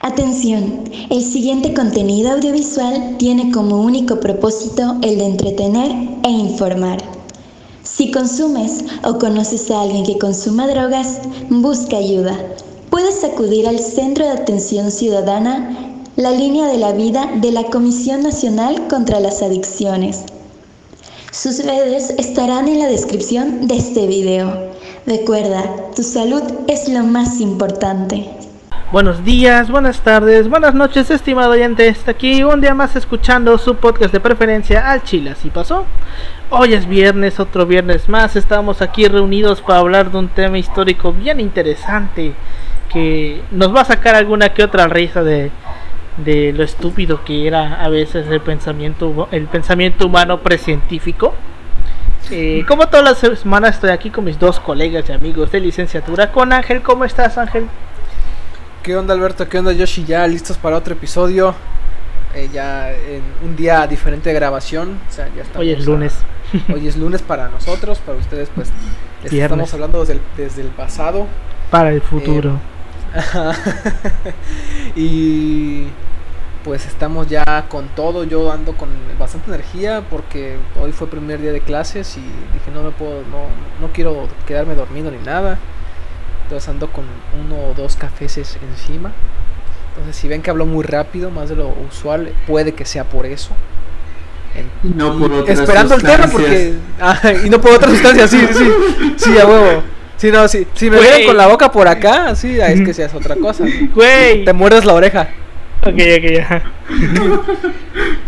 Atención, 0.00 0.84
el 1.08 1.24
siguiente 1.24 1.72
contenido 1.72 2.32
audiovisual 2.32 3.16
tiene 3.18 3.50
como 3.50 3.82
único 3.82 4.20
propósito 4.20 4.96
el 5.02 5.18
de 5.18 5.24
entretener 5.24 5.90
e 6.22 6.30
informar. 6.30 7.02
Si 7.82 8.10
consumes 8.10 8.84
o 9.04 9.18
conoces 9.18 9.70
a 9.70 9.80
alguien 9.80 10.04
que 10.04 10.18
consuma 10.18 10.68
drogas, 10.68 11.20
busca 11.48 11.96
ayuda. 11.96 12.36
Puedes 12.90 13.24
acudir 13.24 13.66
al 13.66 13.78
Centro 13.78 14.26
de 14.26 14.32
Atención 14.32 14.90
Ciudadana, 14.90 15.94
la 16.16 16.30
línea 16.30 16.66
de 16.66 16.76
la 16.76 16.92
vida 16.92 17.30
de 17.40 17.52
la 17.52 17.64
Comisión 17.64 18.22
Nacional 18.22 18.88
contra 18.88 19.18
las 19.18 19.42
Adicciones. 19.42 20.24
Sus 21.32 21.64
redes 21.64 22.10
estarán 22.18 22.68
en 22.68 22.80
la 22.80 22.86
descripción 22.86 23.66
de 23.66 23.76
este 23.76 24.06
video. 24.06 24.72
Recuerda, 25.06 25.90
tu 25.94 26.02
salud 26.02 26.42
es 26.66 26.88
lo 26.88 27.02
más 27.02 27.40
importante. 27.40 28.35
Buenos 28.92 29.24
días, 29.24 29.68
buenas 29.68 30.00
tardes, 30.02 30.48
buenas 30.48 30.72
noches, 30.72 31.10
estimado 31.10 31.50
oyente. 31.50 31.88
Está 31.88 32.12
aquí 32.12 32.44
un 32.44 32.60
día 32.60 32.72
más 32.72 32.94
escuchando 32.94 33.58
su 33.58 33.74
podcast 33.74 34.12
de 34.12 34.20
preferencia 34.20 34.92
al 34.92 35.02
Chile. 35.02 35.30
Así 35.30 35.50
pasó. 35.50 35.84
Hoy 36.50 36.72
es 36.72 36.86
viernes, 36.86 37.40
otro 37.40 37.66
viernes 37.66 38.08
más. 38.08 38.36
Estamos 38.36 38.82
aquí 38.82 39.08
reunidos 39.08 39.60
para 39.60 39.80
hablar 39.80 40.12
de 40.12 40.18
un 40.18 40.28
tema 40.28 40.56
histórico 40.58 41.12
bien 41.12 41.40
interesante 41.40 42.32
que 42.92 43.42
nos 43.50 43.74
va 43.74 43.80
a 43.80 43.86
sacar 43.86 44.14
alguna 44.14 44.50
que 44.50 44.62
otra 44.62 44.86
risa 44.86 45.24
de, 45.24 45.50
de 46.18 46.52
lo 46.52 46.62
estúpido 46.62 47.24
que 47.24 47.48
era 47.48 47.82
a 47.82 47.88
veces 47.88 48.28
el 48.28 48.40
pensamiento, 48.40 49.26
el 49.32 49.48
pensamiento 49.48 50.06
humano 50.06 50.38
precientífico. 50.38 51.34
Eh, 52.30 52.64
como 52.68 52.86
todas 52.86 53.04
las 53.04 53.38
semanas 53.40 53.74
estoy 53.74 53.90
aquí 53.90 54.10
con 54.10 54.24
mis 54.24 54.38
dos 54.38 54.60
colegas 54.60 55.08
y 55.08 55.12
amigos 55.12 55.50
de 55.50 55.58
licenciatura, 55.58 56.30
con 56.30 56.52
Ángel. 56.52 56.82
¿Cómo 56.82 57.04
estás, 57.04 57.36
Ángel? 57.36 57.66
¿Qué 58.86 58.96
onda 58.96 59.14
Alberto? 59.14 59.48
¿Qué 59.48 59.58
onda 59.58 59.72
Yoshi? 59.72 60.04
Ya 60.04 60.24
listos 60.28 60.58
para 60.58 60.76
otro 60.76 60.94
episodio. 60.94 61.56
Eh, 62.36 62.48
ya 62.52 62.92
en 62.92 63.20
un 63.44 63.56
día 63.56 63.84
diferente 63.88 64.28
de 64.28 64.34
grabación. 64.36 65.00
O 65.08 65.12
sea, 65.12 65.26
ya 65.34 65.42
estamos 65.42 65.58
Hoy 65.58 65.72
es 65.72 65.82
a- 65.82 65.90
lunes. 65.90 66.14
hoy 66.72 66.86
es 66.86 66.96
lunes 66.96 67.20
para 67.20 67.48
nosotros, 67.48 67.98
para 67.98 68.16
ustedes 68.16 68.48
pues 68.54 68.70
les 69.24 69.32
estamos 69.32 69.74
hablando 69.74 69.98
desde 69.98 70.12
el, 70.12 70.20
desde 70.36 70.62
el 70.62 70.68
pasado. 70.68 71.26
Para 71.68 71.90
el 71.90 72.00
futuro. 72.00 72.60
y 74.94 75.88
pues 76.62 76.86
estamos 76.86 77.26
ya 77.26 77.64
con 77.68 77.88
todo. 77.88 78.22
Yo 78.22 78.52
ando 78.52 78.76
con 78.76 78.88
bastante 79.18 79.48
energía 79.52 80.04
porque 80.08 80.58
hoy 80.80 80.92
fue 80.92 81.08
primer 81.08 81.40
día 81.40 81.50
de 81.50 81.60
clases 81.60 82.16
y 82.16 82.20
dije 82.20 82.70
no 82.72 82.84
me 82.84 82.92
puedo, 82.92 83.22
no, 83.22 83.48
no 83.84 83.92
quiero 83.92 84.28
quedarme 84.46 84.76
dormido 84.76 85.10
ni 85.10 85.18
nada. 85.18 85.58
Entonces 86.46 86.68
ando 86.68 86.88
con 86.92 87.04
uno 87.44 87.70
o 87.70 87.74
dos 87.74 87.96
cafeses 87.96 88.56
encima. 88.70 89.12
Entonces 89.90 90.16
si 90.16 90.28
ven 90.28 90.42
que 90.42 90.50
hablo 90.50 90.64
muy 90.64 90.84
rápido, 90.84 91.30
más 91.30 91.48
de 91.48 91.56
lo 91.56 91.74
usual, 91.88 92.32
puede 92.46 92.72
que 92.72 92.84
sea 92.84 93.04
por 93.04 93.26
eso. 93.26 93.50
En- 94.54 94.70
Y 94.90 94.94
no 94.94 95.18
por 95.18 95.32
otras 95.32 95.58
esperando 95.58 95.96
el 95.96 96.02
tema 96.02 96.26
porque 96.28 96.74
ah, 97.00 97.20
y 97.44 97.50
no 97.50 97.60
por 97.60 97.72
otras 97.72 97.90
sustancias, 97.92 98.30
sí, 98.30 98.46
sí, 98.52 98.70
sí, 99.16 99.38
a 99.38 99.46
huevo. 99.46 99.82
Sí, 100.16 100.30
no, 100.30 100.48
sí, 100.48 100.66
si 100.74 100.88
me 100.88 100.98
vieron 101.00 101.24
con 101.26 101.36
la 101.36 101.46
boca 101.46 101.70
por 101.70 101.86
acá, 101.88 102.34
sí, 102.34 102.58
es 102.58 102.80
que 102.80 102.94
seas 102.94 103.12
otra 103.14 103.36
cosa. 103.36 103.64
Güey. 103.94 104.44
Te 104.44 104.52
muerdes 104.52 104.84
la 104.86 104.94
oreja. 104.94 105.28
Ok, 105.86 105.94
ok, 106.18 106.32
ya. 106.32 106.62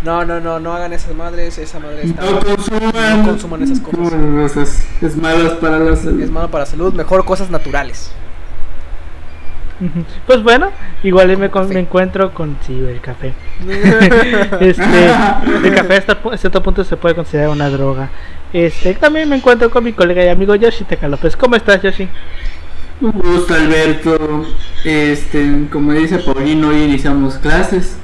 No, 0.05 0.25
no, 0.25 0.41
no, 0.41 0.59
no 0.61 0.73
hagan 0.73 0.93
esas 0.93 1.15
madres, 1.15 1.59
esa 1.59 1.81
madre 1.81 2.03
está 2.05 2.23
No 2.23 2.39
consuman, 2.41 3.21
no 3.23 3.29
consuman 3.29 3.63
esas 3.63 3.81
cosas. 3.81 4.87
Es 5.03 5.17
malas 5.17 5.53
para 5.55 5.79
la 5.79 5.97
salud. 5.97 6.23
es 6.23 6.31
malo 6.31 6.51
para 6.51 6.65
la 6.65 6.71
salud, 6.71 6.95
mejor 6.95 7.25
cosas 7.25 7.51
naturales. 7.51 8.11
Pues 10.27 10.43
bueno, 10.43 10.71
igual 11.05 11.37
me, 11.37 11.51
con- 11.51 11.69
me 11.69 11.79
encuentro 11.81 12.33
con 12.35 12.57
sí, 12.67 12.73
el 12.79 13.01
café. 13.01 13.33
Este, 14.61 15.07
el 15.65 15.75
café 15.75 15.97
hasta 15.97 16.19
cierto 16.37 16.63
punto 16.63 16.83
se 16.85 16.97
puede 16.97 17.15
considerar 17.15 17.51
una 17.51 17.69
droga. 17.71 18.09
Este, 18.53 18.95
también 18.95 19.29
me 19.29 19.37
encuentro 19.37 19.71
con 19.71 19.85
mi 19.85 19.93
colega 19.93 20.25
y 20.25 20.29
amigo 20.29 20.55
Yoshi 20.55 20.85
Tecalopez. 20.85 21.37
¿Cómo 21.37 21.55
estás, 21.55 21.83
Yoshi? 21.83 22.09
Un 23.01 23.13
gusto, 23.13 23.55
Alberto. 23.55 24.45
Este, 24.85 25.69
como 25.71 25.93
dice 25.93 26.19
Paulino, 26.19 26.69
hoy 26.69 26.83
iniciamos 26.83 27.37
clases. 27.37 27.97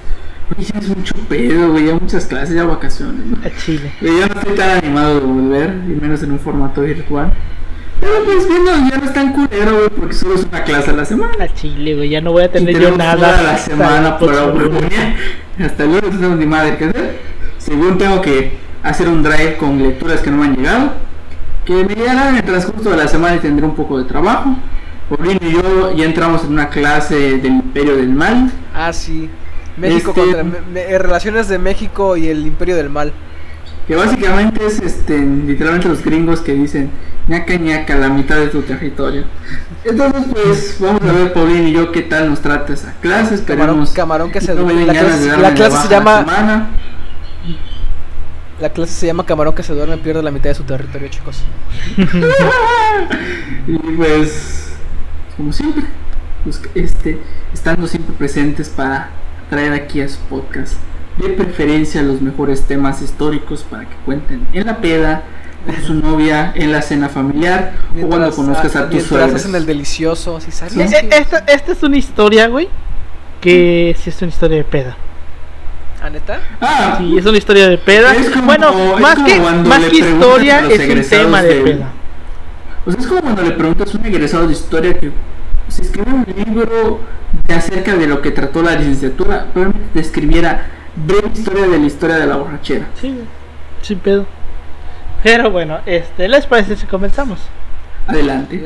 Hoy 0.57 0.65
ya 0.65 0.79
es 0.79 0.89
mucho 0.89 1.15
pedo, 1.29 1.73
güey. 1.73 1.87
Ya 1.87 1.95
muchas 1.95 2.27
clases, 2.27 2.55
ya 2.55 2.65
vacaciones. 2.65 3.27
¿no? 3.27 3.37
A 3.45 3.51
Chile. 3.57 3.93
Pero 4.01 4.19
ya 4.21 4.27
no 4.29 4.41
estoy 4.41 4.55
tan 4.55 4.79
animado 4.79 5.15
de 5.15 5.21
volver, 5.27 5.71
y 5.89 6.01
menos 6.01 6.23
en 6.23 6.33
un 6.33 6.39
formato 6.39 6.83
virtual. 6.83 7.33
Pero 8.01 8.25
pues 8.25 8.47
viendo, 8.49 8.71
ya 8.71 8.99
no 8.99 9.05
es 9.05 9.13
tan 9.13 9.33
culero, 9.33 9.77
güey, 9.79 9.89
porque 9.89 10.15
solo 10.15 10.35
es 10.37 10.45
una 10.45 10.63
clase 10.63 10.91
a 10.91 10.93
la 10.93 11.05
semana. 11.05 11.33
A 11.41 11.49
Chile, 11.49 11.97
güey. 11.97 12.11
Ya 12.11 12.21
no 12.21 12.31
voy 12.31 12.45
a 12.45 12.53
tener 12.53 12.79
yo 12.79 12.97
nada. 12.97 13.17
toda 13.17 13.43
la 13.43 13.59
semana 13.59 14.09
oportunidad. 14.11 15.15
Hasta 15.59 15.85
luego 15.87 16.09
no 16.09 16.17
tenemos 16.17 16.39
ni 16.39 16.47
madre 16.47 16.77
que 16.77 16.85
hacer. 16.85 17.19
Según 17.59 17.99
tengo 17.99 18.21
que 18.21 18.59
hacer 18.83 19.09
un 19.09 19.25
drive 19.25 19.57
con 19.57 19.83
lecturas 19.83 20.21
que 20.21 20.31
no 20.31 20.37
me 20.37 20.45
han 20.45 20.57
llegado. 20.57 20.93
Que 21.65 21.73
me 21.83 21.95
llegarán 21.95 22.29
en 22.29 22.37
el 22.37 22.45
transcurso 22.45 22.91
de 22.91 22.97
la 22.99 23.09
semana 23.09 23.37
y 23.37 23.39
tendré 23.39 23.65
un 23.65 23.75
poco 23.75 23.99
de 23.99 24.05
trabajo. 24.05 24.57
Paulino 25.09 25.39
y 25.43 25.53
yo 25.53 25.93
ya 25.95 26.05
entramos 26.05 26.45
en 26.45 26.53
una 26.53 26.69
clase 26.71 27.15
del 27.39 27.47
Imperio 27.47 27.97
del 27.97 28.09
Mal. 28.11 28.51
Ah, 28.75 28.93
sí. 28.93 29.29
México 29.77 30.11
Este- 30.11 30.21
contra 30.23 30.45
me- 30.45 30.61
me- 30.73 30.81
eh, 30.83 30.99
relaciones 30.99 31.49
de 31.49 31.59
México 31.59 32.17
y 32.17 32.29
el 32.29 32.47
Imperio 32.47 32.77
del 32.77 32.89
Mal. 32.91 33.13
Que 33.89 33.97
básicamente 33.97 34.65
es 34.65 34.81
este, 34.81 35.19
literalmente 35.19 35.89
los 35.89 36.03
gringos 36.03 36.41
que 36.41 36.53
dicen 36.55 36.91
ñaca 37.29 37.57
ñaca 37.57 37.97
la 37.97 38.09
mitad 38.09 38.37
de 38.37 38.47
tu 38.49 38.63
territorio. 38.63 39.25
Entonces 39.85 40.23
pues 40.33 40.77
vamos 40.81 41.03
a 41.03 41.13
ver 41.13 41.33
Paulino 41.35 41.69
y 41.69 41.73
yo 41.73 41.93
qué 41.93 42.03
tal 42.03 42.31
nos 42.31 42.41
trata 42.41 42.73
esa 42.73 42.95
clase. 43.01 43.43
Camarón, 43.45 43.83
Esperemos 43.83 43.91
camarón 43.93 44.31
que 44.33 44.41
se 44.41 44.55
no 44.55 44.65
me 44.65 44.75
den 44.75 44.87
la 44.87 44.93
clase, 44.95 45.31
de 45.31 45.37
la 45.37 45.53
clase 45.55 45.77
se 45.77 45.85
la 45.85 45.91
llama 45.91 46.19
semana. 46.21 46.67
la 48.61 48.69
clase 48.71 48.93
se 48.93 49.07
llama 49.07 49.27
camarón 49.27 49.55
que 49.55 49.63
se 49.63 49.75
duerme 49.75 49.99
pierde 49.99 50.23
la 50.23 50.31
mitad 50.31 50.49
de 50.51 50.55
su 50.55 50.63
territorio, 50.65 51.09
chicos. 51.09 51.43
Y 53.67 53.79
pues, 53.97 54.64
como 55.37 55.53
siempre, 55.53 55.85
pues, 56.45 56.61
este, 56.75 57.19
estando 57.53 57.87
siempre 57.87 58.15
presentes 58.17 58.69
para 58.69 59.11
traer 59.51 59.73
aquí 59.73 60.01
a 60.01 60.09
su 60.09 60.19
podcast, 60.21 60.75
de 61.19 61.29
preferencia 61.31 62.03
los 62.03 62.21
mejores 62.21 62.63
temas 62.63 63.01
históricos 63.03 63.65
para 63.69 63.85
que 63.85 63.95
cuenten 64.05 64.47
en 64.53 64.67
la 64.67 64.79
peda, 64.79 65.23
con 65.67 65.81
su 65.83 65.95
novia, 65.95 66.53
en 66.55 66.73
la 66.73 66.83
cena 66.83 67.09
familiar 67.09 67.73
o 68.03 68.07
cuando 68.07 68.31
conozcas 68.33 68.77
a 68.77 68.83
tus 68.85 68.91
mientras 68.97 69.07
suegros. 69.09 69.35
hacen 69.41 69.55
el 69.55 69.65
delicioso. 69.65 70.39
Eh, 70.39 70.43
eh, 70.77 71.09
Esta, 71.13 71.39
esta 71.39 71.73
es 71.73 71.83
una 71.83 71.97
historia, 71.97 72.49
güey. 72.49 72.69
Que 73.41 73.97
sí 73.99 74.11
es 74.11 74.21
una 74.23 74.29
historia 74.31 74.59
de 74.59 74.65
peda. 74.65 74.97
¿Ah, 76.03 76.11
neta? 76.11 76.41
Ah, 76.61 76.97
Sí, 76.99 77.17
es 77.17 77.25
una 77.25 77.39
historia 77.39 77.67
de 77.69 77.79
peda. 77.79 78.15
Es 78.15 78.29
como- 78.29 78.45
bueno, 78.45 78.69
es 78.97 79.01
más 79.01 79.15
como 79.15 79.27
que, 79.27 79.41
más 79.41 79.85
que 79.85 79.97
historia, 79.97 80.59
a 80.59 80.67
es 80.69 80.89
un 80.89 81.09
tema 81.09 81.43
de 81.43 81.55
de- 81.55 81.61
peda. 81.63 81.89
O 82.87 82.91
sea, 82.91 83.01
es 83.01 83.07
como 83.07 83.21
cuando 83.23 83.43
le 83.43 83.53
preguntas 83.53 83.95
a 83.95 83.99
un 83.99 84.07
egresado 84.07 84.47
de 84.47 84.53
historia 84.53 84.99
que 84.99 85.11
se 85.69 85.83
escribió 85.83 86.15
un 86.15 86.27
libro 86.37 87.01
de 87.47 87.55
acerca 87.55 87.97
de 87.97 88.07
lo 88.07 88.21
que 88.21 88.31
trató 88.31 88.63
la 88.63 88.75
licenciatura, 88.75 89.47
probablemente 89.53 89.95
te 89.95 90.01
escribiera 90.01 90.67
breve 90.95 91.31
historia 91.33 91.67
de 91.67 91.79
la 91.79 91.87
historia 91.87 92.17
de 92.17 92.27
la 92.27 92.37
borrachera. 92.37 92.87
Sí. 93.01 93.21
Sin 93.83 93.99
pedo. 93.99 94.27
Pero 95.23 95.51
bueno, 95.51 95.81
este, 95.87 96.29
¿les 96.29 96.47
parece 96.47 96.77
si 96.77 96.87
comenzamos? 96.87 97.41
Adelante. 98.07 98.63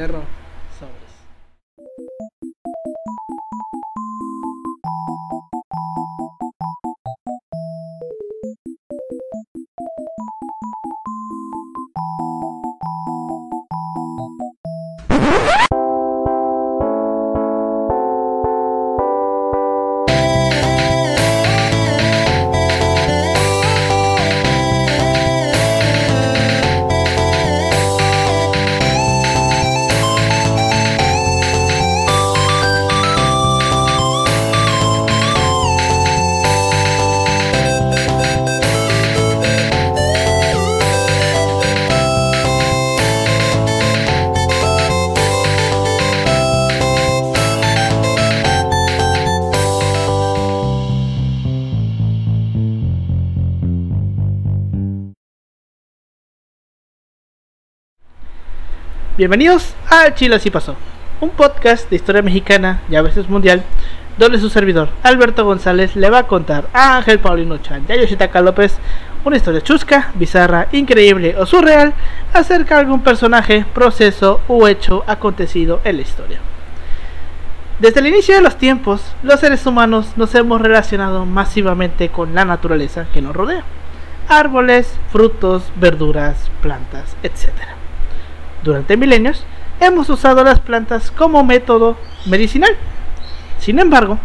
Bienvenidos 59.19 59.75
a 59.91 60.15
Chile 60.15 60.37
Así 60.37 60.49
Pasó, 60.49 60.77
un 61.21 61.31
podcast 61.31 61.91
de 61.91 61.97
historia 61.97 62.23
mexicana 62.23 62.83
y 62.89 62.95
a 62.95 63.03
veces 63.03 63.29
mundial, 63.29 63.65
donde 64.17 64.39
su 64.39 64.49
servidor, 64.49 64.91
Alberto 65.03 65.45
González, 65.45 65.97
le 65.97 66.09
va 66.09 66.19
a 66.19 66.27
contar 66.29 66.69
a 66.73 66.99
Ángel 66.99 67.19
Paulino 67.19 67.59
Chan 67.59 67.85
y 67.89 67.93
a 67.93 67.97
Yoshitaka 67.97 68.41
López 68.41 68.79
una 69.25 69.37
historia 69.37 69.61
chusca, 69.61 70.13
bizarra, 70.15 70.69
increíble 70.71 71.35
o 71.37 71.47
surreal 71.47 71.95
acerca 72.33 72.77
de 72.77 72.83
algún 72.83 73.03
personaje, 73.03 73.67
proceso 73.75 74.41
o 74.47 74.69
hecho 74.69 75.03
acontecido 75.09 75.81
en 75.83 75.97
la 75.97 76.03
historia. 76.03 76.39
Desde 77.81 77.99
el 77.99 78.07
inicio 78.07 78.37
de 78.37 78.43
los 78.43 78.57
tiempos, 78.57 79.03
los 79.25 79.41
seres 79.41 79.67
humanos 79.67 80.13
nos 80.15 80.33
hemos 80.37 80.61
relacionado 80.61 81.27
masivamente 81.27 82.11
con 82.11 82.37
la 82.37 82.45
naturaleza 82.45 83.07
que 83.13 83.21
nos 83.21 83.35
rodea. 83.35 83.65
Árboles, 84.29 84.95
frutos, 85.11 85.65
verduras, 85.75 86.53
plantas, 86.63 87.17
etc. 87.25 87.78
Durante 88.63 88.97
milenios, 88.97 89.45
hemos 89.81 90.09
usado 90.11 90.45
las 90.45 90.61
plantas 90.61 91.11
como 91.11 91.45
método 91.45 91.97
medicinal. 92.27 92.75
Sin 93.59 93.79
embargo, 93.79 94.19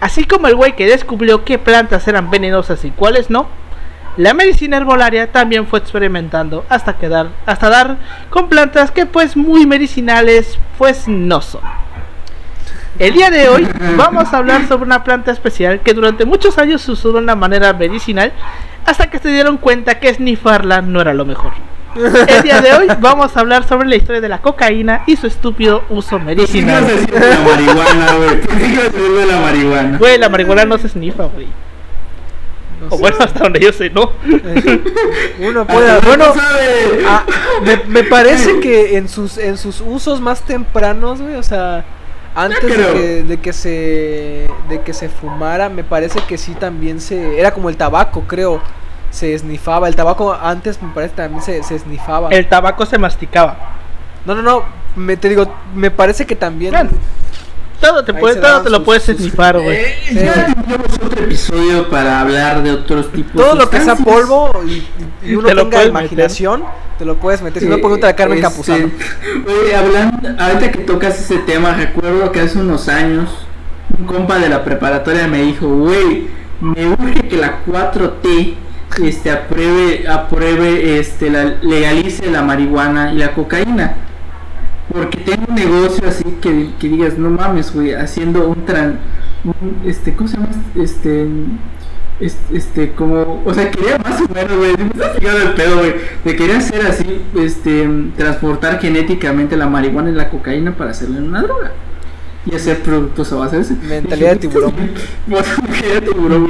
así 0.00 0.24
como 0.24 0.46
el 0.48 0.54
güey 0.54 0.76
que 0.76 0.86
descubrió 0.86 1.44
qué 1.44 1.58
plantas 1.58 2.06
eran 2.08 2.30
venenosas 2.30 2.84
y 2.84 2.90
cuáles 2.90 3.30
no, 3.30 3.48
la 4.16 4.34
medicina 4.34 4.76
herbolaria 4.76 5.30
también 5.30 5.66
fue 5.66 5.78
experimentando 5.78 6.64
hasta 6.68 6.98
quedar 6.98 7.28
hasta 7.46 7.70
dar 7.70 7.96
con 8.28 8.48
plantas 8.48 8.90
que 8.90 9.06
pues 9.06 9.36
muy 9.36 9.66
medicinales 9.66 10.58
pues 10.78 11.06
no 11.06 11.40
son. 11.40 11.62
El 12.98 13.14
día 13.14 13.30
de 13.30 13.48
hoy 13.48 13.68
vamos 13.96 14.32
a 14.32 14.38
hablar 14.38 14.66
sobre 14.66 14.84
una 14.84 15.04
planta 15.04 15.30
especial 15.30 15.80
que 15.80 15.94
durante 15.94 16.26
muchos 16.26 16.58
años 16.58 16.82
se 16.82 16.92
usó 16.92 17.12
de 17.12 17.18
una 17.18 17.34
manera 17.36 17.72
medicinal 17.72 18.32
hasta 18.84 19.08
que 19.08 19.20
se 19.20 19.30
dieron 19.30 19.58
cuenta 19.58 20.00
que 20.00 20.12
snifarla 20.12 20.82
no 20.82 21.00
era 21.00 21.14
lo 21.14 21.24
mejor. 21.24 21.52
El 21.96 22.42
día 22.42 22.60
de 22.60 22.72
hoy 22.72 22.88
vamos 23.00 23.36
a 23.36 23.40
hablar 23.40 23.66
sobre 23.66 23.88
la 23.88 23.96
historia 23.96 24.20
de 24.20 24.28
la 24.28 24.40
cocaína 24.40 25.02
y 25.06 25.16
su 25.16 25.26
estúpido 25.26 25.82
uso 25.88 26.18
medicinal. 26.18 26.84
la 26.86 27.40
marihuana, 27.40 28.14
güey. 28.16 29.26
la 29.26 29.40
marihuana. 29.40 29.98
Güey, 29.98 30.18
la 30.18 30.28
marihuana 30.28 30.64
no 30.64 30.78
se 30.78 30.88
snifa, 30.88 31.24
güey. 31.24 31.48
No 32.80 32.86
O 32.88 32.90
sé. 32.90 32.96
bueno, 33.02 33.16
hasta 33.20 33.40
donde 33.40 33.60
yo 33.60 33.72
sé, 33.72 33.90
¿no? 33.90 34.12
Uno 35.40 35.66
puede. 35.66 36.00
Bueno, 36.00 36.32
ah, 37.06 37.24
me, 37.62 37.76
me 37.86 38.04
parece 38.04 38.60
que 38.60 38.96
en 38.96 39.08
sus 39.08 39.36
en 39.36 39.58
sus 39.58 39.80
usos 39.80 40.20
más 40.20 40.42
tempranos, 40.42 41.20
güey, 41.20 41.34
o 41.34 41.42
sea, 41.42 41.84
antes 42.34 42.62
de 42.62 42.92
que, 42.92 43.22
de 43.24 43.40
que 43.40 43.52
se 43.52 44.48
de 44.68 44.80
que 44.82 44.92
se 44.94 45.08
fumara, 45.08 45.68
me 45.68 45.84
parece 45.84 46.20
que 46.20 46.38
sí 46.38 46.54
también 46.54 47.00
se 47.00 47.38
era 47.38 47.52
como 47.52 47.68
el 47.68 47.76
tabaco, 47.76 48.22
creo. 48.26 48.62
Se 49.10 49.34
esnifaba, 49.34 49.88
el 49.88 49.96
tabaco 49.96 50.32
antes 50.34 50.80
me 50.82 50.92
parece 50.94 51.14
también 51.16 51.42
se, 51.42 51.62
se 51.62 51.74
esnifaba. 51.76 52.28
El 52.30 52.48
tabaco 52.48 52.86
se 52.86 52.96
masticaba. 52.98 53.56
No, 54.24 54.34
no, 54.34 54.42
no, 54.42 54.64
me 54.96 55.16
te 55.16 55.28
digo, 55.28 55.52
me 55.74 55.90
parece 55.90 56.26
que 56.26 56.36
también 56.36 56.70
Claro. 56.72 56.90
Todo 57.80 58.04
te, 58.04 58.12
puede, 58.12 58.36
todo 58.38 58.60
te 58.60 58.68
lo 58.68 58.84
puedes 58.84 59.04
sus- 59.04 59.16
snifar, 59.16 59.58
güey. 59.58 59.74
Eh, 59.74 59.94
Sí, 60.08 60.14
ya 60.16 60.34
tendríamos 60.52 60.92
otro 61.02 61.24
episodio 61.24 61.88
para 61.88 62.20
hablar 62.20 62.62
de 62.62 62.72
otros 62.72 63.10
tipos 63.10 63.32
todo 63.40 63.54
de 63.54 63.58
lo 63.58 63.70
que 63.70 63.80
sea 63.80 63.96
polvo 63.96 64.52
y, 64.66 64.86
y 65.26 65.34
uno 65.34 65.48
Te 65.48 65.54
lo 65.54 65.62
tenga 65.62 65.84
imaginación, 65.86 66.62
te 66.98 67.06
lo 67.06 67.16
puedes 67.16 67.40
meter. 67.40 67.62
Si 67.62 67.68
no, 67.68 67.76
Eh, 67.76 67.78
pregunta 67.78 68.08
a 68.08 68.14
Carmen 68.14 68.44
este. 68.44 68.72
Oye, 69.46 69.74
hablando, 69.74 70.28
ahorita 70.38 70.70
que 70.72 70.78
tocas 70.80 71.18
ese 71.18 71.38
tema, 71.38 71.72
recuerdo 71.72 72.30
que 72.30 72.40
hace 72.40 72.58
unos 72.58 72.86
años 72.88 73.30
un 73.98 74.04
compa 74.04 74.38
de 74.38 74.50
la 74.50 74.62
preparatoria 74.62 75.26
me 75.26 75.40
dijo, 75.42 75.66
güey, 75.66 76.28
me 76.60 76.86
urge 76.86 77.28
que 77.28 77.36
la 77.38 77.60
4T 77.66 78.54
este 79.02 79.30
apruebe, 79.30 80.08
apruebe, 80.08 80.98
este, 80.98 81.30
la, 81.30 81.44
legalice 81.62 82.30
la 82.30 82.42
marihuana 82.42 83.12
y 83.12 83.18
la 83.18 83.32
cocaína. 83.32 83.94
Porque 84.92 85.18
tengo 85.18 85.44
un 85.48 85.54
negocio 85.54 86.08
así 86.08 86.24
que, 86.40 86.70
que 86.78 86.88
digas, 86.88 87.16
no 87.16 87.30
mames, 87.30 87.72
güey, 87.72 87.94
haciendo 87.94 88.48
un 88.48 88.64
tran, 88.64 88.98
un, 89.44 89.88
este, 89.88 90.14
¿cómo 90.14 90.28
se 90.28 90.36
llama? 90.36 90.48
Este, 90.74 91.28
este, 92.18 92.56
este, 92.56 92.92
como, 92.92 93.42
o 93.44 93.54
sea, 93.54 93.70
quería 93.70 93.98
más 93.98 94.20
o 94.20 94.34
menos, 94.34 94.56
güey, 94.56 94.76
me 94.76 94.84
está 94.86 95.10
fijando 95.10 95.42
el 95.42 95.54
pedo, 95.54 95.78
güey, 95.78 95.94
de 96.24 96.36
quería 96.36 96.58
hacer 96.58 96.84
así, 96.86 97.22
este, 97.38 97.88
transportar 98.16 98.80
genéticamente 98.80 99.56
la 99.56 99.68
marihuana 99.68 100.10
y 100.10 100.14
la 100.14 100.28
cocaína 100.28 100.72
para 100.72 100.90
hacerle 100.90 101.20
una 101.20 101.42
droga. 101.42 101.72
Y 102.46 102.54
hacer 102.54 102.78
productos 102.82 103.30
a 103.32 103.36
base 103.36 103.56
de 103.56 103.62
eso. 103.62 103.74
Mentalidad 103.82 104.30
de 104.30 104.36
tiburón. 104.48 104.72
Mentalidad 105.26 105.94
de 105.94 106.00
tiburón, 106.00 106.46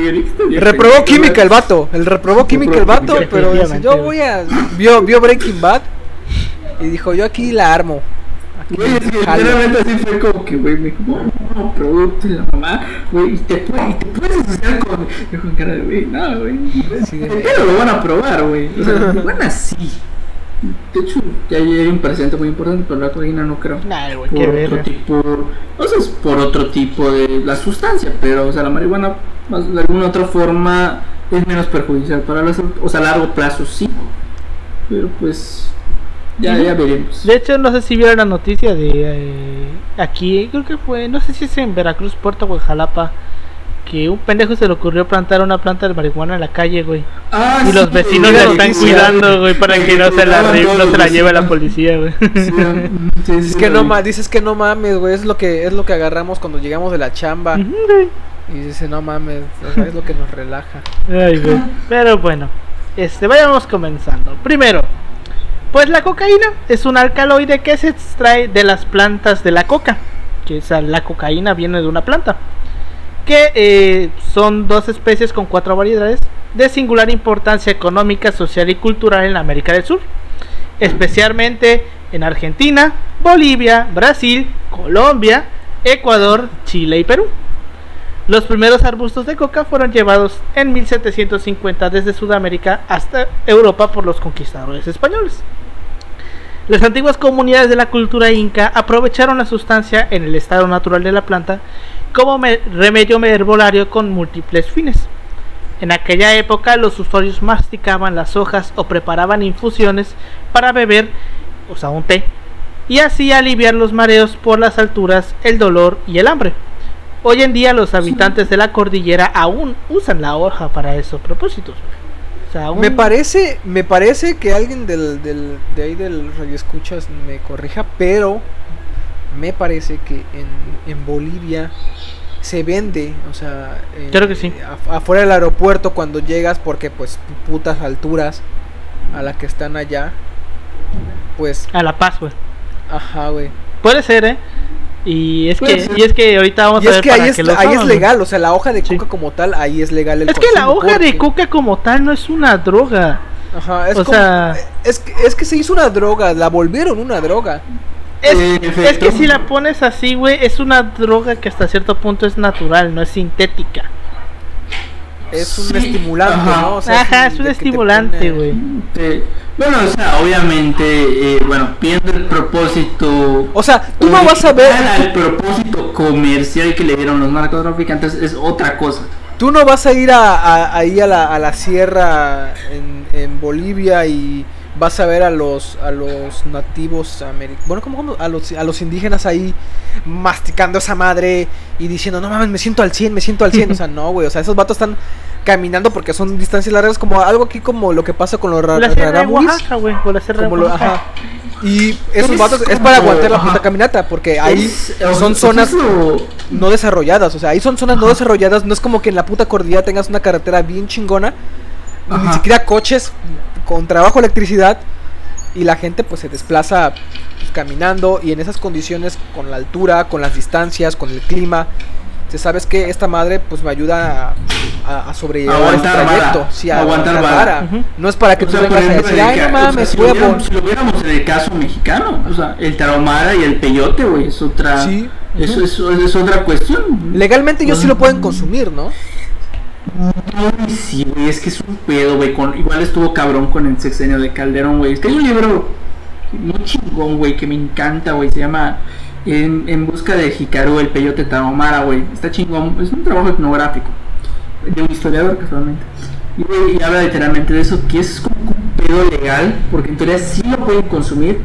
Reprobó 0.58 1.04
química 1.04 1.42
el 1.42 1.48
vato, 1.48 1.88
el 1.92 2.06
reprobó 2.06 2.46
química 2.46 2.78
el 2.78 2.84
vato, 2.84 3.16
pero 3.31 3.52
dice, 3.54 3.81
yo 3.81 3.96
voy 3.98 4.20
a 4.20 4.44
vio 4.78 5.02
vio 5.02 5.20
Breaking 5.20 5.60
Bad 5.60 5.82
y 6.81 6.84
dijo, 6.87 7.12
"Yo 7.14 7.25
aquí 7.25 7.52
la 7.52 7.75
armo." 7.75 8.00
Güey, 8.70 8.92
es 8.98 9.00
que 9.10 9.19
jalo". 9.19 9.42
literalmente 9.42 9.78
así 9.81 9.98
fue 10.06 10.19
como 10.20 10.44
que, 10.44 10.56
güey, 10.56 10.76
me 10.76 10.84
dijo, 10.90 10.98
no, 11.04 11.32
no, 11.56 11.75
producto 11.75 12.28
y 12.28 12.31
la 12.31 12.46
mamá, 12.52 12.87
güey, 13.10 13.34
y 13.34 13.38
te, 13.38 13.56
puede- 13.56 13.90
y 13.90 13.94
te 13.94 14.06
puedes 14.06 14.38
asociar 14.38 14.78
con. 14.87 15.06
Yo 15.32 15.40
con 15.40 15.50
cara 15.56 15.72
de, 15.75 15.81
güey, 15.81 16.06
no, 16.06 16.38
güey, 16.38 16.58
Sí, 17.04 17.19
de- 17.19 17.26
¿por 17.26 17.42
qué 17.42 17.48
no 17.58 17.64
lo 17.64 17.78
van 17.78 17.88
a 17.88 18.00
probar, 18.00 18.44
güey? 18.44 18.69
O 18.81 18.84
sea, 18.84 18.92
la 18.94 19.00
marihuana 19.12 19.50
sí. 19.50 19.76
De 20.62 21.01
hecho, 21.01 21.21
ya 21.49 21.57
hay 21.57 21.87
un 21.87 22.01
presente 22.01 22.37
muy 22.37 22.49
importante, 22.49 22.85
pero 22.87 23.01
la 23.01 23.11
cocaína 23.11 23.43
no 23.45 23.59
creo. 23.59 23.81
Nah, 23.89 24.15
güey, 24.15 24.31
Por 24.31 24.41
otro 24.41 24.53
verga. 24.53 24.83
tipo, 24.83 25.15
o 25.79 25.87
sea, 25.87 25.99
es 25.99 26.09
por 26.09 26.39
otro 26.39 26.71
tipo 26.71 27.11
de 27.11 27.41
la 27.45 27.57
sustancia, 27.57 28.12
pero, 28.21 28.47
o 28.47 28.53
sea, 28.53 28.62
la 28.62 28.71
marihuana, 28.71 29.15
de 29.49 29.81
alguna 29.81 30.09
otra 30.09 30.27
forma, 30.27 31.01
es 31.31 31.47
menos 31.47 31.67
perjudicial 31.67 32.21
para 32.23 32.43
la 32.43 32.53
salud, 32.53 32.73
o 32.83 32.89
sea, 32.89 33.01
a 33.01 33.05
largo 33.05 33.35
plazo 33.35 33.65
sí, 33.65 33.89
pero 34.91 35.09
pues, 35.19 35.71
ya, 36.39 36.59
ya 36.59 36.75
veremos. 36.75 37.25
De 37.25 37.37
hecho, 37.37 37.57
no 37.57 37.73
sé 37.73 37.81
si 37.81 37.97
vieron 37.97 38.19
la 38.19 38.27
noticia 38.27 38.75
de 38.75 38.91
eh, 38.95 39.69
aquí, 39.97 40.49
creo 40.51 40.67
que 40.67 40.77
fue, 40.77 41.09
no 41.09 41.21
sé 41.21 41.33
si 41.33 41.47
es 41.47 41.57
en 41.57 41.75
Veracruz, 41.75 42.15
Puerto 42.17 42.45
o 42.45 42.55
en 42.55 42.61
Jalapa, 42.61 43.12
que 43.90 44.08
un 44.08 44.19
pendejo 44.19 44.54
se 44.54 44.66
le 44.69 44.72
ocurrió 44.72 45.08
plantar 45.08 45.42
una 45.42 45.58
planta 45.58 45.88
de 45.88 45.94
marihuana 45.94 46.34
en 46.34 46.40
la 46.40 46.48
calle, 46.48 46.84
güey. 46.84 47.02
Ah, 47.32 47.64
Y 47.69 47.72
los 47.72 47.87
sí, 47.87 47.90
vecinos 47.92 48.31
güey, 48.31 48.44
la 48.44 48.50
están 48.52 48.72
cuidando, 48.75 49.40
güey, 49.40 49.54
para 49.54 49.75
que 49.84 49.96
no 49.98 50.12
se 50.12 50.26
la, 50.26 50.42
no 50.42 50.75
los 50.75 50.90
se 50.90 50.98
la 50.98 51.08
lleve 51.08 51.32
la 51.32 51.40
vecinos. 51.40 51.48
policía, 51.48 51.96
güey. 51.98 52.12
Sí, 52.20 52.31
sí, 52.31 52.52
sí, 53.25 53.32
Es 53.50 53.56
que 53.56 53.69
no 53.69 54.02
dices 54.02 54.28
que 54.28 54.40
no 54.40 54.54
mames, 54.54 54.96
güey, 54.96 55.14
es 55.14 55.25
lo 55.25 55.37
que 55.37 55.66
es 55.66 55.72
lo 55.72 55.84
que 55.84 55.92
agarramos 55.94 56.38
cuando 56.38 56.58
llegamos 56.60 56.92
de 56.92 56.98
la 56.98 57.12
chamba 57.12 57.58
y 57.58 58.58
dice, 58.58 58.88
"No 58.88 59.02
mames", 59.02 59.42
o 59.69 59.75
sea, 59.75 59.84
es 59.84 59.94
lo 59.94 60.04
que 60.04 60.14
nos 60.14 60.31
relaja. 60.31 60.81
Ay, 61.08 61.38
güey. 61.38 61.58
Pero 61.88 62.19
bueno, 62.19 62.48
este, 62.96 63.26
vayamos 63.26 63.66
comenzando. 63.66 64.34
Primero, 64.44 64.82
pues 65.72 65.88
la 65.88 66.02
cocaína 66.02 66.46
es 66.69 66.87
un 66.87 66.96
alcaloide 66.96 67.58
que 67.60 67.76
se 67.76 67.88
extrae 67.88 68.46
de 68.48 68.62
las 68.64 68.84
plantas 68.87 69.42
de 69.42 69.50
la 69.50 69.64
coca. 69.66 69.98
Que 70.46 70.58
o 70.58 70.62
sea, 70.62 70.81
la 70.81 71.02
cocaína 71.04 71.54
viene 71.54 71.81
de 71.81 71.87
una 71.88 72.04
planta. 72.04 72.37
Que 73.31 73.53
eh, 73.55 74.11
son 74.35 74.67
dos 74.67 74.88
especies 74.88 75.33
con 75.33 75.47
cuatro 75.47 75.76
variedades 75.76 76.19
de 76.52 76.69
singular 76.69 77.09
importancia 77.11 77.71
económica, 77.71 78.33
social 78.33 78.69
y 78.69 78.75
cultural 78.75 79.25
en 79.25 79.37
América 79.37 79.73
del 79.73 79.85
Sur. 79.85 80.00
Especialmente 80.81 81.87
en 82.11 82.25
Argentina, 82.25 82.93
Bolivia, 83.23 83.87
Brasil, 83.95 84.50
Colombia, 84.69 85.45
Ecuador, 85.85 86.49
Chile 86.64 86.99
y 86.99 87.04
Perú. 87.04 87.28
Los 88.26 88.47
primeros 88.47 88.83
arbustos 88.83 89.26
de 89.26 89.37
coca 89.37 89.64
fueron 89.64 89.93
llevados 89.93 90.40
en 90.57 90.73
1750 90.73 91.88
desde 91.88 92.12
Sudamérica 92.12 92.81
hasta 92.88 93.28
Europa 93.47 93.93
por 93.93 94.04
los 94.04 94.19
conquistadores 94.19 94.88
españoles. 94.88 95.40
Las 96.66 96.83
antiguas 96.83 97.16
comunidades 97.16 97.69
de 97.69 97.76
la 97.76 97.90
cultura 97.90 98.33
inca 98.33 98.73
aprovecharon 98.75 99.38
la 99.38 99.47
sustancia 99.47 100.09
en 100.11 100.25
el 100.25 100.35
estado 100.35 100.66
natural 100.66 101.04
de 101.04 101.12
la 101.12 101.26
planta 101.26 101.61
como 102.12 102.38
me- 102.38 102.57
remedio 102.73 103.23
herbolario 103.25 103.88
con 103.90 104.11
múltiples 104.11 104.67
fines. 104.67 105.07
En 105.81 105.93
aquella 105.93 106.35
época 106.37 106.76
los 106.76 106.99
usuarios 106.99 107.40
masticaban 107.43 108.14
las 108.14 108.37
hojas 108.37 108.73
o 108.76 108.85
preparaban 108.85 109.43
infusiones 109.43 110.14
para 110.52 110.73
beber, 110.73 111.09
o 111.71 111.76
sea, 111.76 111.88
un 111.90 112.02
té, 112.02 112.25
y 112.88 112.99
así 112.99 113.33
aliviar 113.33 113.75
los 113.75 113.93
mareos 113.93 114.37
por 114.37 114.59
las 114.59 114.79
alturas, 114.79 115.35
el 115.43 115.59
dolor 115.59 115.99
y 116.07 116.19
el 116.19 116.26
hambre. 116.26 116.52
Hoy 117.23 117.43
en 117.43 117.52
día 117.52 117.73
los 117.73 117.95
habitantes 117.95 118.49
de 118.50 118.57
la 118.57 118.73
cordillera 118.73 119.26
aún 119.26 119.76
usan 119.88 120.21
la 120.21 120.37
hoja 120.37 120.69
para 120.69 120.97
esos 120.97 121.21
propósitos. 121.21 121.75
O 122.49 122.52
sea, 122.52 122.67
aún- 122.67 122.81
Me 122.81 122.90
parece, 122.90 123.61
me 123.64 123.85
parece 123.85 124.37
que 124.38 124.52
alguien 124.52 124.87
del, 124.87 125.23
del, 125.23 125.59
de 125.76 125.83
ahí 125.83 125.95
del 125.95 126.33
radio 126.37 126.55
escuchas 126.55 127.09
me 127.26 127.38
corrija, 127.38 127.87
pero 127.97 128.40
me 129.38 129.52
parece 129.52 129.99
que 129.99 130.16
en, 130.34 130.46
en 130.87 131.06
Bolivia 131.06 131.70
se 132.40 132.62
vende, 132.62 133.12
o 133.30 133.34
sea, 133.34 133.78
eh, 133.96 134.08
Creo 134.10 134.26
que 134.26 134.34
sí. 134.34 134.52
af- 134.62 134.96
afuera 134.96 135.20
del 135.22 135.32
aeropuerto 135.32 135.92
cuando 135.92 136.18
llegas, 136.20 136.58
porque 136.58 136.90
pues 136.90 137.18
putas 137.46 137.80
alturas 137.82 138.40
a 139.14 139.22
la 139.22 139.34
que 139.34 139.46
están 139.46 139.76
allá, 139.76 140.12
pues, 141.37 141.68
a 141.72 141.82
la 141.82 141.99
paz, 141.99 142.18
güey. 142.20 142.32
ajá, 142.90 143.28
güey. 143.30 143.50
Puede 143.82 144.02
ser, 144.02 144.25
¿eh? 144.25 144.37
Y 145.04 145.49
es 145.49 145.58
que 145.60 145.88
y 145.96 146.02
es 146.02 146.12
que 146.12 146.37
ahorita 146.37 146.66
vamos 146.66 146.84
Y 146.84 146.88
a 146.88 146.90
es 146.90 146.96
ver 146.96 147.02
que 147.04 147.10
para 147.10 147.22
ahí 147.25 147.30
es, 147.30 147.38
lo 147.38 147.58
ahí 147.58 147.72
es 147.72 147.84
legal, 147.84 148.20
o 148.20 148.26
sea, 148.26 148.38
la 148.38 148.52
hoja 148.52 148.72
de 148.75 148.84
Sí. 148.84 148.96
coca 148.99 149.08
como 149.08 149.30
tal, 149.30 149.54
ahí 149.54 149.80
es 149.80 149.90
legal 149.92 150.20
el 150.20 150.28
Es 150.28 150.38
que 150.38 150.46
la 150.54 150.68
hoja 150.68 150.99
de 150.99 151.16
coca 151.16 151.49
como 151.49 151.78
tal 151.78 152.04
no 152.04 152.12
es 152.12 152.28
una 152.28 152.58
droga. 152.58 153.20
Ajá, 153.56 153.88
es 153.90 153.96
O 153.96 154.04
como- 154.04 154.16
sea- 154.18 154.54
es 154.84 154.99
que, 154.99 155.12
es 155.26 155.34
que 155.34 155.44
se 155.46 155.56
hizo 155.56 155.72
una 155.72 155.88
droga, 155.88 156.34
la 156.34 156.49
volvieron 156.49 156.99
una 156.99 157.20
droga. 157.20 157.62
Es, 158.23 158.39
es 158.79 158.99
que 158.99 159.12
si 159.12 159.27
la 159.27 159.47
pones 159.47 159.83
así, 159.83 160.15
güey, 160.15 160.39
es 160.45 160.61
una 160.61 160.83
droga 160.83 161.37
que 161.37 161.49
hasta 161.49 161.67
cierto 161.69 161.97
punto 161.97 162.27
es 162.27 162.37
natural, 162.37 162.95
no 162.95 163.00
es 163.03 163.09
sintética. 163.09 163.85
Es 165.33 165.59
un 165.59 165.67
Sí, 165.67 165.77
estimulante, 165.77 166.35
ajá. 166.50 166.61
¿no? 166.62 166.75
O 166.77 166.83
sea, 166.83 167.00
Ajá, 167.03 167.27
es 167.29 167.39
un 167.39 167.47
estimulante, 167.47 168.33
güey. 168.33 168.53
Bueno, 169.57 169.79
o 169.85 169.91
sea, 169.91 170.19
obviamente, 170.23 171.37
eh, 171.37 171.39
bueno, 171.47 171.69
viendo 171.81 172.12
el 172.12 172.25
propósito. 172.27 173.49
O 173.53 173.62
sea, 173.62 173.81
tú 173.99 174.09
no 174.11 174.25
vas 174.25 174.45
a 174.45 174.53
ver, 174.53 174.73
al 174.73 175.12
propósito 175.12 175.93
comercial 175.93 176.75
que 176.75 176.83
le 176.85 176.97
dieron 176.97 177.21
los 177.21 177.31
narcotraficantes 177.31 178.15
es 178.15 178.35
otra 178.35 178.77
cosa. 178.77 179.03
tú 179.39 179.50
no 179.50 179.65
vas 179.65 179.87
a 179.87 179.93
ir 179.93 180.11
a, 180.11 180.35
a- 180.35 180.77
ahí 180.77 180.99
a 181.00 181.07
la, 181.07 181.27
a 181.27 181.39
la 181.39 181.53
sierra 181.53 182.53
en, 182.71 183.07
en 183.12 183.41
Bolivia 183.41 184.05
y 184.07 184.45
vas 184.79 185.00
a 185.00 185.07
ver 185.07 185.23
a 185.23 185.31
los 185.31 185.77
a 185.83 185.91
los 185.91 186.47
nativos 186.47 187.23
americanos, 187.23 187.67
bueno, 187.67 187.83
como 187.83 188.17
a 188.19 188.29
los 188.29 188.53
a 188.53 188.62
los 188.65 188.81
indígenas 188.83 189.27
ahí 189.27 189.53
masticando 190.05 190.79
esa 190.79 190.95
madre 190.95 191.49
y 191.79 191.89
diciendo, 191.89 192.21
"No 192.21 192.31
mames, 192.31 192.49
me 192.49 192.59
siento 192.59 192.83
al 192.83 192.93
100, 192.93 193.12
me 193.12 193.21
siento 193.21 193.45
al 193.45 193.53
100." 193.53 193.73
o 193.73 193.75
sea, 193.75 193.87
no, 193.89 194.11
güey, 194.12 194.27
o 194.27 194.31
sea, 194.31 194.41
esos 194.41 194.55
vatos 194.55 194.77
están 194.77 194.97
caminando 195.45 195.91
porque 195.91 196.12
son 196.12 196.39
distancias 196.39 196.73
largas 196.73 196.99
como 196.99 197.21
algo 197.21 197.45
aquí 197.45 197.61
como 197.61 197.93
lo 197.93 198.05
que 198.05 198.15
pasa 198.15 198.39
con 198.39 198.50
los 198.50 198.62
La 198.65 198.89
raramuris. 198.89 199.49
Oaxaca, 199.49 199.75
güey, 199.77 199.97
o 200.05 200.12
la 200.12 200.21
sierra 200.21 200.43
de 200.43 200.49
Como 200.49 200.57
lo- 200.57 200.67
Oaxaca. 200.69 200.95
ajá. 200.95 201.03
Y 201.62 201.91
esos 202.15 202.31
Es 202.31 202.39
vatos 202.39 202.62
es 202.62 202.79
para 202.79 202.97
aguantar 202.99 203.31
la 203.31 203.43
puta 203.43 203.59
caminata, 203.61 204.09
porque 204.09 204.41
ahí 204.41 204.73
son 205.19 205.35
zonas 205.35 205.71
no 206.50 206.71
desarrolladas, 206.71 207.35
o 207.35 207.39
sea, 207.39 207.50
ahí 207.50 207.61
son 207.61 207.77
zonas 207.77 207.99
no 207.99 208.07
desarrolladas, 208.09 208.65
no 208.65 208.73
es 208.73 208.81
como 208.81 209.03
que 209.03 209.11
en 209.11 209.15
la 209.15 209.27
puta 209.27 209.45
cordillera 209.47 209.83
tengas 209.83 210.09
una 210.09 210.21
carretera 210.21 210.62
bien 210.62 210.87
chingona, 210.89 211.35
ni 212.09 212.33
siquiera 212.33 212.65
coches 212.65 213.12
con 213.71 213.87
trabajo 213.87 214.19
electricidad 214.19 214.79
y 215.55 215.62
la 215.62 215.77
gente 215.77 216.03
pues 216.03 216.21
se 216.23 216.29
desplaza 216.29 216.93
pues, 217.39 217.53
caminando 217.53 218.19
y 218.21 218.33
en 218.33 218.41
esas 218.41 218.57
condiciones 218.59 219.17
con 219.33 219.49
la 219.49 219.59
altura, 219.59 220.09
con 220.09 220.21
las 220.21 220.35
distancias, 220.35 220.97
con 220.97 221.09
el 221.09 221.21
clima, 221.21 221.69
se 222.29 222.39
sabes 222.39 222.67
que 222.67 222.91
esta 222.91 223.07
madre 223.07 223.39
pues 223.39 223.62
me 223.62 223.71
ayuda 223.71 224.31
a, 224.31 224.35
a, 225.07 225.11
a 225.11 225.15
sobrellevar 225.15 225.55
Aguantar 225.57 226.00
el 226.00 226.07
trayecto, 226.07 226.39
vara, 226.41 226.50
sí, 226.53 226.69
a 226.69 226.81
aguantar 226.81 227.17
aguantar 227.17 227.37
vara. 227.39 227.55
vara. 227.61 227.67
Ujú. 227.73 227.85
No 227.99 228.09
es 228.09 228.17
para 228.17 228.37
que 228.37 228.45
O 228.45 228.49
tú 228.49 228.53
sea, 228.57 228.62
vengas 228.62 228.83
a 228.85 228.93
decir, 228.93 229.21
ay 229.21 229.37
no 229.39 229.43
o 229.47 229.49
sea, 229.49 229.49
mames, 229.53 229.89
si, 229.89 229.97
lo 229.97 230.03
a 230.05 230.07
por-". 230.09 230.17
viéramos, 230.19 230.45
si 230.45 230.50
lo 230.50 230.62
viéramos 230.62 231.05
en 231.05 231.11
el 231.11 231.25
caso 231.25 231.55
mexicano, 231.55 232.25
o 232.29 232.35
sea, 232.35 232.57
el 232.59 232.77
tarahumara 232.77 233.37
y 233.37 233.45
el 233.45 233.61
peyote, 233.61 234.03
güey, 234.05 234.27
es 234.27 234.43
otra, 234.43 234.83
Sí. 234.85 235.09
eso, 235.39 235.62
eso 235.62 235.91
es 235.93 236.17
otra 236.17 236.43
cuestión. 236.45 237.12
Legalmente 237.15 237.62
ellos 237.62 237.79
sí 237.79 237.87
lo 237.87 237.97
pueden 237.97 238.21
consumir, 238.21 238.73
¿no? 238.73 238.91
Ay, 239.99 240.70
sí, 240.70 241.04
güey, 241.04 241.28
es 241.28 241.40
que 241.40 241.49
es 241.49 241.60
un 241.60 241.76
pedo, 241.76 242.16
güey. 242.16 242.34
Con, 242.34 242.56
igual 242.58 242.82
estuvo 242.82 243.14
cabrón 243.14 243.50
con 243.50 243.66
el 243.66 243.80
sexenio 243.80 244.18
de 244.18 244.32
Calderón, 244.32 244.78
güey. 244.78 244.92
Es 244.92 245.00
que 245.00 245.08
hay 245.08 245.14
un 245.14 245.22
libro 245.22 245.68
muy 246.32 246.62
chingón, 246.64 247.18
güey, 247.18 247.37
que 247.37 247.46
me 247.46 247.54
encanta, 247.54 248.12
güey. 248.12 248.30
Se 248.30 248.40
llama 248.40 248.78
En, 249.25 249.68
en 249.68 249.87
busca 249.87 250.16
de 250.16 250.34
Hikaru, 250.38 250.80
el 250.80 250.88
peyote 250.88 251.25
Tarahumara, 251.25 251.84
güey. 251.84 252.04
Está 252.12 252.30
chingón. 252.30 252.76
Es 252.80 252.92
un 252.92 253.04
trabajo 253.04 253.28
etnográfico 253.28 253.90
de 254.66 254.82
un 254.82 254.90
historiador, 254.90 255.38
casualmente. 255.38 255.82
Y, 256.37 256.42
güey, 256.42 256.76
y 256.76 256.82
habla 256.82 257.02
literalmente 257.02 257.52
de 257.52 257.60
eso, 257.60 257.80
que 257.88 258.00
es 258.00 258.20
como 258.20 258.37
un 258.50 258.70
pedo 258.76 259.04
legal, 259.10 259.54
porque 259.70 259.90
en 259.90 259.96
teoría 259.96 260.18
sí 260.18 260.42
lo 260.42 260.58
pueden 260.58 260.82
consumir. 260.82 261.40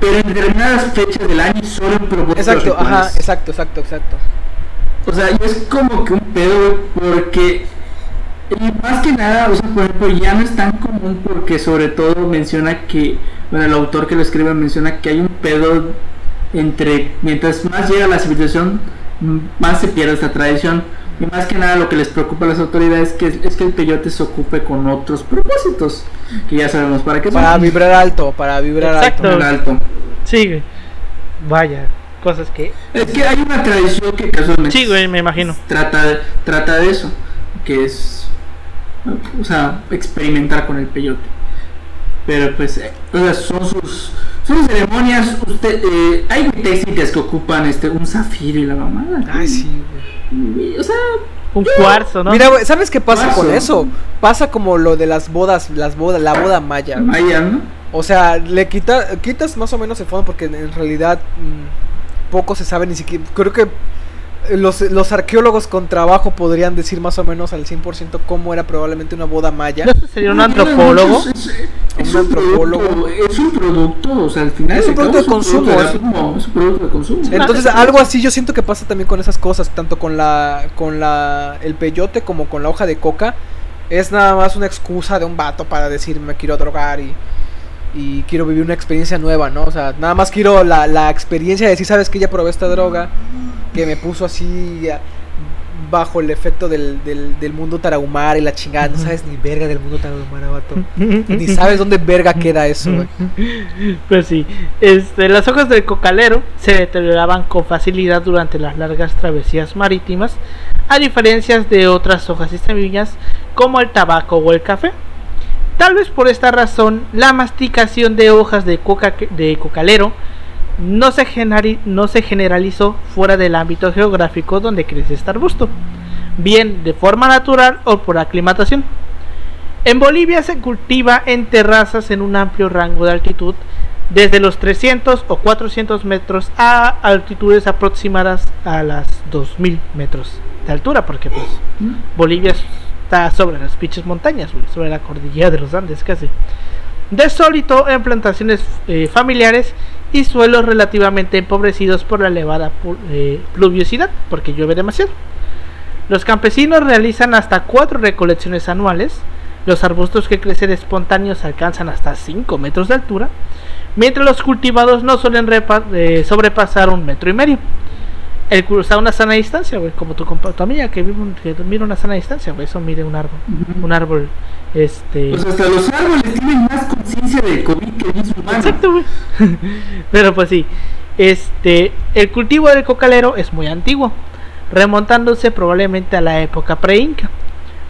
Pero 0.00 0.16
en 0.16 0.34
determinadas 0.34 0.92
fechas 0.92 1.28
del 1.28 1.40
año 1.40 1.62
solo 1.62 1.96
en 1.96 2.30
Exacto, 2.30 2.74
ajá, 2.78 3.10
exacto, 3.14 3.50
exacto, 3.50 3.80
exacto. 3.80 4.16
O 5.06 5.12
sea, 5.12 5.30
y 5.30 5.44
es 5.44 5.66
como 5.68 6.04
que 6.04 6.14
un 6.14 6.20
pedo, 6.20 6.78
porque 6.94 7.66
y 8.50 8.82
más 8.82 9.00
que 9.02 9.12
nada, 9.12 9.48
o 9.48 9.54
sea, 9.54 9.68
por 9.68 9.84
ejemplo, 9.84 10.08
ya 10.08 10.34
no 10.34 10.40
es 10.40 10.56
tan 10.56 10.72
común 10.72 11.20
porque 11.24 11.58
sobre 11.58 11.88
todo 11.88 12.26
menciona 12.26 12.80
que, 12.86 13.16
bueno, 13.50 13.66
el 13.66 13.72
autor 13.72 14.08
que 14.08 14.16
lo 14.16 14.22
escribe 14.22 14.52
menciona 14.54 15.00
que 15.00 15.10
hay 15.10 15.20
un 15.20 15.28
pedo 15.28 15.90
entre, 16.52 17.12
mientras 17.22 17.64
más 17.64 17.88
llega 17.88 18.08
la 18.08 18.18
civilización, 18.18 18.80
más 19.60 19.80
se 19.80 19.88
pierde 19.88 20.14
esta 20.14 20.32
tradición. 20.32 20.82
Y 21.20 21.26
más 21.26 21.46
que 21.46 21.54
nada 21.58 21.76
lo 21.76 21.90
que 21.90 21.96
les 21.96 22.08
preocupa 22.08 22.46
a 22.46 22.48
las 22.48 22.58
autoridades 22.58 23.12
que 23.12 23.26
es 23.26 23.54
que 23.54 23.64
el 23.64 23.74
peyote 23.74 24.08
se 24.08 24.22
ocupe 24.22 24.64
con 24.64 24.88
otros 24.88 25.22
propósitos, 25.22 26.02
que 26.48 26.56
ya 26.56 26.68
sabemos 26.70 27.02
para 27.02 27.20
qué 27.20 27.30
son. 27.30 27.42
Para 27.42 27.58
vibrar 27.58 27.92
alto, 27.92 28.32
para 28.32 28.58
vibrar 28.60 28.96
Exacto. 28.96 29.28
alto. 29.28 29.76
Sí. 30.24 30.62
Vaya, 31.46 31.88
cosas 32.22 32.48
que. 32.50 32.72
Es 32.94 33.06
que 33.06 33.24
hay 33.24 33.40
una 33.40 33.62
tradición 33.62 34.14
que 34.16 34.30
casualmente 34.30 34.70
Sí, 34.70 34.86
güey, 34.86 35.08
me 35.08 35.18
imagino. 35.18 35.54
trata, 35.66 36.20
trata 36.44 36.76
de 36.76 36.90
eso, 36.90 37.10
que 37.64 37.84
es, 37.84 38.26
o 39.40 39.44
sea, 39.44 39.82
experimentar 39.90 40.66
con 40.66 40.78
el 40.78 40.86
peyote. 40.86 41.20
Pero 42.26 42.54
pues, 42.56 42.78
eh, 42.78 42.92
o 43.12 43.18
sea, 43.18 43.34
son 43.34 43.66
sus, 43.66 44.12
son 44.46 44.66
ceremonias, 44.66 45.36
usted, 45.46 45.82
eh, 45.82 46.26
hay 46.28 46.50
técnicas 46.50 47.10
que 47.10 47.18
ocupan 47.18 47.66
este, 47.66 47.88
un 47.88 48.06
zafiro 48.06 48.60
y 48.60 48.66
la 48.66 48.76
mamada. 48.76 49.24
Ay, 49.32 49.48
sí, 49.48 49.68
güey. 50.30 50.78
O 50.78 50.82
sea, 50.82 50.94
Un 51.54 51.66
cuarzo, 51.78 52.22
¿no? 52.22 52.30
Mira, 52.30 52.48
güey, 52.48 52.64
¿sabes 52.64 52.90
qué 52.90 53.00
pasa 53.00 53.32
con 53.32 53.50
eso? 53.52 53.88
Pasa 54.20 54.50
como 54.50 54.78
lo 54.78 54.96
de 54.96 55.06
las 55.06 55.32
bodas, 55.32 55.70
las 55.70 55.96
bodas, 55.96 56.20
la 56.20 56.34
boda 56.38 56.60
maya. 56.60 56.98
Maya, 56.98 57.40
¿no? 57.40 57.60
O 57.92 58.04
sea, 58.04 58.36
le 58.36 58.68
quita, 58.68 59.16
quitas 59.20 59.56
más 59.56 59.72
o 59.72 59.78
menos 59.78 59.98
el 59.98 60.06
fondo 60.06 60.24
porque 60.26 60.44
en 60.44 60.72
realidad 60.72 61.18
mm, 61.18 61.89
poco 62.30 62.54
se 62.54 62.64
sabe 62.64 62.86
ni 62.86 62.94
siquiera. 62.94 63.24
Creo 63.34 63.52
que 63.52 63.66
los, 64.56 64.80
los 64.80 65.12
arqueólogos 65.12 65.66
con 65.66 65.86
trabajo 65.88 66.30
podrían 66.30 66.74
decir 66.74 67.00
más 67.00 67.18
o 67.18 67.24
menos 67.24 67.52
al 67.52 67.66
100% 67.66 68.20
cómo 68.26 68.52
era 68.54 68.66
probablemente 68.66 69.14
una 69.14 69.26
boda 69.26 69.50
maya. 69.50 69.84
¿No 69.86 69.92
sería 70.12 70.32
un 70.32 70.40
antropólogo? 70.40 71.18
Es, 71.18 71.26
es- 71.46 71.54
es 71.98 72.14
Un 72.14 72.20
un 72.20 72.26
antropólogo. 72.26 72.82
producto, 72.88 73.08
es 73.30 73.38
un 73.38 73.50
producto, 73.50 74.12
o 74.24 74.30
sea, 74.30 74.42
al 74.42 74.50
final 74.52 74.78
Es 74.78 74.84
un 74.86 74.90
de 74.92 74.96
producto 74.96 75.18
de 75.18 75.26
consumo, 75.26 75.62
producto 75.74 75.82
es- 75.84 75.90
consumo, 76.00 76.34
es 76.38 76.46
un 76.46 76.52
producto 76.54 76.84
de 76.86 76.90
consumo. 76.90 77.20
Entonces, 77.30 77.66
algo 77.66 77.98
así 78.00 78.22
yo 78.22 78.30
siento 78.30 78.54
que 78.54 78.62
pasa 78.62 78.86
también 78.86 79.06
con 79.06 79.20
esas 79.20 79.36
cosas, 79.36 79.68
tanto 79.70 79.98
con 79.98 80.16
la 80.16 80.68
con 80.76 80.98
la 80.98 81.58
el 81.62 81.74
peyote 81.74 82.22
como 82.22 82.46
con 82.48 82.62
la 82.62 82.70
hoja 82.70 82.86
de 82.86 82.96
coca. 82.96 83.34
Es 83.90 84.12
nada 84.12 84.34
más 84.36 84.56
una 84.56 84.66
excusa 84.66 85.18
de 85.18 85.24
un 85.26 85.36
vato 85.36 85.64
para 85.64 85.88
decir 85.90 86.18
me 86.20 86.36
quiero 86.36 86.56
drogar 86.56 87.00
y, 87.00 87.12
y 87.94 88.22
quiero 88.22 88.46
vivir 88.46 88.62
una 88.64 88.74
experiencia 88.74 89.18
nueva, 89.18 89.50
¿no? 89.50 89.64
O 89.64 89.70
sea, 89.70 89.94
nada 89.98 90.14
más 90.14 90.30
quiero 90.30 90.62
la, 90.64 90.86
la 90.86 91.10
experiencia 91.10 91.66
de 91.66 91.72
decir, 91.72 91.86
sabes 91.86 92.08
que 92.10 92.18
ya 92.18 92.28
probé 92.30 92.50
esta 92.50 92.68
droga, 92.68 93.08
que 93.74 93.86
me 93.86 93.96
puso 93.96 94.24
así 94.24 94.88
a- 94.88 95.00
bajo 95.90 96.20
el 96.20 96.30
efecto 96.30 96.68
del, 96.68 97.00
del, 97.04 97.52
mundo 97.52 97.80
tarahumara 97.80 98.38
y 98.38 98.42
la 98.42 98.52
chingada. 98.52 98.86
No 98.88 98.96
sabes 98.98 99.24
ni 99.26 99.36
verga 99.36 99.66
del 99.66 99.80
mundo 99.80 99.98
tarahumara, 99.98 100.48
vato. 100.48 100.76
Ni 100.96 101.48
sabes 101.48 101.78
dónde 101.78 101.98
verga 101.98 102.32
queda 102.34 102.66
eso. 102.68 102.90
Pues 104.08 104.26
sí, 104.26 104.46
este, 104.80 105.28
las 105.28 105.48
hojas 105.48 105.68
del 105.68 105.84
cocalero 105.84 106.42
se 106.60 106.74
deterioraban 106.74 107.44
con 107.44 107.64
facilidad 107.64 108.22
durante 108.22 108.58
las 108.58 108.76
largas 108.78 109.14
travesías 109.14 109.74
marítimas, 109.74 110.36
a 110.88 110.98
diferencia 110.98 111.58
de 111.60 111.88
otras 111.88 112.28
hojas 112.30 112.52
y 112.52 112.58
semillas 112.58 113.14
como 113.54 113.80
el 113.80 113.90
tabaco 113.90 114.36
o 114.36 114.52
el 114.52 114.62
café. 114.62 114.92
Tal 115.80 115.94
vez 115.94 116.10
por 116.10 116.28
esta 116.28 116.50
razón, 116.50 117.04
la 117.14 117.32
masticación 117.32 118.14
de 118.14 118.30
hojas 118.30 118.66
de, 118.66 118.76
coca 118.76 119.14
de 119.30 119.56
cocalero 119.58 120.12
no 120.78 121.10
se, 121.10 121.26
no 121.86 122.06
se 122.06 122.20
generalizó 122.20 122.96
fuera 123.14 123.38
del 123.38 123.54
ámbito 123.54 123.90
geográfico 123.90 124.60
donde 124.60 124.84
crece 124.84 125.14
este 125.14 125.30
arbusto, 125.30 125.70
bien 126.36 126.84
de 126.84 126.92
forma 126.92 127.28
natural 127.28 127.80
o 127.84 128.00
por 128.00 128.18
aclimatación. 128.18 128.84
En 129.86 129.98
Bolivia 129.98 130.42
se 130.42 130.58
cultiva 130.58 131.22
en 131.24 131.46
terrazas 131.46 132.10
en 132.10 132.20
un 132.20 132.36
amplio 132.36 132.68
rango 132.68 133.06
de 133.06 133.12
altitud, 133.12 133.54
desde 134.10 134.38
los 134.38 134.58
300 134.58 135.24
o 135.28 135.36
400 135.36 136.04
metros 136.04 136.52
a 136.58 136.88
altitudes 137.00 137.66
aproximadas 137.66 138.44
a 138.66 138.82
las 138.82 139.06
2000 139.30 139.80
metros 139.94 140.30
de 140.66 140.74
altura, 140.74 141.06
porque 141.06 141.30
pues 141.30 141.46
Bolivia 142.18 142.54
está 143.10 143.28
sobre 143.32 143.58
las 143.58 143.74
pinches 143.74 144.06
montañas, 144.06 144.52
güey, 144.52 144.64
sobre 144.72 144.88
la 144.88 145.00
cordillera 145.00 145.50
de 145.50 145.58
los 145.58 145.74
Andes 145.74 146.04
casi. 146.04 146.28
De 147.10 147.28
sólito 147.28 147.88
en 147.88 148.04
plantaciones 148.04 148.64
eh, 148.86 149.10
familiares 149.12 149.74
y 150.12 150.22
suelos 150.22 150.64
relativamente 150.64 151.38
empobrecidos 151.38 152.04
por 152.04 152.20
la 152.20 152.28
elevada 152.28 152.70
eh, 153.10 153.40
pluviosidad, 153.52 154.10
porque 154.28 154.54
llueve 154.54 154.76
demasiado. 154.76 155.10
Los 156.08 156.24
campesinos 156.24 156.84
realizan 156.84 157.34
hasta 157.34 157.64
cuatro 157.64 157.98
recolecciones 157.98 158.68
anuales. 158.68 159.20
Los 159.66 159.82
arbustos 159.82 160.28
que 160.28 160.38
crecen 160.38 160.70
espontáneos 160.70 161.44
alcanzan 161.44 161.88
hasta 161.88 162.14
5 162.14 162.58
metros 162.58 162.86
de 162.88 162.94
altura, 162.94 163.28
mientras 163.96 164.24
los 164.24 164.40
cultivados 164.42 165.02
no 165.02 165.18
suelen 165.18 165.48
eh, 165.92 166.24
sobrepasar 166.26 166.88
un 166.88 167.04
metro 167.04 167.28
y 167.28 167.32
medio. 167.32 167.58
El 168.50 168.64
cruzar 168.64 168.98
una 168.98 169.12
sana 169.12 169.34
distancia, 169.34 169.78
güey, 169.78 169.92
como 169.92 170.14
tu, 170.14 170.24
compa- 170.24 170.52
tu 170.52 170.62
amiga 170.64 170.88
que, 170.90 171.02
vive 171.02 171.22
un- 171.22 171.34
que 171.34 171.54
mide 171.64 171.84
una 171.84 171.94
sana 171.96 172.14
distancia, 172.14 172.52
güey, 172.52 172.64
eso 172.64 172.80
mide 172.80 173.04
un 173.04 173.14
árbol. 173.14 173.38
Un 173.80 173.92
árbol, 173.92 174.28
este... 174.74 175.30
Pues 175.30 175.46
hasta 175.46 175.68
los 175.68 175.88
árboles 175.88 176.34
tienen 176.34 176.64
más 176.64 176.84
conciencia 176.86 177.40
del 177.42 177.62
COVID 177.62 177.88
que 177.92 178.08
el 178.08 178.14
mismo 178.14 178.42
humano. 178.42 178.58
Exacto, 178.58 178.90
güey. 178.92 179.04
Pero 180.10 180.34
pues 180.34 180.48
sí, 180.48 180.66
este, 181.16 181.92
el 182.14 182.30
cultivo 182.32 182.68
del 182.68 182.82
cocalero 182.82 183.36
es 183.36 183.52
muy 183.52 183.68
antiguo, 183.68 184.12
remontándose 184.72 185.52
probablemente 185.52 186.16
a 186.16 186.20
la 186.20 186.40
época 186.42 186.76
pre-inca. 186.76 187.30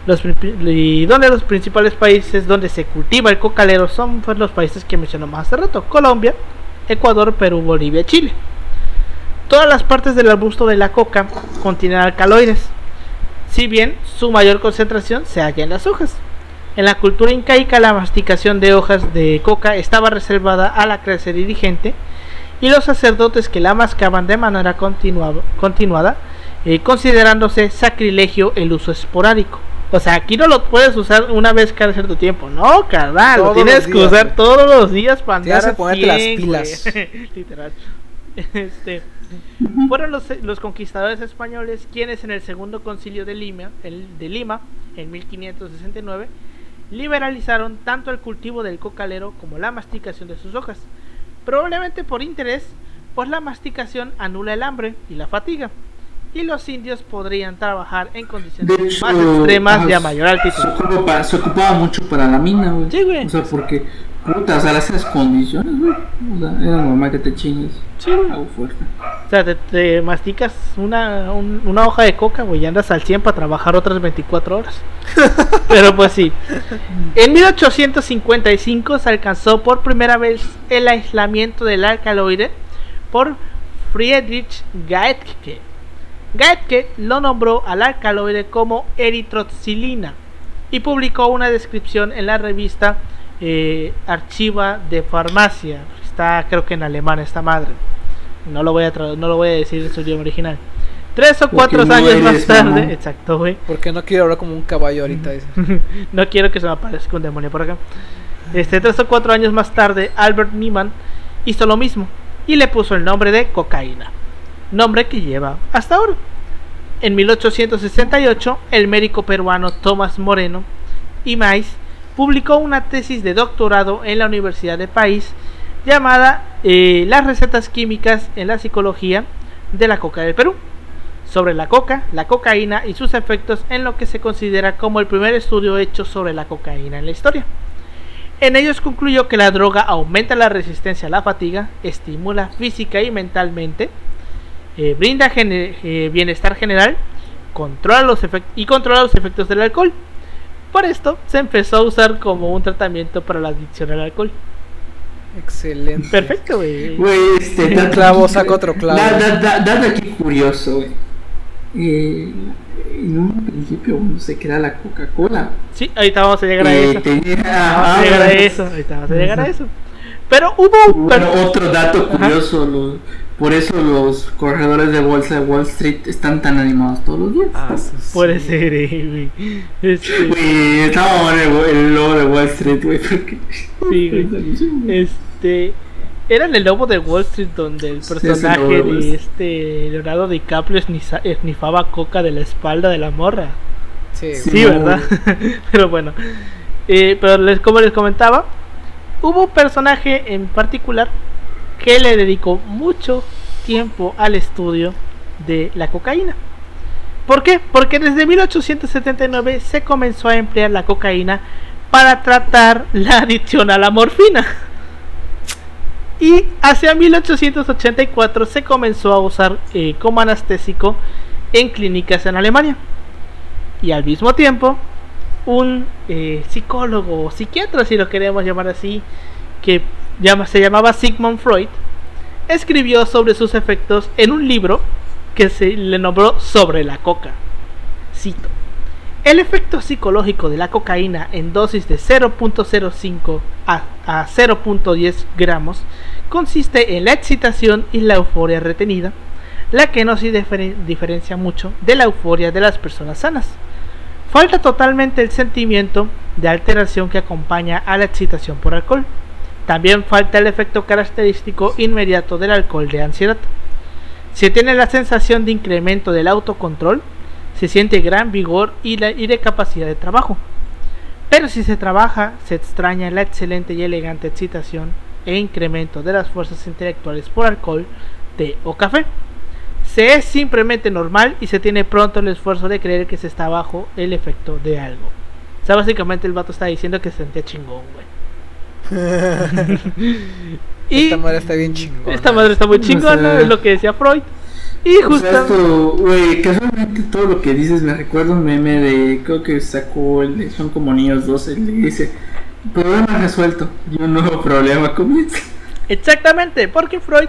Los, 0.06 0.22
y 0.62 1.06
donde 1.06 1.28
los 1.28 1.42
principales 1.42 1.94
países 1.94 2.46
donde 2.46 2.68
se 2.68 2.84
cultiva 2.84 3.30
el 3.30 3.38
cocalero 3.38 3.86
son 3.88 4.20
pues, 4.20 4.36
los 4.38 4.50
países 4.50 4.84
que 4.84 4.96
mencionamos 4.98 5.38
hace 5.40 5.56
rato, 5.56 5.84
Colombia, 5.84 6.34
Ecuador, 6.88 7.32
Perú, 7.34 7.60
Bolivia, 7.62 8.04
Chile. 8.04 8.32
Todas 9.50 9.68
las 9.68 9.82
partes 9.82 10.14
del 10.14 10.30
arbusto 10.30 10.64
de 10.64 10.76
la 10.76 10.92
coca 10.92 11.26
contienen 11.60 11.98
alcaloides, 11.98 12.68
si 13.50 13.66
bien 13.66 13.96
su 14.04 14.30
mayor 14.30 14.60
concentración 14.60 15.26
se 15.26 15.40
halla 15.40 15.64
en 15.64 15.70
las 15.70 15.88
hojas. 15.88 16.14
En 16.76 16.84
la 16.84 16.94
cultura 16.94 17.32
incaica 17.32 17.80
la 17.80 17.92
masticación 17.92 18.60
de 18.60 18.74
hojas 18.74 19.12
de 19.12 19.40
coca 19.42 19.74
estaba 19.74 20.08
reservada 20.08 20.68
a 20.68 20.86
la 20.86 21.02
clase 21.02 21.32
dirigente 21.32 21.94
y 22.60 22.70
los 22.70 22.84
sacerdotes 22.84 23.48
que 23.48 23.58
la 23.58 23.74
mascaban 23.74 24.28
de 24.28 24.36
manera 24.36 24.76
continuada, 24.76 26.16
eh, 26.64 26.78
considerándose 26.78 27.70
sacrilegio 27.70 28.52
el 28.54 28.72
uso 28.72 28.92
esporádico. 28.92 29.58
O 29.90 29.98
sea, 29.98 30.14
aquí 30.14 30.36
no 30.36 30.46
lo 30.46 30.66
puedes 30.66 30.94
usar 30.96 31.32
una 31.32 31.52
vez 31.52 31.72
cada 31.72 31.92
cierto 31.92 32.16
tiempo. 32.16 32.48
No, 32.48 32.86
carnal, 32.86 33.40
lo 33.40 33.52
tienes 33.52 33.88
que 33.88 33.98
usar 33.98 34.36
todos 34.36 34.70
los 34.70 34.92
días 34.92 35.22
para 35.22 35.38
andar 35.38 35.58
Tienes 35.58 35.70
que 35.72 35.76
ponerte 35.76 36.06
las 36.06 36.18
pilas. 36.18 36.94
Literal. 37.34 37.72
Este, 38.54 39.02
fueron 39.88 40.10
los, 40.10 40.24
los, 40.42 40.60
conquistadores 40.60 41.20
españoles 41.20 41.88
quienes 41.92 42.24
en 42.24 42.30
el 42.30 42.40
segundo 42.42 42.82
concilio 42.82 43.24
de 43.24 43.34
Lima, 43.34 43.70
el, 43.82 44.18
de 44.18 44.28
Lima, 44.28 44.60
en 44.96 45.10
1569, 45.10 46.28
liberalizaron 46.90 47.76
tanto 47.78 48.10
el 48.10 48.18
cultivo 48.18 48.62
del 48.62 48.78
cocalero 48.78 49.32
como 49.40 49.58
la 49.58 49.70
masticación 49.70 50.28
de 50.28 50.36
sus 50.36 50.54
hojas. 50.54 50.78
Probablemente 51.44 52.04
por 52.04 52.22
interés, 52.22 52.66
pues 53.14 53.28
la 53.28 53.40
masticación 53.40 54.12
anula 54.18 54.54
el 54.54 54.62
hambre 54.62 54.94
y 55.08 55.14
la 55.14 55.26
fatiga 55.26 55.70
y 56.32 56.42
los 56.42 56.68
indios 56.68 57.02
podrían 57.02 57.56
trabajar 57.56 58.10
en 58.14 58.26
condiciones 58.26 59.00
más 59.02 59.14
extremas 59.14 59.88
y 59.88 59.92
a 59.92 60.00
mayor 60.00 60.28
altitud. 60.28 60.62
Se 61.22 61.36
ocupaba, 61.36 61.72
mucho 61.72 62.02
para 62.08 62.28
la 62.28 62.38
mina, 62.38 62.72
güey. 62.72 62.90
Sí, 62.90 63.02
güey. 63.02 63.26
O 63.26 63.28
sea, 63.28 63.42
porque, 63.42 63.84
puta, 64.24 64.56
o 64.56 64.60
sea, 64.60 64.76
esas 64.76 65.04
condiciones, 65.06 65.78
güey. 65.78 65.92
O 65.92 66.38
sea, 66.38 66.50
era 66.60 66.82
normal 66.82 67.10
que 67.10 67.18
te 67.18 67.34
chingues. 67.34 67.72
Sí, 67.98 68.10
güey. 68.10 68.46
fuerte. 68.56 68.84
O 69.26 69.30
sea, 69.30 69.44
te, 69.44 70.02
masticas 70.02 70.54
una, 70.76 71.32
una 71.32 71.86
hoja 71.86 72.02
de 72.02 72.16
coca, 72.16 72.42
güey, 72.42 72.60
y 72.60 72.66
andas 72.66 72.90
al 72.90 73.02
100 73.02 73.20
para 73.22 73.36
trabajar 73.36 73.76
otras 73.76 74.00
24 74.00 74.56
horas. 74.58 74.80
Pero 75.68 75.94
pues 75.94 76.12
sí. 76.12 76.32
En 77.14 77.32
1855 77.32 78.98
se 78.98 79.08
alcanzó 79.08 79.62
por 79.62 79.82
primera 79.82 80.16
vez 80.16 80.42
el 80.68 80.88
aislamiento 80.88 81.64
del 81.64 81.84
alcaloide 81.84 82.50
por 83.10 83.36
Friedrich 83.92 84.62
Gaetke 84.88 85.60
Gaetke 86.32 86.88
lo 86.96 87.20
nombró 87.20 87.64
al 87.66 87.82
alcaloide 87.82 88.46
como 88.46 88.86
eritroxilina 88.96 90.14
y 90.70 90.80
publicó 90.80 91.26
una 91.26 91.50
descripción 91.50 92.12
en 92.12 92.26
la 92.26 92.38
revista 92.38 92.98
eh, 93.40 93.92
Archiva 94.06 94.78
de 94.90 95.02
Farmacia. 95.02 95.80
Está 96.04 96.46
creo 96.48 96.64
que 96.64 96.74
en 96.74 96.82
alemán 96.82 97.18
esta 97.18 97.42
madre. 97.42 97.70
No 98.50 98.62
lo 98.62 98.72
voy 98.72 98.84
a 98.84 98.90
no 98.90 99.28
lo 99.28 99.36
voy 99.36 99.48
a 99.48 99.52
decir 99.52 99.82
en 99.82 99.92
su 99.92 100.00
idioma 100.00 100.22
original. 100.22 100.58
Tres 101.14 101.42
o 101.42 101.50
cuatro 101.50 101.82
años 101.82 102.20
más 102.22 102.46
tarde, 102.46 102.92
exacto, 102.92 103.38
güey. 103.38 103.56
Porque 103.66 103.92
no 103.92 104.04
quiero 104.04 104.24
hablar 104.24 104.38
como 104.38 104.54
un 104.54 104.62
caballo 104.62 105.02
ahorita. 105.02 105.30
no 106.12 106.28
quiero 106.28 106.50
que 106.50 106.60
se 106.60 106.66
me 106.66 106.72
aparezca 106.72 107.16
un 107.16 107.22
demonio 107.22 107.50
por 107.50 107.62
acá. 107.62 107.76
Este, 108.54 108.80
tres 108.80 108.98
o 108.98 109.06
cuatro 109.06 109.32
años 109.32 109.52
más 109.52 109.74
tarde, 109.74 110.12
Albert 110.16 110.52
Niemann 110.52 110.92
hizo 111.44 111.66
lo 111.66 111.76
mismo 111.76 112.08
y 112.46 112.56
le 112.56 112.68
puso 112.68 112.94
el 112.94 113.04
nombre 113.04 113.30
de 113.30 113.48
cocaína 113.48 114.10
nombre 114.70 115.06
que 115.06 115.20
lleva 115.20 115.58
hasta 115.72 115.96
ahora. 115.96 116.14
En 117.00 117.14
1868, 117.14 118.58
el 118.70 118.88
médico 118.88 119.22
peruano 119.22 119.72
Tomás 119.72 120.18
Moreno 120.18 120.64
y 121.24 121.36
Mais 121.36 121.66
publicó 122.20 122.58
una 122.58 122.84
tesis 122.84 123.22
de 123.22 123.32
doctorado 123.32 124.02
en 124.04 124.18
la 124.18 124.26
Universidad 124.26 124.76
de 124.76 124.88
País 124.88 125.32
llamada 125.86 126.58
eh, 126.62 127.06
Las 127.08 127.24
recetas 127.24 127.70
químicas 127.70 128.28
en 128.36 128.48
la 128.48 128.58
psicología 128.58 129.24
de 129.72 129.88
la 129.88 129.98
coca 129.98 130.20
del 130.20 130.34
Perú, 130.34 130.54
sobre 131.24 131.54
la 131.54 131.70
coca, 131.70 132.02
la 132.12 132.26
cocaína 132.26 132.84
y 132.84 132.92
sus 132.92 133.14
efectos 133.14 133.64
en 133.70 133.84
lo 133.84 133.96
que 133.96 134.04
se 134.04 134.20
considera 134.20 134.76
como 134.76 135.00
el 135.00 135.06
primer 135.06 135.32
estudio 135.32 135.78
hecho 135.78 136.04
sobre 136.04 136.34
la 136.34 136.44
cocaína 136.44 136.98
en 136.98 137.06
la 137.06 137.10
historia. 137.12 137.46
En 138.42 138.54
ellos 138.54 138.82
concluyó 138.82 139.26
que 139.26 139.38
la 139.38 139.50
droga 139.50 139.80
aumenta 139.80 140.36
la 140.36 140.50
resistencia 140.50 141.08
a 141.08 141.10
la 141.10 141.22
fatiga, 141.22 141.70
estimula 141.82 142.48
física 142.48 143.00
y 143.00 143.10
mentalmente, 143.10 143.88
eh, 144.76 144.94
brinda 144.98 145.32
eh, 145.34 146.10
bienestar 146.12 146.54
general 146.54 146.98
controla 147.54 148.02
los 148.02 148.20
y 148.56 148.66
controla 148.66 149.04
los 149.04 149.14
efectos 149.14 149.48
del 149.48 149.62
alcohol. 149.62 149.94
Por 150.72 150.84
esto 150.84 151.18
se 151.26 151.38
empezó 151.38 151.78
a 151.78 151.82
usar 151.82 152.18
como 152.18 152.52
un 152.52 152.62
tratamiento 152.62 153.22
para 153.22 153.40
la 153.40 153.48
adicción 153.48 153.90
al 153.92 154.00
alcohol. 154.00 154.30
Excelente. 155.38 156.08
Perfecto, 156.10 156.56
güey. 156.56 156.96
Güey, 156.96 157.20
este. 157.38 157.76
Un 157.76 157.90
clavo 157.90 158.28
saca 158.28 158.54
otro 158.54 158.74
clavo. 158.74 158.98
Date 158.98 159.86
aquí 159.88 160.10
curioso, 160.10 160.76
güey. 160.76 160.88
Eh, 161.76 162.32
en 162.92 163.18
un 163.18 163.46
principio 163.46 163.98
no 164.00 164.18
sé 164.18 164.36
qué 164.36 164.48
era 164.48 164.58
la 164.58 164.74
Coca-Cola. 164.74 165.50
Sí, 165.72 165.90
ahorita 165.94 166.22
vamos 166.22 166.42
a 166.42 166.46
llegar 166.46 166.66
a 166.66 166.74
eso. 166.74 167.00
vamos 167.04 167.06
a 167.06 168.02
llegar 168.02 168.22
a 168.22 168.32
eso. 168.32 168.66
Ahorita 168.66 168.94
vamos 168.96 169.10
a 169.10 169.14
llegar 169.14 169.40
a 169.40 169.46
eso. 169.46 169.66
Pero 170.28 170.54
hubo. 170.56 170.94
Bueno, 170.94 171.30
otro 171.46 171.70
dato 171.70 172.08
curioso: 172.08 172.66
lo, 172.66 172.98
por 173.40 173.54
eso 173.54 173.74
los 173.74 174.30
corredores 174.36 174.92
de 174.92 175.00
bolsa 175.00 175.40
de 175.40 175.46
Wall 175.46 175.62
Street 175.62 176.06
están 176.06 176.42
tan 176.42 176.58
animados 176.58 177.02
todos 177.06 177.20
los 177.20 177.32
días. 177.32 177.48
Ah, 177.54 177.74
Puede 178.12 178.38
ser, 178.38 178.74
eh, 178.74 179.06
güey. 179.08 179.30
Este... 179.80 180.26
Güey, 180.26 180.80
estaba 180.80 181.32
el, 181.32 181.76
el 181.76 181.94
logo 181.94 182.14
de 182.16 182.26
Wall 182.26 182.48
Street, 182.48 182.84
güey. 182.84 183.00
Sí, 183.90 184.10
güey. 184.10 185.00
Este. 185.00 185.72
Era 186.28 186.44
en 186.44 186.54
el 186.54 186.64
lobo 186.64 186.86
de 186.86 186.98
Wall 186.98 187.22
Street 187.22 187.48
donde 187.56 187.88
el 187.88 188.00
personaje 188.00 188.82
de 188.82 189.14
este 189.14 189.88
Leonardo 189.90 190.28
DiCaprio 190.28 190.82
esnifaba 191.24 191.90
coca 191.90 192.22
de 192.22 192.32
la 192.32 192.42
espalda 192.42 192.90
de 192.90 192.98
la 192.98 193.10
morra. 193.10 193.48
Sí, 194.12 194.34
sí 194.34 194.64
¿verdad? 194.66 195.00
pero 195.72 195.88
bueno. 195.88 196.12
Eh, 196.88 197.16
pero 197.18 197.38
les, 197.38 197.58
como 197.60 197.80
les 197.80 197.90
comentaba, 197.90 198.44
hubo 199.22 199.44
un 199.44 199.50
personaje 199.50 200.34
en 200.34 200.46
particular 200.46 201.08
que 201.80 201.98
le 201.98 202.16
dedicó 202.16 202.60
mucho 202.66 203.24
tiempo 203.66 204.14
al 204.18 204.34
estudio 204.34 204.94
de 205.46 205.72
la 205.74 205.88
cocaína. 205.88 206.36
¿Por 207.26 207.42
qué? 207.42 207.60
Porque 207.72 207.98
desde 207.98 208.26
1879 208.26 209.60
se 209.60 209.82
comenzó 209.82 210.28
a 210.28 210.36
emplear 210.36 210.70
la 210.70 210.84
cocaína 210.84 211.40
para 211.90 212.22
tratar 212.22 212.86
la 212.92 213.18
adicción 213.18 213.70
a 213.70 213.78
la 213.78 213.90
morfina. 213.90 214.46
Y 216.20 216.44
hacia 216.60 216.94
1884 216.94 218.46
se 218.46 218.62
comenzó 218.62 219.12
a 219.12 219.20
usar 219.20 219.58
eh, 219.72 219.94
como 219.98 220.20
anestésico 220.20 220.96
en 221.52 221.70
clínicas 221.70 222.26
en 222.26 222.36
Alemania. 222.36 222.76
Y 223.80 223.92
al 223.92 224.04
mismo 224.04 224.34
tiempo, 224.34 224.76
un 225.46 225.86
eh, 226.08 226.44
psicólogo 226.48 227.24
o 227.24 227.30
psiquiatra, 227.30 227.86
si 227.86 227.96
lo 227.96 228.10
queremos 228.10 228.44
llamar 228.44 228.68
así, 228.68 229.02
que 229.62 229.82
se 230.46 230.60
llamaba 230.60 230.92
Sigmund 230.92 231.38
Freud, 231.38 231.68
escribió 232.48 233.06
sobre 233.06 233.34
sus 233.34 233.54
efectos 233.54 234.10
en 234.16 234.32
un 234.32 234.46
libro 234.46 234.80
que 235.34 235.48
se 235.48 235.68
le 235.76 235.98
nombró 235.98 236.38
Sobre 236.40 236.84
la 236.84 236.98
coca. 236.98 237.30
Cito. 238.14 238.48
El 239.24 239.38
efecto 239.38 239.80
psicológico 239.80 240.48
de 240.48 240.56
la 240.56 240.68
cocaína 240.68 241.28
en 241.32 241.52
dosis 241.52 241.86
de 241.88 241.96
0.05 241.96 243.40
a, 243.66 243.82
0.10 244.06 245.24
gramos 245.36 245.82
consiste 246.28 246.96
en 246.96 247.04
la 247.04 247.12
excitación 247.12 247.84
y 247.92 248.00
la 248.00 248.14
euforia 248.14 248.60
retenida, 248.60 249.12
la 249.72 249.90
que 249.90 250.04
no 250.04 250.16
se 250.16 250.32
diferencia 250.86 251.36
mucho 251.36 251.72
de 251.82 251.96
la 251.96 252.04
euforia 252.04 252.50
de 252.50 252.60
las 252.60 252.78
personas 252.78 253.18
sanas. 253.18 253.48
Falta 254.30 254.60
totalmente 254.60 255.22
el 255.22 255.30
sentimiento 255.30 256.08
de 256.36 256.48
alteración 256.48 257.08
que 257.08 257.18
acompaña 257.18 257.82
a 257.84 257.98
la 257.98 258.04
excitación 258.04 258.56
por 258.56 258.74
alcohol. 258.74 259.04
También 259.70 260.02
falta 260.02 260.38
el 260.38 260.48
efecto 260.48 260.84
característico 260.84 261.74
inmediato 261.78 262.38
del 262.38 262.50
alcohol 262.50 262.88
de 262.88 263.02
ansiedad. 263.02 263.36
Se 264.34 264.50
tiene 264.50 264.74
la 264.74 264.88
sensación 264.88 265.44
de 265.44 265.52
incremento 265.52 266.10
del 266.10 266.26
autocontrol, 266.26 267.00
se 267.54 267.68
siente 267.68 268.00
gran 268.00 268.32
vigor 268.32 268.72
y, 268.82 268.96
de 268.96 269.38
capacidad 269.38 269.86
de 269.86 269.94
trabajo. 269.94 270.36
Pero 271.28 271.46
si 271.46 271.62
se 271.62 271.76
trabaja, 271.76 272.32
se 272.46 272.56
extraña 272.56 273.12
la 273.12 273.22
excelente 273.22 273.72
y 273.72 273.84
elegante 273.84 274.26
excitación 274.26 274.90
e 275.24 275.36
incremento 275.36 276.02
de 276.02 276.14
las 276.14 276.28
fuerzas 276.28 276.66
intelectuales 276.66 277.28
por 277.28 277.46
alcohol, 277.46 277.86
té 278.36 278.58
o 278.64 278.74
café. 278.74 279.06
Se 279.84 280.14
es 280.14 280.24
simplemente 280.24 280.90
normal 280.90 281.36
y 281.40 281.46
se 281.46 281.60
tiene 281.60 281.84
pronto 281.84 282.18
el 282.18 282.26
esfuerzo 282.26 282.68
de 282.68 282.80
creer 282.80 283.06
que 283.06 283.16
se 283.16 283.28
está 283.28 283.48
bajo 283.48 283.86
el 283.96 284.14
efecto 284.14 284.58
de 284.58 284.80
algo. 284.80 285.06
O 285.62 285.64
sea, 285.64 285.76
básicamente 285.76 286.26
el 286.26 286.32
vato 286.32 286.50
está 286.50 286.66
diciendo 286.66 287.00
que 287.00 287.12
se 287.12 287.18
sentía 287.18 287.44
chingón, 287.44 287.84
güey. 287.94 288.19
y 290.90 291.04
esta 291.04 291.16
madre 291.16 291.38
está 291.38 291.54
bien 291.54 291.74
chingona. 291.74 292.14
Esta 292.14 292.32
madre 292.32 292.52
está 292.52 292.66
muy 292.66 292.80
chingona, 292.80 293.40
es 293.40 293.48
lo 293.48 293.60
que 293.60 293.70
decía 293.70 293.92
Freud. 293.92 294.22
Y 294.84 294.94
justo. 295.02 295.96
güey, 295.98 296.40
casualmente 296.40 297.02
todo 297.10 297.26
lo 297.26 297.42
que 297.42 297.52
dices 297.52 297.82
me 297.82 297.94
recuerda 297.94 298.32
un 298.32 298.44
meme 298.44 298.80
de. 298.80 299.22
Creo 299.24 299.42
que 299.42 299.60
sacó 299.60 300.22
el 300.22 300.38
de 300.38 300.50
Son 300.50 300.70
como 300.70 300.94
niños 300.94 301.26
12. 301.26 301.56
Le 301.56 301.72
dice: 301.72 302.10
Problema 302.72 303.18
resuelto. 303.18 303.68
Y 303.90 304.02
un 304.02 304.14
nuevo 304.14 304.40
problema 304.40 304.94
comienza. 304.94 305.38
Exactamente, 305.88 306.68
porque 306.68 307.00
Freud 307.00 307.28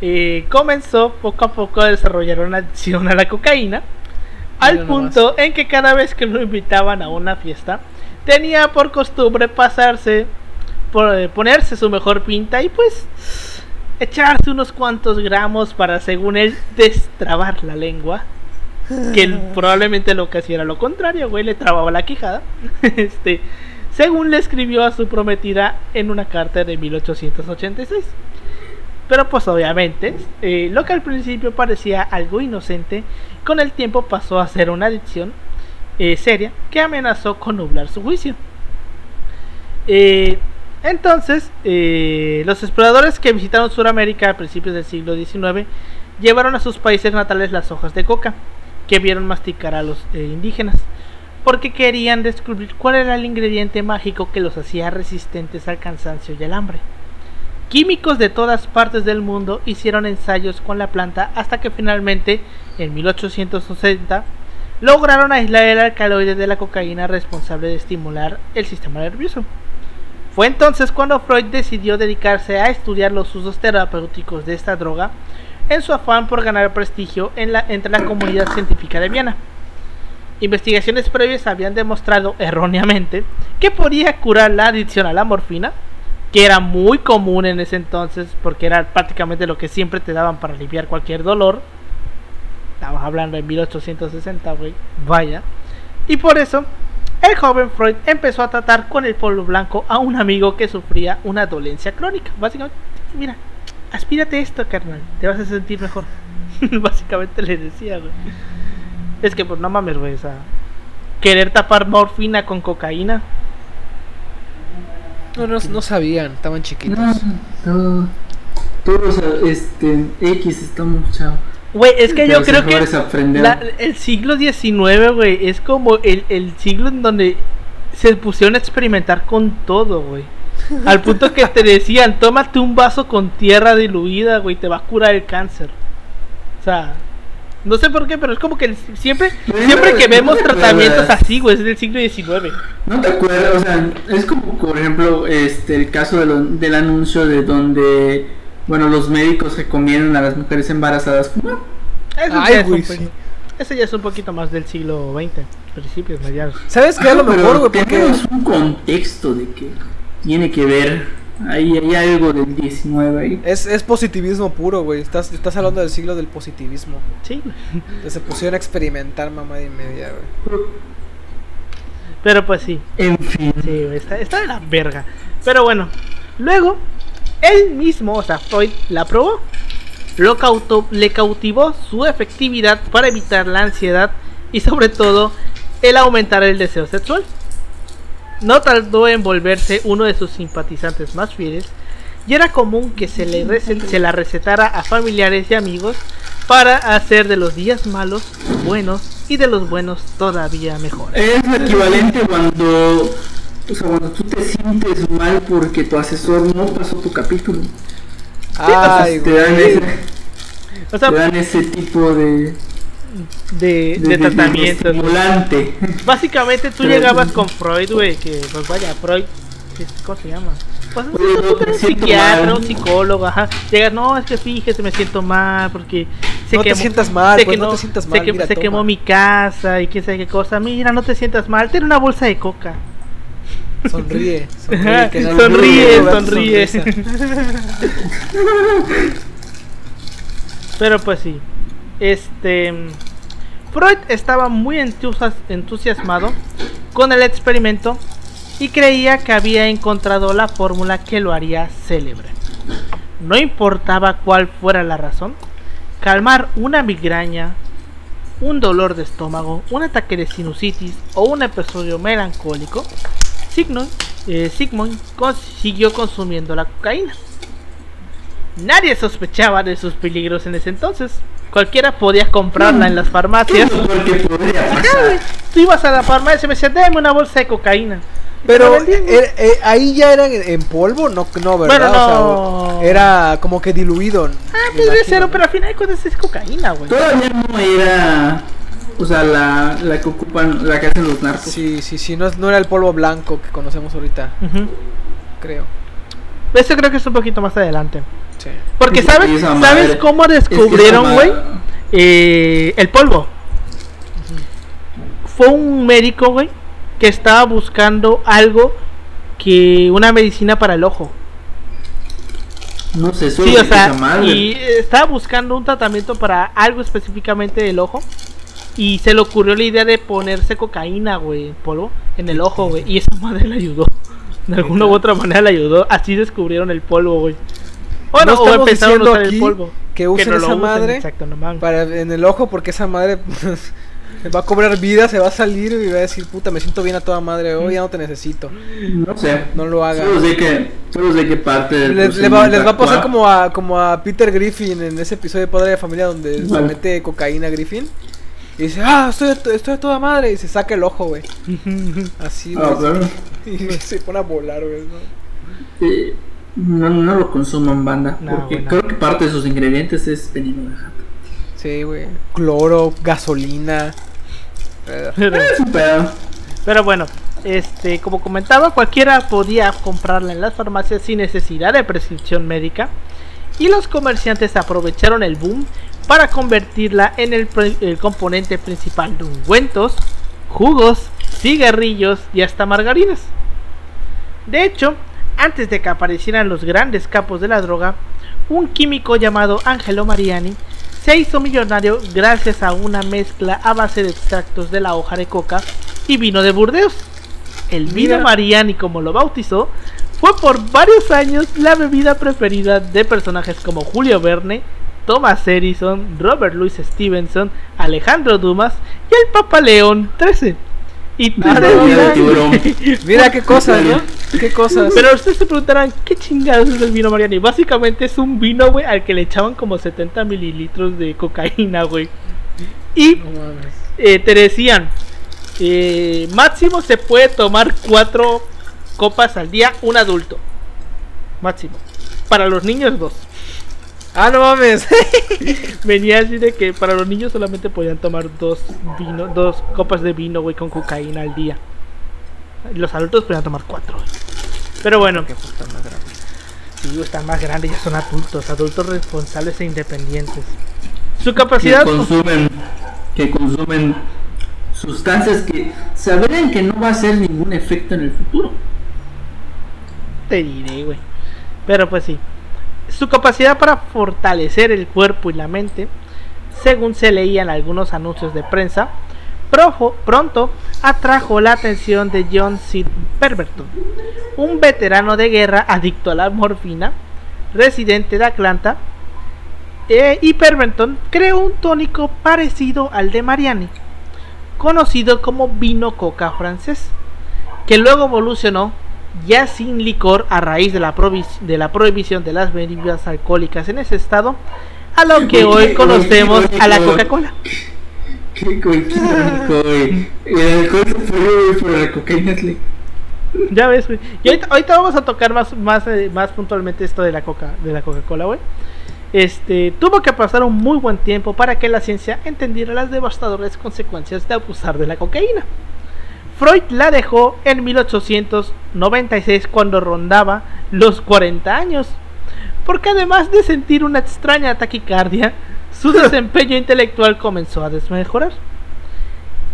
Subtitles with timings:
[0.00, 3.82] eh, comenzó poco a poco a desarrollar una adicción a la cocaína,
[4.58, 7.80] al punto en que cada vez que lo invitaban a una fiesta,
[8.24, 10.26] tenía por costumbre pasarse,
[10.92, 13.06] ponerse su mejor pinta y pues
[13.98, 18.24] echarse unos cuantos gramos para, según él, destrabar la lengua.
[19.14, 22.42] Que probablemente lo que hacía era lo contrario, güey, le trababa la quijada.
[22.82, 23.40] este,
[23.92, 28.04] según le escribió a su prometida en una carta de 1886.
[29.08, 33.04] Pero pues obviamente, eh, lo que al principio parecía algo inocente,
[33.44, 35.32] con el tiempo pasó a ser una adicción
[35.98, 38.34] eh, seria que amenazó con nublar su juicio.
[39.86, 40.38] Eh,
[40.82, 45.66] entonces, eh, los exploradores que visitaron Sudamérica a principios del siglo XIX
[46.20, 48.34] llevaron a sus países natales las hojas de coca
[48.88, 50.76] que vieron masticar a los eh, indígenas,
[51.44, 56.44] porque querían descubrir cuál era el ingrediente mágico que los hacía resistentes al cansancio y
[56.44, 56.78] al hambre.
[57.68, 62.40] Químicos de todas partes del mundo hicieron ensayos con la planta hasta que finalmente,
[62.76, 64.24] en 1860,
[64.80, 69.44] lograron aislar el alcaloide de la cocaína responsable de estimular el sistema nervioso.
[70.34, 75.10] Fue entonces cuando Freud decidió dedicarse a estudiar los usos terapéuticos de esta droga
[75.68, 79.36] en su afán por ganar prestigio en la- entre la comunidad científica de Viena.
[80.40, 83.24] Investigaciones previas habían demostrado erróneamente
[83.60, 85.72] que podía curar la adicción a la morfina,
[86.32, 90.38] que era muy común en ese entonces porque era prácticamente lo que siempre te daban
[90.38, 91.60] para aliviar cualquier dolor.
[92.74, 94.74] Estamos hablando de 1860, güey.
[95.06, 95.42] Vaya.
[96.08, 96.64] Y por eso,
[97.22, 101.18] el joven Freud empezó a tratar con el polvo blanco a un amigo que sufría
[101.24, 102.32] una dolencia crónica.
[102.38, 102.76] Básicamente,
[103.16, 103.36] mira,
[103.92, 105.00] aspírate esto, carnal.
[105.20, 106.04] Te vas a sentir mejor.
[106.80, 108.10] Básicamente le decía, güey.
[109.22, 110.14] Es que, pues no mames, güey.
[110.14, 110.34] O sea,
[111.20, 113.22] querer tapar morfina con cocaína.
[115.36, 116.98] No, no, no sabían, estaban chiquitos.
[116.98, 117.14] No,
[117.64, 118.08] todo,
[118.84, 121.38] todos este, X estamos chavos.
[121.74, 122.74] Güey, es que yo creo que
[123.42, 127.36] la- el siglo XIX, güey, es como el, el siglo en donde
[127.94, 130.24] se pusieron a experimentar con todo, güey.
[130.86, 134.80] Al punto que te decían, tómate un vaso con tierra diluida, güey, te va a
[134.82, 135.70] curar el cáncer.
[136.60, 136.94] O sea,
[137.64, 139.30] no sé por qué, pero es como que siempre,
[139.66, 142.52] siempre que vemos tratamientos así, güey, es del siglo XIX.
[142.86, 146.74] No te acuerdas, o sea, es como por ejemplo este el caso de lo- del
[146.74, 148.26] anuncio de donde
[148.72, 151.58] bueno los médicos recomiendan a las mujeres embarazadas fumar.
[152.16, 153.08] Eso, Ay, ya es un güey, sí.
[153.58, 156.54] eso ya es un poquito más del siglo XX, principios, mediados.
[156.68, 157.10] ¿Sabes qué?
[157.10, 157.84] A lo mejor, güey, porque.
[157.84, 159.68] tenemos un contexto de que
[160.22, 161.06] tiene que ver
[161.50, 163.42] ahí hay algo del 19 ahí.
[163.44, 165.02] Es, es positivismo puro, güey.
[165.02, 166.96] Estás, estás hablando del siglo del positivismo.
[167.24, 168.10] Sí, güey.
[168.10, 170.12] Se pusieron a experimentar mamá y media,
[170.48, 170.62] güey.
[172.24, 173.52] Pero pues sí, En fin.
[173.62, 175.04] Sí, güey, está, está de la verga.
[175.44, 175.90] Pero bueno,
[176.38, 176.78] luego,
[177.42, 179.40] él mismo, o sea, Freud, la probó.
[180.16, 180.36] Lo
[180.90, 184.12] le cautivó su efectividad para evitar la ansiedad
[184.52, 185.32] y sobre todo
[185.82, 187.24] el aumentar el deseo sexual.
[188.40, 191.64] No tardó en volverse uno de sus simpatizantes más fieles
[192.26, 195.96] y era común que se, le la recetara a familiares y amigos
[196.46, 198.22] para hacer de los días malos
[198.64, 201.20] buenos y de los buenos todavía mejores.
[201.20, 203.14] Es lo equivalente cuando
[203.70, 207.60] o sea, cuando tú te sientes mal porque tu asesor no pasó tu capítulo.
[208.58, 209.80] Ay, te dan ese,
[210.92, 212.54] O sea, te dan ese tipo de,
[213.52, 214.74] de, de de- de-
[215.50, 215.74] de.
[216.04, 219.24] Básicamente tú Pero- llegabas con Freud, güey, que pues vaya, Freud,
[220.04, 220.52] ¿cómo se llama?
[220.92, 222.56] Pues es Oye, un- no, un psiquiatra, mal.
[222.58, 223.48] un psicólogo, ajá.
[223.70, 226.06] Llegas, no, es que fíjese, me siento mal porque
[226.50, 228.46] se No te sientas mal, se pues, no quemó- te sientas se mal, que- mira,
[228.46, 230.60] se quemó mi casa y quién sabe qué cosa.
[230.60, 232.74] Mira, no te sientas mal, ten una bolsa de coca.
[233.90, 235.10] Sonríe, sonríe.
[235.10, 236.68] que sonríe, sonríe.
[240.78, 241.38] Pero pues sí.
[242.00, 242.72] Este.
[243.72, 246.32] Freud estaba muy entusias- entusiasmado
[246.92, 247.96] con el experimento
[248.58, 252.28] y creía que había encontrado la fórmula que lo haría célebre.
[253.20, 255.34] No importaba cuál fuera la razón,
[256.00, 257.54] calmar una migraña,
[258.40, 262.84] un dolor de estómago, un ataque de sinusitis o un episodio melancólico,
[263.54, 263.88] Sigmund,
[264.26, 267.12] eh, Sigmund consiguió consumiendo la cocaína.
[268.56, 271.12] Nadie sospechaba de sus peligros en ese entonces.
[271.50, 273.70] Cualquiera podía comprarla en las farmacias.
[275.54, 278.00] Tú ibas a la farmacia y me decían, dame una bolsa de cocaína.
[278.46, 281.78] Pero eh, eh, ahí ya era en, polvo, no, no ¿verdad?
[281.78, 284.24] Bueno, O sea, era como que diluido.
[284.24, 285.30] ah, podría imagino, ser, ¿no?
[285.30, 286.88] pero al final de cuentas es cocaína, güey.
[286.90, 288.42] Todavía no era,
[288.98, 291.50] o sea, la, la que ocupan, la que hacen los narcos.
[291.52, 294.30] Sí, sí, sí, no, es- no era el polvo blanco que conocemos ahorita,
[295.40, 295.64] creo.
[296.54, 298.02] Eso creo que es un poquito más adelante.
[298.38, 298.50] Sí.
[298.78, 301.32] Porque Y- ¿sabes, ¿sabes cómo es que esa descubrieron, güey?
[301.92, 303.26] Eh, el polvo.
[305.36, 306.50] Fue un médico, güey,
[306.98, 308.74] que estaba buscando algo
[309.38, 311.10] que una medicina para el ojo.
[312.94, 317.78] No sé, solo Sí, o sea, y estaba buscando un tratamiento para algo específicamente del
[317.78, 318.02] ojo.
[318.76, 322.68] Y se le ocurrió la idea de ponerse cocaína, güey, en polvo, en el ojo,
[322.68, 322.84] güey.
[322.86, 323.86] Y esa madre le ayudó.
[324.46, 325.86] De alguna u otra manera le ayudó.
[325.90, 327.36] Así descubrieron el polvo, güey.
[328.10, 329.70] Bueno, No o estamos empezaron a diciendo usar el aquí polvo.
[329.94, 331.60] que usen no esa usen, madre Exacto, no mames.
[331.60, 333.72] Para en el ojo, porque esa madre pues,
[334.34, 336.82] va a cobrar vida, se va a salir y va a decir, puta, me siento
[336.82, 338.50] bien a toda madre, hoy ya no te necesito.
[339.06, 339.44] No sé.
[339.54, 340.06] No lo hagan.
[340.06, 343.02] Solo sé que, solo sé que parte del Les, les va, les va a pasar
[343.02, 346.60] como a, como a Peter Griffin en ese episodio de Padre de Familia donde se
[346.60, 347.88] mete cocaína Griffin.
[348.62, 350.30] Y dice, ah, estoy, estoy a toda madre.
[350.30, 351.22] Y se saca el ojo, güey.
[352.20, 352.64] Así, güey.
[352.64, 353.00] Ah, claro.
[353.44, 354.82] Y se pone a volar, güey.
[354.82, 355.84] ¿no?
[355.84, 356.14] Eh,
[356.54, 360.70] no, no lo consuman banda, No, porque creo que parte de sus ingredientes es veneno
[360.70, 360.92] de jato.
[361.56, 362.06] Sí, güey.
[362.34, 363.92] Cloro, gasolina.
[364.86, 366.12] Pero, Es un pedo.
[366.64, 367.06] pero bueno,
[367.42, 372.90] este, como comentaba, cualquiera podía comprarla en las farmacias sin necesidad de prescripción médica.
[373.58, 375.66] Y los comerciantes aprovecharon el boom
[376.06, 377.48] para convertirla en el,
[377.98, 379.96] componente principal de ungüentos,
[380.48, 383.20] jugos, cigarrillos y hasta margarinas.
[384.46, 384.94] De hecho,
[385.36, 387.94] antes de que aparecieran los grandes capos de la droga,
[388.48, 390.54] un químico llamado Angelo Mariani
[391.02, 395.26] se hizo millonario gracias a una mezcla a base de extractos de la hoja de
[395.26, 395.60] coca
[396.06, 396.94] y vino de Burdeos.
[397.70, 398.18] El vino Mira.
[398.18, 399.68] Mariani, como lo bautizó,
[400.20, 404.62] fue por varios años la bebida preferida de personajes como Julio Verne,
[405.06, 408.74] Thomas Edison, Robert Louis Stevenson, Alejandro Dumas
[409.10, 410.56] y el Papa León XIII.
[411.18, 412.60] Y Ah, no, el tiburón.
[413.06, 414.00] Mira qué cosas, ¿no?
[414.38, 414.92] Qué cosas.
[414.94, 417.38] pero ustedes se preguntarán, ¿qué chingados es el vino Mariani?
[417.38, 422.08] Básicamente es un vino, güey, al que le echaban como 70 mililitros de cocaína, güey.
[422.94, 423.52] Y No
[423.98, 424.88] eh, te decían,
[425.60, 428.42] eh, máximo se puede tomar cuatro
[428.96, 430.38] copas al día un adulto.
[431.42, 431.76] Máximo.
[432.28, 433.12] Para los niños dos.
[434.14, 434.86] Ah, no mames.
[435.84, 438.60] Venía así de que para los niños solamente podían tomar dos
[438.98, 441.56] vino, dos copas de vino, güey, con cocaína al día.
[442.74, 443.94] Los adultos podían tomar cuatro.
[443.96, 444.08] güey.
[444.82, 446.06] Pero bueno, Qué puta más grande.
[446.80, 450.44] sí, están más grandes, ya son adultos, adultos responsables e independientes.
[451.18, 452.48] Su que capacidad consumen
[453.16, 453.94] que consumen
[454.74, 458.50] sustancias que sabrán que no va a hacer ningún efecto en el futuro.
[460.28, 460.98] te diré, güey.
[461.66, 462.18] Pero pues sí.
[462.96, 465.88] Su capacidad para fortalecer el cuerpo y la mente,
[466.62, 468.90] según se leía en algunos anuncios de prensa,
[470.04, 470.50] pronto
[470.82, 472.84] atrajo la atención de John C.
[473.18, 473.66] Perverton,
[474.36, 476.92] un veterano de guerra adicto a la morfina,
[477.54, 478.76] residente de Atlanta,
[479.88, 483.68] eh, y Perverton creó un tónico parecido al de Mariani,
[484.58, 486.90] conocido como vino coca francés,
[487.66, 488.72] que luego evolucionó
[489.26, 490.94] ya sin licor a raíz de la,
[491.40, 494.36] de la prohibición de las bebidas alcohólicas en ese estado,
[494.96, 497.32] a lo que hoy conocemos a la Coca-Cola.
[503.50, 503.98] Ya ves, güey.
[504.22, 507.54] Y ahorita, ahorita vamos a tocar más, más, eh, más puntualmente esto de la coca,
[507.64, 508.38] de la Coca-Cola, güey.
[509.12, 513.56] Este, tuvo que pasar un muy buen tiempo para que la ciencia entendiera las devastadoras
[513.56, 515.44] consecuencias de abusar de la cocaína.
[516.42, 521.88] Freud la dejó en 1896 cuando rondaba los 40 años,
[522.66, 525.34] porque además de sentir una extraña taquicardia,
[525.72, 528.32] su desempeño intelectual comenzó a desmejorar.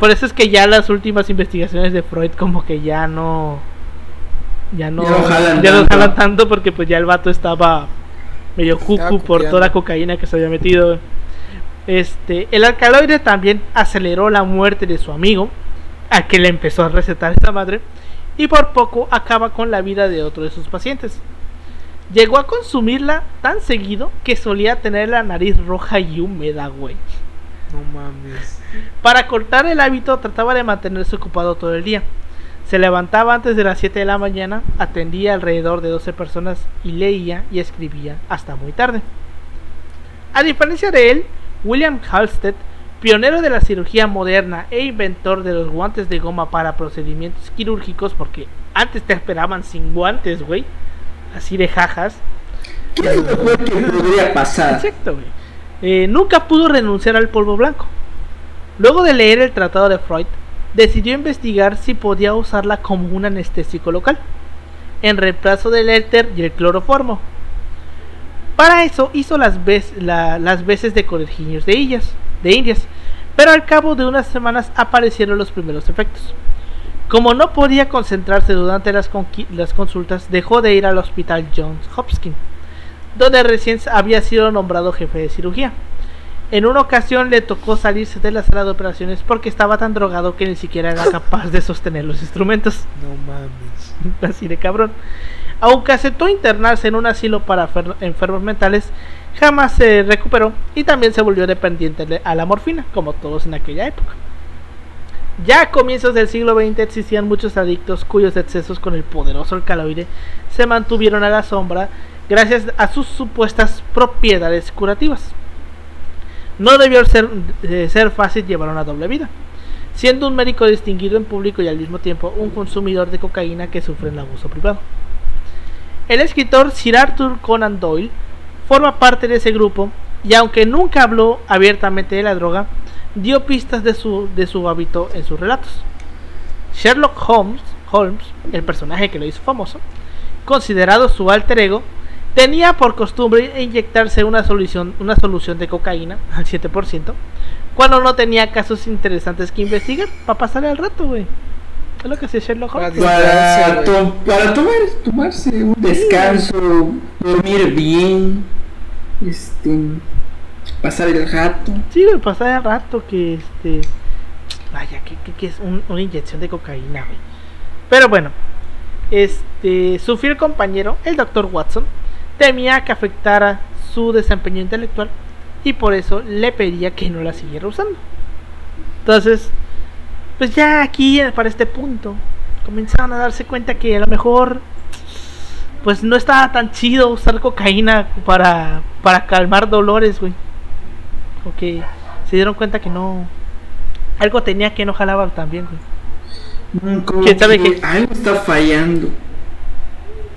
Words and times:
Por 0.01 0.11
eso 0.11 0.25
es 0.25 0.33
que 0.33 0.49
ya 0.49 0.67
las 0.67 0.89
últimas 0.89 1.29
investigaciones 1.29 1.93
de 1.93 2.03
Freud 2.03 2.31
como 2.39 2.65
que 2.65 2.81
ya 2.81 3.07
no 3.07 3.59
ya 4.75 4.91
no 4.91 5.03
Ya 5.03 5.11
no 5.11 5.23
jalan 5.25 5.63
ya 5.63 5.71
no 5.73 5.79
tanto. 5.81 5.95
jalan 5.95 6.15
tanto 6.15 6.49
porque 6.49 6.73
pues 6.73 6.89
ya 6.89 6.97
el 6.97 7.05
vato 7.05 7.29
estaba 7.29 7.87
medio 8.57 8.79
cucu 8.79 9.21
por 9.21 9.45
toda 9.45 9.61
la 9.61 9.73
cocaína 9.73 10.17
que 10.17 10.27
se 10.27 10.37
había 10.37 10.49
metido. 10.49 10.99
Este, 11.87 12.49
el 12.51 12.65
alcaloide 12.65 13.19
también 13.19 13.61
aceleró 13.75 14.31
la 14.31 14.43
muerte 14.45 14.87
de 14.87 14.97
su 14.97 15.13
amigo, 15.13 15.51
a 16.19 16.27
que 16.27 16.39
le 16.39 16.49
empezó 16.49 16.85
a 16.85 16.89
recetar 16.89 17.35
esa 17.37 17.53
madre, 17.53 17.81
y 18.37 18.47
por 18.47 18.73
poco 18.73 19.09
acaba 19.11 19.51
con 19.51 19.71
la 19.71 19.83
vida 19.83 20.09
de 20.09 20.23
otro 20.23 20.43
de 20.45 20.51
sus 20.51 20.69
pacientes. 20.69 21.21
Llegó 22.13 22.39
a 22.39 22.47
consumirla 22.47 23.25
tan 23.43 23.61
seguido 23.61 24.11
que 24.25 24.37
solía 24.37 24.81
tener 24.81 25.11
la 25.11 25.23
nariz 25.23 25.57
roja 25.67 26.01
y 26.01 26.21
húmeda, 26.21 26.69
güey. 26.69 26.97
No 27.73 27.83
mames. 27.83 28.61
Para 29.03 29.27
cortar 29.27 29.67
el 29.67 29.81
hábito 29.81 30.19
trataba 30.19 30.55
de 30.55 30.63
mantenerse 30.63 31.17
ocupado 31.17 31.57
todo 31.57 31.75
el 31.75 31.85
día. 31.85 32.03
Se 32.67 32.79
levantaba 32.79 33.35
antes 33.35 33.57
de 33.57 33.65
las 33.65 33.79
7 33.79 33.99
de 33.99 34.05
la 34.05 34.19
mañana, 34.19 34.63
atendía 34.79 35.35
alrededor 35.35 35.81
de 35.81 35.89
12 35.89 36.13
personas 36.13 36.67
y 36.85 36.93
leía 36.93 37.45
y 37.51 37.61
escribía 37.61 38.17
hasta 38.29 38.57
muy 38.57 38.73
tarde. 38.73 39.03
A 40.35 40.43
diferencia 40.43 40.91
de 40.91 41.11
él, 41.11 41.27
William 41.65 41.99
Halstead, 42.11 42.55
pionero 43.01 43.43
de 43.43 43.51
la 43.51 43.61
cirugía 43.61 44.07
moderna 44.07 44.67
e 44.71 44.85
inventor 44.85 45.43
de 45.43 45.55
los 45.55 45.69
guantes 45.69 46.09
de 46.09 46.19
goma 46.19 46.51
para 46.51 46.77
procedimientos 46.77 47.51
quirúrgicos, 47.57 48.15
porque 48.15 48.47
antes 48.75 49.03
te 49.03 49.13
esperaban 49.13 49.63
sin 49.65 49.95
guantes, 49.95 50.43
güey, 50.43 50.65
así 51.35 51.57
de 51.57 51.69
jajas, 51.69 52.21
¿Qué 52.95 53.23
podría 53.23 54.33
pasar? 54.33 54.75
Exacto, 54.75 55.15
güey. 55.15 55.27
Eh, 55.83 56.07
nunca 56.09 56.49
pudo 56.49 56.69
renunciar 56.69 57.17
al 57.17 57.29
polvo 57.29 57.57
blanco. 57.57 57.87
Luego 58.79 59.03
de 59.03 59.15
leer 59.15 59.41
el 59.41 59.53
tratado 59.53 59.89
de 59.89 59.99
Freud, 59.99 60.27
decidió 60.75 61.15
investigar 61.15 61.77
si 61.77 61.95
podía 61.95 62.35
usarla 62.35 62.79
como 62.79 63.15
un 63.17 63.25
anestésico 63.25 63.93
local. 63.93 64.19
en 65.01 65.17
reemplazo 65.17 65.71
del 65.71 65.91
éter 65.91 66.33
y 66.37 66.43
el 66.43 66.51
cloroformo. 66.51 67.21
Para 68.59 68.83
eso 68.83 69.11
hizo 69.13 69.39
las, 69.39 69.57
las 70.01 70.67
veces 70.67 70.93
de 70.93 71.07
conejillos 71.07 71.65
de, 71.65 71.77
illas, 71.77 72.11
de 72.43 72.57
indias, 72.57 72.89
pero 73.37 73.53
al 73.53 73.65
cabo 73.65 73.95
de 73.95 74.05
unas 74.05 74.27
semanas 74.27 74.73
aparecieron 74.75 75.39
los 75.39 75.53
primeros 75.53 75.89
efectos. 75.89 76.35
Como 77.07 77.35
no 77.35 77.53
podía 77.53 77.89
concentrarse 77.89 78.55
durante 78.55 78.93
las, 78.93 79.11
las 79.53 79.73
consultas, 79.73 80.29
dejó 80.33 80.61
de 80.61 80.75
ir 80.75 80.87
al 80.87 80.99
hospital 80.99 81.47
Johns 81.57 81.89
Hopkins, 81.95 82.35
donde 83.17 83.45
recién 83.45 83.79
había 83.93 84.23
sido 84.23 84.51
nombrado 84.51 84.91
jefe 84.91 85.19
de 85.19 85.29
cirugía. 85.29 85.73
En 86.51 86.67
una 86.67 86.81
ocasión 86.81 87.31
le 87.31 87.43
tocó 87.43 87.77
salirse 87.77 88.19
de 88.19 88.33
la 88.33 88.43
sala 88.43 88.65
de 88.65 88.71
operaciones 88.71 89.23
porque 89.25 89.49
estaba 89.49 89.79
tan 89.79 89.95
drogado 89.95 90.35
que 90.35 90.47
ni 90.49 90.57
siquiera 90.57 90.91
era 90.91 91.09
capaz 91.09 91.51
de 91.51 91.61
sostener 91.61 92.05
los 92.05 92.23
instrumentos. 92.23 92.87
No 93.03 93.33
mames. 93.33 93.95
Así 94.37 94.49
de 94.49 94.57
cabrón. 94.57 94.91
Aunque 95.61 95.93
aceptó 95.93 96.29
internarse 96.29 96.89
en 96.89 96.95
un 96.95 97.07
asilo 97.07 97.41
para 97.41 97.69
enfermos 98.01 98.43
mentales, 98.43 98.91
jamás 99.39 99.73
se 99.73 100.03
recuperó 100.03 100.53
y 100.75 100.85
también 100.85 101.13
se 101.13 101.23
volvió 101.23 101.47
dependiente 101.47 102.21
a 102.23 102.35
la 102.35 102.47
morfina, 102.47 102.85
como 102.95 103.13
todos 103.13 103.47
en 103.47 103.55
aquella 103.55 103.87
época. 103.87 104.15
Ya 105.47 105.63
a 105.63 105.71
comienzos 105.71 106.15
del 106.15 106.29
siglo 106.29 106.55
XX 106.55 106.81
existían 106.81 107.29
muchos 107.29 107.57
adictos 107.57 108.05
cuyos 108.05 108.37
excesos 108.37 108.81
con 108.81 108.95
el 108.95 109.05
poderoso 109.05 109.55
alcaloide 109.55 110.07
se 110.51 110.67
mantuvieron 110.67 111.23
a 111.23 111.31
la 111.31 111.45
sombra 111.45 111.89
gracias 112.29 112.65
a 112.77 112.89
sus 112.89 113.07
supuestas 113.07 113.83
propiedades 113.95 114.73
curativas. 114.73 115.33
No 116.59 116.77
debió 116.77 117.05
ser, 117.05 117.29
eh, 117.63 118.11
fácil 118.15 118.47
llevar 118.47 118.69
una 118.69 118.83
doble 118.83 119.07
vida, 119.07 119.29
siendo 119.95 120.27
un 120.27 120.35
médico 120.35 120.67
distinguido 120.67 121.17
en 121.17 121.25
público 121.25 121.63
y 121.63 121.69
al 121.69 121.79
mismo 121.79 122.01
tiempo 122.01 122.35
un 122.37 122.51
consumidor 122.51 123.09
de 123.11 123.21
cocaína 123.21 123.69
que 123.69 123.81
sufre 123.81 124.09
el 124.09 124.19
abuso 124.19 124.49
privado. 124.49 124.81
El 126.09 126.21
escritor 126.21 126.71
Sir 126.71 126.97
Arthur 126.97 127.39
Conan 127.41 127.81
Doyle 127.81 128.11
forma 128.67 128.99
parte 128.99 129.29
de 129.29 129.37
ese 129.37 129.53
grupo 129.53 129.91
y 130.25 130.35
aunque 130.35 130.67
nunca 130.67 131.03
habló 131.03 131.41
abiertamente 131.49 132.17
de 132.17 132.23
la 132.23 132.35
droga, 132.35 132.67
dio 133.15 133.47
pistas 133.47 133.85
de 133.85 133.95
su, 133.95 134.29
de 134.35 134.47
su 134.47 134.69
hábito 134.69 135.11
en 135.15 135.25
sus 135.25 135.39
relatos. 135.39 135.83
Sherlock 136.75 137.29
Holmes, 137.29 137.63
Holmes, 137.91 138.25
el 138.53 138.63
personaje 138.63 139.11
que 139.11 139.19
lo 139.19 139.27
hizo 139.27 139.41
famoso, 139.43 139.81
considerado 140.45 141.09
su 141.09 141.31
alter 141.31 141.59
ego, 141.59 141.83
Tenía 142.39 142.75
por 142.75 142.95
costumbre 142.95 143.61
inyectarse 143.61 144.23
una 144.23 144.45
solución, 144.45 144.95
una 145.01 145.17
solución 145.17 145.59
de 145.59 145.67
cocaína 145.67 146.19
al 146.33 146.45
7% 146.45 147.13
cuando 147.75 148.01
no 148.01 148.15
tenía 148.15 148.53
casos 148.53 148.87
interesantes 148.87 149.51
que 149.51 149.63
investigar 149.63 150.09
para 150.25 150.39
pasarle 150.39 150.69
al 150.69 150.77
rato, 150.77 151.05
güey. 151.05 151.27
Es 152.03 152.05
lo 152.05 152.17
que 152.17 152.27
hacía 152.27 152.41
Sherlock 152.41 152.75
Holmes. 152.75 153.03
Para, 153.03 153.83
para 154.25 154.55
tomar, 154.55 154.73
tomarse 155.05 155.65
un 155.65 155.75
descanso, 155.77 156.93
dormir 157.19 157.75
bien, 157.75 158.45
este, 159.27 159.79
pasar 160.81 161.09
el 161.09 161.31
rato. 161.31 161.73
Sí, 161.91 162.07
pasar 162.23 162.59
el 162.59 162.65
rato 162.65 163.03
que 163.09 163.35
este, 163.35 163.81
vaya, 164.73 165.01
que, 165.01 165.17
que, 165.33 165.47
es 165.47 165.57
una 165.89 166.01
inyección 166.01 166.41
de 166.41 166.49
cocaína, 166.49 167.05
güey. 167.05 167.19
Pero 167.91 168.09
bueno, 168.09 168.31
este, 169.11 169.99
su 169.99 170.17
fiel 170.17 170.37
compañero, 170.37 170.99
el 171.05 171.17
doctor 171.17 171.49
Watson, 171.51 171.85
temía 172.39 172.85
que 172.85 172.93
afectara 172.93 173.61
su 173.93 174.13
desempeño 174.13 174.61
intelectual 174.61 175.11
y 175.65 175.73
por 175.73 175.95
eso 175.95 176.21
le 176.21 176.53
pedía 176.53 176.95
que 176.95 177.11
no 177.11 177.23
la 177.23 177.33
siguiera 177.33 177.67
usando. 177.67 177.99
Entonces, 179.01 179.51
pues 180.39 180.55
ya 180.55 180.83
aquí 180.83 181.21
para 181.35 181.49
este 181.49 181.67
punto 181.67 182.15
comenzaron 182.65 183.13
a 183.13 183.19
darse 183.19 183.45
cuenta 183.45 183.75
que 183.75 183.97
a 183.97 184.01
lo 184.01 184.07
mejor 184.07 184.61
pues 185.83 186.03
no 186.03 186.17
estaba 186.17 186.53
tan 186.53 186.71
chido 186.71 187.09
usar 187.09 187.41
cocaína 187.41 188.09
para, 188.25 188.83
para 189.03 189.27
calmar 189.27 189.69
dolores, 189.69 190.21
güey. 190.21 190.33
O 191.45 191.57
que 191.57 191.83
se 192.29 192.37
dieron 192.37 192.55
cuenta 192.55 192.81
que 192.81 192.91
no 192.91 193.27
algo 194.19 194.43
tenía 194.43 194.75
que 194.75 194.85
no 194.85 194.93
jalaba 194.93 195.29
también, 195.29 195.67
güey. 195.67 197.03
¿Quién 197.23 197.39
sabe 197.39 197.59
que 197.59 197.81
algo 197.83 198.13
está 198.13 198.35
fallando? 198.37 199.09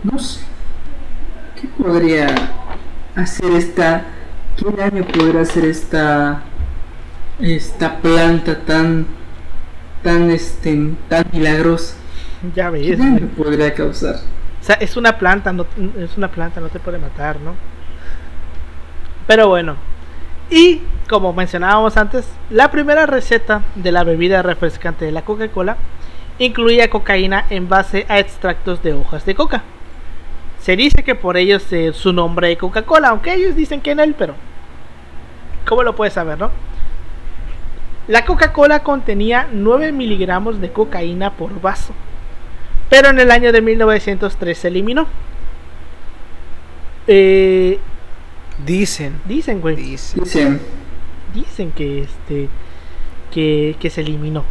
No 0.03 0.17
sé. 0.17 0.41
¿Qué 1.59 1.67
podría 1.67 2.27
hacer 3.15 3.51
esta... 3.51 4.05
¿Qué 4.57 4.65
daño 4.71 5.03
podrá 5.05 5.41
hacer 5.41 5.65
esta... 5.65 6.43
Esta 7.39 7.97
planta 7.97 8.59
tan... 8.59 9.05
Tan 10.03 10.31
este... 10.31 10.93
Tan 11.09 11.25
milagrosa? 11.31 11.95
Ya 12.55 12.69
ves. 12.69 12.87
¿Qué 12.87 12.95
daño 12.95 13.27
podría 13.37 13.73
causar? 13.73 14.15
O 14.61 14.63
sea, 14.63 14.75
es 14.75 14.97
una 14.97 15.17
planta, 15.17 15.51
no, 15.53 15.65
es 15.97 16.17
una 16.17 16.29
planta, 16.29 16.59
no 16.59 16.69
te 16.69 16.79
puede 16.79 16.99
matar, 16.99 17.39
¿no? 17.39 17.55
Pero 19.27 19.47
bueno. 19.47 19.75
Y 20.49 20.81
como 21.09 21.33
mencionábamos 21.33 21.97
antes, 21.97 22.27
la 22.49 22.71
primera 22.71 23.05
receta 23.05 23.63
de 23.75 23.91
la 23.91 24.03
bebida 24.03 24.41
refrescante 24.41 25.05
de 25.05 25.11
la 25.11 25.23
Coca-Cola 25.23 25.77
incluía 26.39 26.89
cocaína 26.89 27.45
en 27.49 27.69
base 27.69 28.05
a 28.09 28.19
extractos 28.19 28.81
de 28.83 28.93
hojas 28.93 29.25
de 29.25 29.35
coca. 29.35 29.63
Se 30.59 30.75
dice 30.75 31.03
que 31.03 31.15
por 31.15 31.37
ellos 31.37 31.71
es 31.71 31.95
su 31.95 32.13
nombre 32.13 32.49
de 32.49 32.57
Coca-Cola, 32.57 33.09
aunque 33.09 33.33
ellos 33.33 33.55
dicen 33.55 33.81
que 33.81 33.91
en 33.91 33.99
él, 33.99 34.15
pero 34.17 34.35
¿cómo 35.65 35.83
lo 35.83 35.95
puedes 35.95 36.13
saber, 36.13 36.37
no? 36.37 36.51
La 38.07 38.25
Coca-Cola 38.25 38.83
contenía 38.83 39.47
9 39.51 39.91
miligramos 39.91 40.59
de 40.59 40.71
cocaína 40.71 41.33
por 41.33 41.61
vaso, 41.61 41.93
pero 42.89 43.09
en 43.09 43.19
el 43.19 43.31
año 43.31 43.51
de 43.51 43.61
1903 43.61 44.57
se 44.57 44.67
eliminó. 44.67 45.07
Eh, 47.07 47.79
dicen. 48.65 49.19
Dicen, 49.25 49.61
güey. 49.61 49.75
Dicen. 49.75 50.59
Dicen 51.33 51.71
que 51.71 52.01
este 52.01 52.49
que, 53.31 53.75
que 53.79 53.89
se 53.89 54.01
eliminó. 54.01 54.43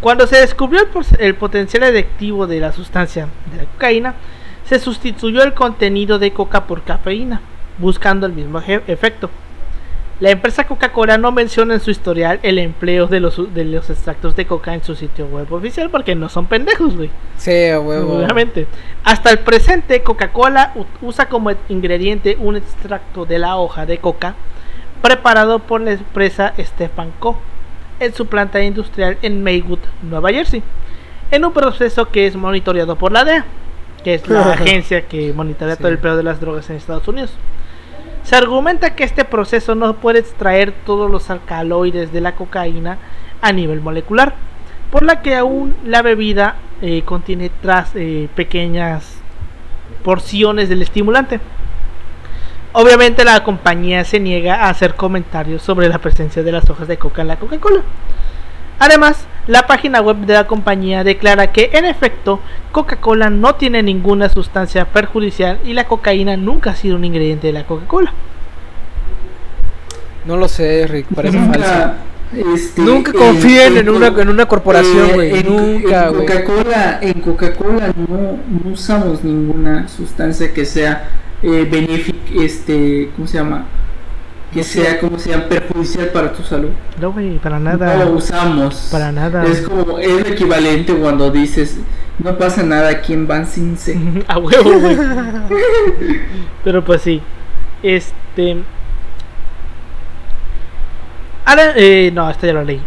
Cuando 0.00 0.26
se 0.26 0.40
descubrió 0.40 0.80
el, 1.20 1.34
potencial 1.36 1.84
adictivo 1.84 2.48
de 2.48 2.58
la 2.58 2.72
sustancia 2.72 3.28
de 3.52 3.58
la 3.58 3.64
cocaína, 3.66 4.16
se 4.64 4.80
sustituyó 4.80 5.44
el 5.44 5.54
contenido 5.54 6.18
de 6.18 6.32
coca 6.32 6.66
por 6.66 6.82
cafeína, 6.82 7.40
buscando 7.78 8.26
el 8.26 8.32
mismo 8.32 8.58
efecto. 8.58 9.30
La 10.22 10.30
empresa 10.30 10.68
Coca-Cola 10.68 11.18
no 11.18 11.32
menciona 11.32 11.74
en 11.74 11.80
su 11.80 11.90
historial 11.90 12.38
el 12.44 12.60
empleo 12.60 13.08
de 13.08 13.18
los, 13.18 13.52
de 13.52 13.64
los 13.64 13.90
extractos 13.90 14.36
de 14.36 14.46
coca 14.46 14.72
en 14.72 14.84
su 14.84 14.94
sitio 14.94 15.26
web 15.26 15.52
oficial 15.52 15.90
porque 15.90 16.14
no 16.14 16.28
son 16.28 16.46
pendejos, 16.46 16.96
güey. 16.96 17.10
Sí, 17.38 17.50
huevo. 17.50 18.18
Obviamente. 18.18 18.68
Hasta 19.02 19.32
el 19.32 19.40
presente, 19.40 20.04
Coca-Cola 20.04 20.74
usa 21.00 21.28
como 21.28 21.50
ingrediente 21.68 22.36
un 22.38 22.54
extracto 22.54 23.26
de 23.26 23.40
la 23.40 23.56
hoja 23.56 23.84
de 23.84 23.98
coca 23.98 24.36
preparado 25.02 25.58
por 25.58 25.80
la 25.80 25.94
empresa 25.94 26.54
Stefan 26.56 27.10
Co 27.18 27.40
en 27.98 28.14
su 28.14 28.26
planta 28.26 28.62
industrial 28.62 29.18
en 29.22 29.42
Maywood, 29.42 29.80
Nueva 30.04 30.30
Jersey, 30.30 30.62
en 31.32 31.44
un 31.44 31.52
proceso 31.52 32.10
que 32.10 32.28
es 32.28 32.36
monitoreado 32.36 32.94
por 32.94 33.10
la 33.10 33.24
DEA, 33.24 33.44
que 34.04 34.14
es 34.14 34.28
la 34.28 34.52
agencia 34.52 35.02
que 35.08 35.32
monitorea 35.32 35.74
todo 35.74 35.88
el 35.88 35.98
pedo 35.98 36.16
de 36.16 36.22
las 36.22 36.40
drogas 36.40 36.70
en 36.70 36.76
Estados 36.76 37.08
Unidos. 37.08 37.36
Se 38.24 38.36
argumenta 38.36 38.94
que 38.94 39.04
este 39.04 39.24
proceso 39.24 39.74
no 39.74 39.94
puede 39.94 40.20
extraer 40.20 40.72
todos 40.86 41.10
los 41.10 41.28
alcaloides 41.30 42.12
de 42.12 42.20
la 42.20 42.34
cocaína 42.34 42.98
a 43.40 43.52
nivel 43.52 43.80
molecular, 43.80 44.34
por 44.90 45.02
la 45.02 45.22
que 45.22 45.34
aún 45.34 45.74
la 45.84 46.02
bebida 46.02 46.56
eh, 46.80 47.02
contiene 47.02 47.50
tras 47.62 47.92
eh, 47.94 48.28
pequeñas 48.34 49.16
porciones 50.04 50.68
del 50.68 50.82
estimulante. 50.82 51.40
Obviamente 52.74 53.24
la 53.24 53.42
compañía 53.44 54.04
se 54.04 54.18
niega 54.18 54.64
a 54.64 54.70
hacer 54.70 54.94
comentarios 54.94 55.62
sobre 55.62 55.88
la 55.88 55.98
presencia 55.98 56.42
de 56.42 56.52
las 56.52 56.68
hojas 56.70 56.88
de 56.88 56.96
coca 56.96 57.22
en 57.22 57.28
la 57.28 57.36
Coca-Cola. 57.36 57.82
Además, 58.82 59.28
la 59.46 59.68
página 59.68 60.00
web 60.00 60.16
de 60.26 60.32
la 60.32 60.48
compañía 60.48 61.04
declara 61.04 61.52
que 61.52 61.70
en 61.74 61.84
efecto 61.84 62.40
Coca-Cola 62.72 63.30
no 63.30 63.54
tiene 63.54 63.80
ninguna 63.80 64.28
sustancia 64.28 64.86
perjudicial 64.86 65.60
y 65.64 65.72
la 65.72 65.84
cocaína 65.84 66.36
nunca 66.36 66.72
ha 66.72 66.74
sido 66.74 66.96
un 66.96 67.04
ingrediente 67.04 67.46
de 67.46 67.52
la 67.52 67.64
Coca-Cola. 67.64 68.12
No 70.24 70.36
lo 70.36 70.48
sé, 70.48 70.88
Rick, 70.88 71.06
parece 71.14 71.38
falso. 71.38 71.92
Este, 72.56 72.82
nunca 72.82 73.12
confíen 73.12 73.76
en, 73.76 73.88
una, 73.88 74.08
en 74.08 74.28
una 74.28 74.46
corporación, 74.46 75.10
eh, 75.10 75.14
güey. 75.14 75.44
nunca, 75.44 76.08
en 76.08 76.14
Coca-Cola, 76.14 76.98
en 77.02 77.20
Coca-Cola 77.20 77.94
no, 77.96 78.38
no 78.64 78.72
usamos 78.72 79.22
ninguna 79.22 79.86
sustancia 79.86 80.52
que 80.52 80.64
sea 80.64 81.08
eh, 81.40 82.12
este, 82.34 83.10
¿cómo 83.14 83.28
se 83.28 83.38
llama? 83.38 83.64
Que 84.52 84.62
sea, 84.62 85.00
como 85.00 85.18
se 85.18 85.30
llama, 85.30 85.44
perjudicial 85.44 86.08
para 86.08 86.32
tu 86.32 86.42
salud. 86.42 86.68
No, 87.00 87.12
güey, 87.12 87.38
para 87.38 87.58
nada. 87.58 87.96
No 87.96 88.04
lo 88.04 88.12
usamos. 88.12 88.88
Para 88.92 89.10
nada. 89.10 89.44
Es 89.46 89.62
como, 89.62 89.98
es 89.98 90.08
el 90.08 90.32
equivalente 90.32 90.94
cuando 90.94 91.30
dices, 91.30 91.78
no 92.18 92.36
pasa 92.36 92.62
nada 92.62 92.90
aquí 92.90 93.14
en 93.14 93.26
Bansinse. 93.26 93.98
A 94.28 94.38
huevo, 94.38 94.78
güey. 94.78 94.96
Pero 96.64 96.84
pues 96.84 97.02
sí. 97.02 97.22
Este. 97.82 98.58
Ahora, 101.44 101.72
eh, 101.76 102.10
no, 102.12 102.30
esto 102.30 102.46
ya 102.46 102.52
lo 102.52 102.64
leí. 102.64 102.80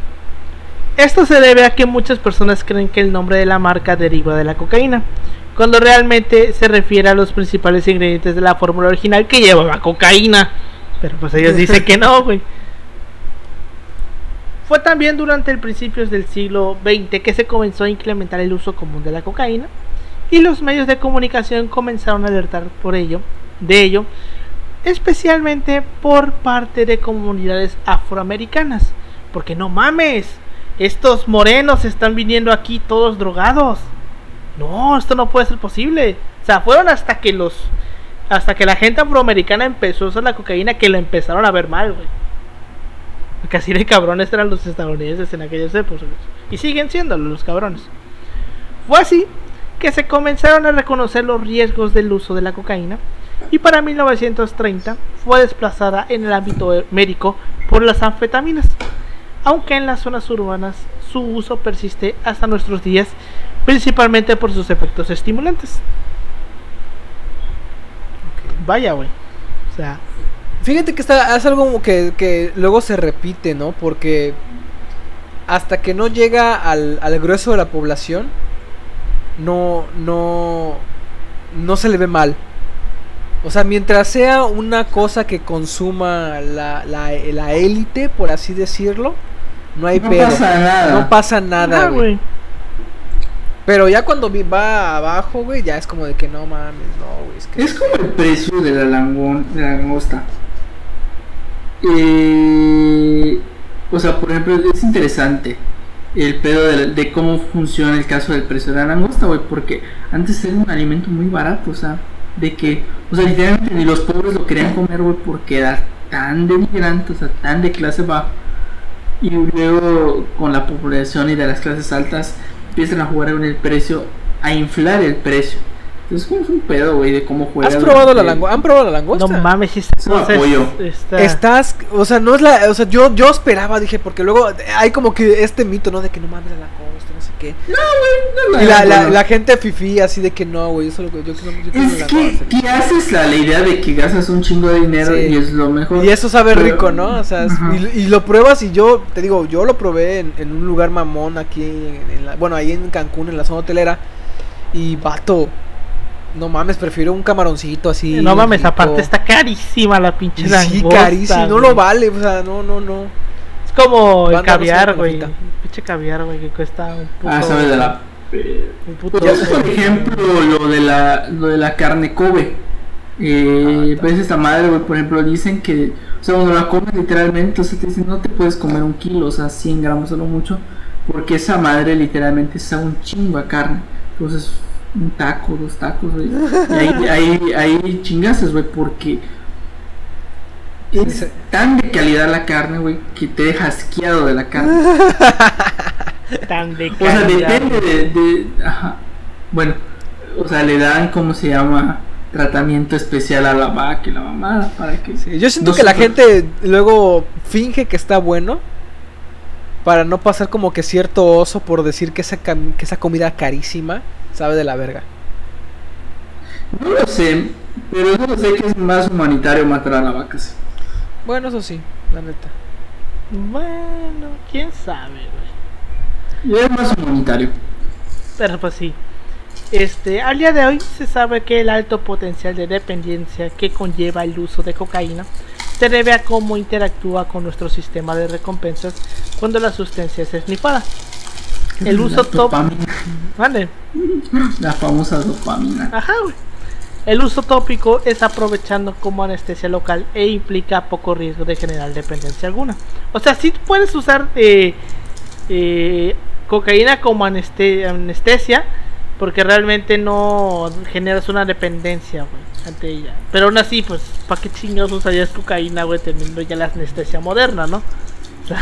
Esto 0.97 1.26
se 1.26 1.41
debe 1.41 1.66
a 1.66 1.76
que 1.76 1.86
muchas 1.86 2.20
personas 2.20 2.63
creen 2.63 2.88
que 2.88 3.01
el 3.01 3.11
nombre 3.11 3.38
de 3.38 3.45
la 3.45 3.59
marca 3.59 3.97
deriva 3.97 4.38
de 4.38 4.45
la 4.45 4.55
cocaína, 4.55 5.03
cuando 5.57 5.80
realmente 5.80 6.53
se 6.53 6.70
refiere 6.70 7.09
a 7.09 7.16
los 7.16 7.34
principales 7.34 7.86
ingredientes 7.88 8.34
de 8.34 8.41
la 8.41 8.55
fórmula 8.55 8.88
original 8.88 9.28
que 9.28 9.41
llevaba 9.41 9.82
cocaína. 9.82 10.51
Pero 11.05 11.17
pues 11.19 11.35
ellos 11.35 11.55
dicen 11.55 11.85
que 11.85 11.99
no, 11.99 12.23
güey. 12.23 12.41
Fue 14.67 14.79
también 14.79 15.17
durante 15.17 15.51
el 15.51 15.59
principios 15.59 16.09
del 16.09 16.25
siglo 16.25 16.77
XX 16.83 17.21
que 17.21 17.35
se 17.35 17.45
comenzó 17.45 17.83
a 17.83 17.89
implementar 17.89 18.39
el 18.39 18.51
uso 18.51 18.75
común 18.75 19.03
de 19.03 19.11
la 19.11 19.21
cocaína 19.21 19.67
y 20.31 20.39
los 20.39 20.63
medios 20.63 20.87
de 20.87 20.97
comunicación 20.97 21.67
comenzaron 21.67 22.25
a 22.25 22.29
alertar 22.29 22.63
por 22.81 22.95
ello, 22.95 23.21
de 23.59 23.83
ello, 23.83 24.05
especialmente 24.83 25.83
por 26.01 26.31
parte 26.31 26.87
de 26.87 26.97
comunidades 26.97 27.77
afroamericanas, 27.85 28.91
porque 29.31 29.55
no 29.55 29.69
mames, 29.69 30.39
estos 30.79 31.27
morenos 31.27 31.85
están 31.85 32.15
viniendo 32.15 32.51
aquí 32.51 32.79
todos 32.79 33.19
drogados. 33.19 33.77
No, 34.57 34.97
esto 34.97 35.13
no 35.13 35.29
puede 35.29 35.45
ser 35.45 35.59
posible. 35.59 36.17
O 36.41 36.45
sea, 36.47 36.61
fueron 36.61 36.89
hasta 36.89 37.19
que 37.19 37.31
los 37.31 37.53
hasta 38.30 38.55
que 38.55 38.65
la 38.65 38.76
gente 38.76 39.01
afroamericana 39.01 39.65
empezó 39.65 40.05
a 40.05 40.07
usar 40.09 40.23
la 40.23 40.36
cocaína 40.36 40.76
que 40.76 40.89
lo 40.89 40.97
empezaron 40.97 41.45
a 41.45 41.51
ver 41.51 41.67
mal, 41.67 41.93
güey. 41.93 42.07
Casi 43.49 43.73
de 43.73 43.86
cabrones 43.86 44.34
eran 44.34 44.49
los 44.49 44.65
estadounidenses 44.65 45.32
en 45.34 45.43
aquellos 45.43 45.76
épocas. 45.76 46.07
Y 46.49 46.57
siguen 46.57 46.89
siendo 46.89 47.17
los 47.17 47.43
cabrones. 47.43 47.88
Fue 48.88 48.99
así 48.99 49.26
que 49.80 49.91
se 49.91 50.07
comenzaron 50.07 50.65
a 50.65 50.71
reconocer 50.71 51.23
los 51.26 51.41
riesgos 51.41 51.93
del 51.93 52.11
uso 52.11 52.34
de 52.34 52.41
la 52.41 52.53
cocaína 52.53 52.97
y 53.51 53.59
para 53.59 53.82
1930 53.82 54.97
fue 55.23 55.41
desplazada 55.41 56.05
en 56.09 56.26
el 56.26 56.34
ámbito 56.34 56.84
médico 56.91 57.36
por 57.69 57.84
las 57.84 58.01
anfetaminas, 58.01 58.67
aunque 59.43 59.76
en 59.76 59.86
las 59.86 59.99
zonas 59.99 60.30
urbanas 60.30 60.76
su 61.11 61.19
uso 61.21 61.57
persiste 61.57 62.15
hasta 62.23 62.47
nuestros 62.47 62.84
días, 62.84 63.09
principalmente 63.65 64.36
por 64.36 64.51
sus 64.51 64.69
efectos 64.69 65.09
estimulantes. 65.09 65.80
Vaya, 68.66 68.93
güey. 68.93 69.07
O 69.72 69.76
sea, 69.76 69.99
Fíjate 70.63 70.95
que 70.95 71.01
está, 71.01 71.36
es 71.36 71.45
algo 71.45 71.80
que, 71.82 72.13
que 72.18 72.51
luego 72.55 72.82
se 72.82 72.95
repite, 72.97 73.53
¿no? 73.53 73.72
Porque 73.74 74.34
hasta 75.47 75.82
que 75.82 75.93
no 75.93 76.07
llega 76.07 76.55
al, 76.55 76.97
al 77.03 77.20
grueso 77.20 77.51
de 77.51 77.57
la 77.57 77.66
población, 77.66 78.28
no, 79.38 79.86
no, 79.97 80.74
no 81.55 81.76
se 81.76 81.89
le 81.89 81.97
ve 81.97 82.07
mal. 82.07 82.36
O 83.43 83.51
sea, 83.51 83.63
mientras 83.63 84.07
sea 84.07 84.43
una 84.45 84.86
cosa 84.86 85.28
que 85.28 85.39
consuma 85.39 86.39
la, 86.41 86.84
la, 86.86 87.11
la 87.32 87.53
élite, 87.53 88.09
por 88.09 88.32
así 88.32 88.55
decirlo, 88.55 89.13
no 89.76 89.86
hay 89.86 89.99
No 89.99 90.09
pedo. 90.09 90.26
pasa 90.30 90.59
nada. 90.59 90.91
No 90.93 91.09
pasa 91.09 91.41
nada, 91.41 91.89
güey. 91.89 92.18
Pero 93.66 93.89
ya 93.89 94.03
cuando 94.05 94.30
vi- 94.30 94.43
va 94.43 94.97
abajo, 94.97 95.43
güey, 95.43 95.63
ya 95.63 95.78
es 95.78 95.88
como 95.88 96.05
de 96.05 96.13
que 96.13 96.28
no 96.28 96.45
mames, 96.45 96.88
no, 96.99 97.26
güey. 97.26 97.38
Es 97.38 97.47
que... 97.47 97.63
Es 97.63 97.74
como 97.74 97.95
el 97.95 98.11
precio 98.11 98.61
de 98.61 98.72
la, 98.72 98.86
langón, 98.86 99.45
de 99.53 99.61
la 99.61 99.72
langosta. 99.78 100.24
Eh, 101.84 103.39
o 103.91 103.99
sea, 103.99 104.20
por 104.20 104.32
ejemplo, 104.32 104.55
es 104.74 104.84
interesante 104.84 105.57
el 106.16 106.36
pedo 106.36 106.66
de, 106.68 106.88
de 106.88 107.11
cómo 107.11 107.39
funciona 107.39 107.97
el 107.97 108.05
caso 108.05 108.32
del 108.32 108.43
precio 108.43 108.72
de 108.74 108.80
la 108.80 108.86
langosta, 108.88 109.26
güey, 109.26 109.39
porque 109.49 109.82
antes 110.11 110.43
era 110.45 110.55
un 110.55 110.70
alimento 110.70 111.09
muy 111.09 111.26
barato, 111.28 111.72
o 111.72 111.76
sea, 111.76 111.97
de 112.38 112.53
que, 112.55 112.84
o 113.11 113.16
sea, 113.16 113.26
literalmente 113.26 113.74
ni 113.74 113.84
los 113.86 113.99
pobres 114.01 114.34
lo 114.34 114.45
querían 114.45 114.74
comer, 114.74 115.01
güey, 115.01 115.16
porque 115.26 115.57
era 115.57 115.84
tan 116.09 116.47
denigrante, 116.47 117.13
o 117.13 117.16
sea, 117.16 117.30
tan 117.41 117.61
de 117.61 117.72
clase 117.72 118.03
baja. 118.03 118.28
Y 119.22 119.30
luego 119.30 120.26
con 120.38 120.51
la 120.51 120.68
población 120.68 121.30
y 121.30 121.36
de 121.36 121.47
las 121.47 121.61
clases 121.61 121.91
altas 121.93 122.36
empiezan 122.76 122.99
a 122.99 123.05
jugar 123.05 123.32
con 123.32 123.45
el 123.45 123.55
precio, 123.55 124.03
a 124.41 124.53
inflar 124.53 125.01
el 125.01 125.15
precio. 125.15 125.57
Es 126.11 126.27
un 126.29 126.61
pedo, 126.67 126.97
güey, 126.97 127.11
de 127.11 127.25
cómo 127.25 127.49
juega. 127.53 127.69
¿Has 127.69 127.75
probado 127.83 128.13
la 128.13 128.21
langosta? 128.23 128.53
¿Han 128.53 128.61
probado 128.61 128.85
la 128.85 128.91
langosta? 128.91 129.25
No 129.27 129.41
mames, 129.41 129.75
Es 129.75 129.87
un 130.05 130.11
cosa 130.13 130.33
es- 130.33 130.37
apoyo. 130.37 130.65
está- 130.79 131.21
Estás, 131.21 131.75
o 131.91 132.05
sea, 132.05 132.19
no 132.19 132.35
es 132.35 132.41
la, 132.41 132.69
o 132.69 132.73
sea, 132.73 132.87
yo, 132.87 133.13
yo 133.15 133.29
esperaba, 133.29 133.79
dije, 133.79 133.97
porque 133.97 134.23
luego 134.23 134.47
hay 134.77 134.91
como 134.91 135.13
que 135.13 135.43
este 135.43 135.65
mito, 135.65 135.89
¿no? 135.91 136.01
De 136.01 136.09
que 136.09 136.19
no 136.19 136.27
mames 136.27 136.51
la 136.51 136.57
langosta, 136.57 137.11
no 137.15 137.21
sé 137.21 137.31
qué. 137.39 137.55
No, 137.67 138.61
Y 138.61 138.65
la, 138.65 138.85
la, 138.85 138.95
bueno. 138.97 139.09
la 139.11 139.23
gente 139.23 139.57
fifí 139.57 139.99
así 139.99 140.21
de 140.21 140.29
que 140.31 140.45
no, 140.45 140.69
güey, 140.69 140.89
eso 140.89 141.01
es 141.03 141.11
lo 141.11 141.19
que 141.19 141.27
yo 141.27 141.33
quiero, 141.33 141.57
yo 141.63 141.71
quiero 141.71 141.87
Es 141.87 141.99
la 142.01 142.07
que. 142.07 142.39
¿qué 142.49 142.69
haces 142.69 143.11
la, 143.11 143.25
la 143.25 143.35
idea 143.35 143.61
de 143.63 143.81
que 143.81 143.93
gastas 143.95 144.29
un 144.29 144.41
chingo 144.43 144.67
de 144.69 144.81
dinero 144.81 145.13
Sí. 145.15 145.21
y 145.29 145.37
es 145.37 145.51
lo 145.53 145.69
mejor? 145.71 146.05
Y 146.05 146.09
eso 146.09 146.29
sabe 146.29 146.53
Pero- 146.53 146.65
rico, 146.65 146.91
¿no? 146.91 147.19
O 147.19 147.23
sea, 147.23 147.47
y, 147.73 148.01
y 148.01 148.07
lo 148.07 148.23
pruebas 148.25 148.61
y 148.61 148.71
yo, 148.71 149.03
te 149.13 149.21
digo, 149.23 149.45
yo 149.47 149.65
lo 149.65 149.75
probé 149.77 150.19
en, 150.19 150.33
en 150.37 150.51
un 150.51 150.65
lugar 150.67 150.91
mamón 150.91 151.37
aquí, 151.39 151.63
en, 151.63 152.01
en 152.19 152.25
la, 152.27 152.35
bueno, 152.35 152.55
ahí 152.55 152.71
en 152.73 152.89
Cancún, 152.91 153.29
en 153.29 153.37
la 153.37 153.43
zona 153.43 153.61
hotelera. 153.61 153.97
Y 154.73 154.97
vato, 154.97 155.47
no 156.36 156.49
mames, 156.49 156.77
prefiero 156.77 157.13
un 157.13 157.23
camaroncito 157.23 157.89
así. 157.89 158.21
no 158.21 158.36
mames, 158.36 158.59
rico. 158.59 158.69
aparte 158.69 159.01
está 159.01 159.23
carísima 159.23 159.99
la 159.99 160.17
pinche 160.17 160.43
Sí, 160.43 160.49
langosta, 160.49 161.03
carísimo, 161.03 161.45
no 161.47 161.59
lo 161.59 161.75
vale, 161.75 162.09
o 162.09 162.19
sea, 162.19 162.43
no, 162.43 162.63
no, 162.63 162.81
no. 162.81 163.03
Es 163.65 163.71
como 163.75 164.29
el 164.29 164.41
caviar, 164.43 164.95
güey. 164.95 165.15
está. 165.15 165.29
Pinche 165.63 165.81
caviar, 165.81 166.23
güey, 166.23 166.39
que 166.39 166.49
cuesta 166.49 166.95
un 166.95 167.07
puto. 167.21 167.29
Ah, 167.33 167.41
sabes 167.41 167.69
de 167.69 167.77
la... 167.77 168.01
un 168.88 168.95
puto 168.95 169.19
Pues, 169.19 169.47
por 169.47 169.65
ejemplo, 169.67 170.41
lo 170.41 170.67
de 170.67 170.81
la, 170.81 171.29
lo 171.29 171.47
de 171.47 171.57
la 171.57 171.75
carne 171.75 172.13
Kobe. 172.13 172.55
Eh, 173.19 173.95
Ah, 173.97 174.01
pues 174.01 174.19
esta 174.19 174.38
madre, 174.38 174.67
güey, 174.67 174.81
por 174.81 174.95
ejemplo, 174.97 175.23
dicen 175.23 175.61
que, 175.61 175.93
o 176.19 176.23
sea, 176.23 176.36
cuando 176.36 176.53
la 176.53 176.67
comes 176.67 176.93
literalmente, 176.93 177.61
o 177.61 177.63
sea, 177.63 177.79
te 177.79 177.88
dicen, 177.88 178.05
no 178.07 178.17
te 178.17 178.29
puedes 178.29 178.55
comer 178.55 178.83
un 178.83 178.93
kilo, 178.93 179.27
o 179.27 179.31
sea, 179.31 179.49
100 179.49 179.81
gramos 179.81 180.11
o 180.11 180.17
lo 180.17 180.25
mucho, 180.25 180.59
porque 181.11 181.36
esa 181.36 181.57
madre 181.57 181.95
literalmente 181.95 182.59
sabe 182.59 182.86
un 182.86 182.99
chingo 183.01 183.38
a 183.38 183.47
carne. 183.47 183.79
Entonces, 184.13 184.51
un 184.95 185.11
taco, 185.11 185.57
dos 185.59 185.75
tacos, 185.77 186.13
güey. 186.13 186.27
Y 186.29 186.73
ahí, 186.73 187.07
ahí, 187.09 187.53
ahí 187.53 187.99
chingases, 188.03 188.51
güey, 188.51 188.63
porque 188.63 189.19
es 190.91 191.03
Sí, 191.13 191.19
sí. 191.19 191.25
tan 191.51 191.77
de 191.77 191.91
calidad 191.91 192.29
la 192.29 192.45
carne, 192.45 192.77
güey, 192.79 192.99
que 193.13 193.27
te 193.27 193.43
deja 193.43 193.65
asqueado 193.67 194.25
de 194.25 194.33
la 194.33 194.47
carne. 194.49 194.73
tan 196.47 196.75
de 196.75 196.89
O 196.91 196.95
sea, 196.95 197.21
calidad. 197.21 197.47
depende 197.49 197.81
de, 197.81 198.03
de- 198.09 198.65
Ajá. 198.65 198.95
Bueno, 199.51 199.73
o 200.37 200.47
sea, 200.47 200.63
le 200.63 200.77
dan, 200.77 201.09
¿cómo 201.09 201.33
se 201.33 201.49
llama? 201.49 201.99
Tratamiento 202.31 202.95
especial 202.95 203.45
a 203.45 203.53
la 203.53 203.67
vaca 203.67 204.01
y 204.09 204.11
la 204.11 204.21
mamada 204.21 204.69
para 204.77 204.97
que... 205.01 205.15
Sí, 205.17 205.39
yo 205.39 205.49
siento 205.49 205.71
no 205.71 205.77
que 205.77 205.83
la 205.83 205.93
gente 205.93 206.45
luego 206.63 207.25
finge 207.47 207.85
que 207.85 207.95
está 207.95 208.17
bueno 208.17 208.59
para 209.85 210.03
no 210.03 210.17
pasar 210.19 210.49
como 210.49 210.73
que 210.73 210.83
cierto 210.83 211.25
oso 211.25 211.59
por 211.61 211.83
decir 211.83 212.11
que 212.11 212.21
esa, 212.21 212.41
cam- 212.43 212.75
que 212.75 212.83
esa 212.83 212.97
comida 212.97 213.31
carísima 213.31 214.01
sabe 214.36 214.55
de 214.55 214.63
la 214.63 214.75
verga. 214.75 215.03
No 216.79 216.89
lo 216.89 217.07
sé, 217.07 217.51
pero 217.91 218.15
yo 218.15 218.38
sé 218.38 218.53
que 218.53 218.67
es 218.67 218.77
más 218.77 219.07
humanitario 219.07 219.65
matar 219.65 219.95
a 219.95 220.01
la 220.01 220.11
vaca. 220.11 220.38
sí. 220.38 220.53
Bueno, 221.25 221.47
eso 221.47 221.61
sí, 221.61 221.79
la 222.13 222.21
neta. 222.21 222.49
Bueno, 223.31 224.27
quién 224.51 224.71
sabe, 224.71 225.21
güey. 226.43 226.53
Y 226.53 226.63
es 226.63 226.69
más 226.69 226.95
humanitario. 226.95 227.49
Pero 228.38 228.59
pues 228.59 228.75
sí. 228.75 228.93
Este, 229.71 230.21
al 230.21 230.38
día 230.38 230.53
de 230.53 230.65
hoy 230.65 230.79
se 230.79 231.07
sabe 231.07 231.41
que 231.41 231.61
el 231.61 231.69
alto 231.69 232.01
potencial 232.01 232.55
de 232.55 232.67
dependencia 232.67 233.49
que 233.49 233.71
conlleva 233.71 234.23
el 234.23 234.38
uso 234.38 234.61
de 234.61 234.75
cocaína 234.75 235.25
se 235.79 235.89
debe 235.89 236.13
a 236.13 236.23
cómo 236.23 236.55
interactúa 236.55 237.27
con 237.27 237.43
nuestro 237.43 237.67
sistema 237.67 238.15
de 238.15 238.27
recompensas 238.27 238.93
cuando 239.39 239.59
la 239.59 239.71
sustancia 239.71 240.23
es 240.23 240.33
esnifada. 240.33 240.83
El 241.84 241.99
uso 241.99 242.23
dopamina, 242.23 242.86
Mande. 243.38 243.67
La 244.59 244.71
famosa 244.73 245.17
dopamina. 245.19 245.89
Ajá, 245.91 246.13
güey. 246.23 246.34
El 247.05 247.21
uso 247.21 247.43
tópico 247.43 248.01
es 248.03 248.23
aprovechando 248.23 248.95
como 248.95 249.23
anestesia 249.23 249.69
local 249.69 250.05
e 250.15 250.26
implica 250.28 250.86
poco 250.89 251.13
riesgo 251.13 251.45
de 251.45 251.55
generar 251.55 251.93
dependencia 251.93 252.47
alguna. 252.47 252.76
O 253.13 253.19
sea, 253.19 253.36
sí 253.36 253.53
puedes 253.67 253.93
usar 253.93 254.30
eh, 254.36 254.73
eh, 255.49 256.15
cocaína 256.47 257.01
como 257.01 257.26
aneste- 257.26 257.88
anestesia 257.88 258.63
porque 259.19 259.43
realmente 259.43 259.97
no 259.97 260.69
generas 260.91 261.30
una 261.30 261.45
dependencia, 261.45 262.21
güey, 262.23 262.43
ante 262.67 262.89
ella. 262.89 263.13
Pero 263.32 263.45
aún 263.45 263.57
así, 263.57 263.82
pues, 263.82 264.01
¿para 264.28 264.41
qué 264.41 264.49
chingados 264.49 264.91
usarías 264.91 265.30
cocaína, 265.30 265.84
güey, 265.84 265.99
teniendo 265.99 266.41
ya 266.41 266.55
la 266.55 266.65
anestesia 266.65 267.19
moderna, 267.19 267.67
no? 267.67 267.78
O 267.78 268.47
sea, 268.47 268.61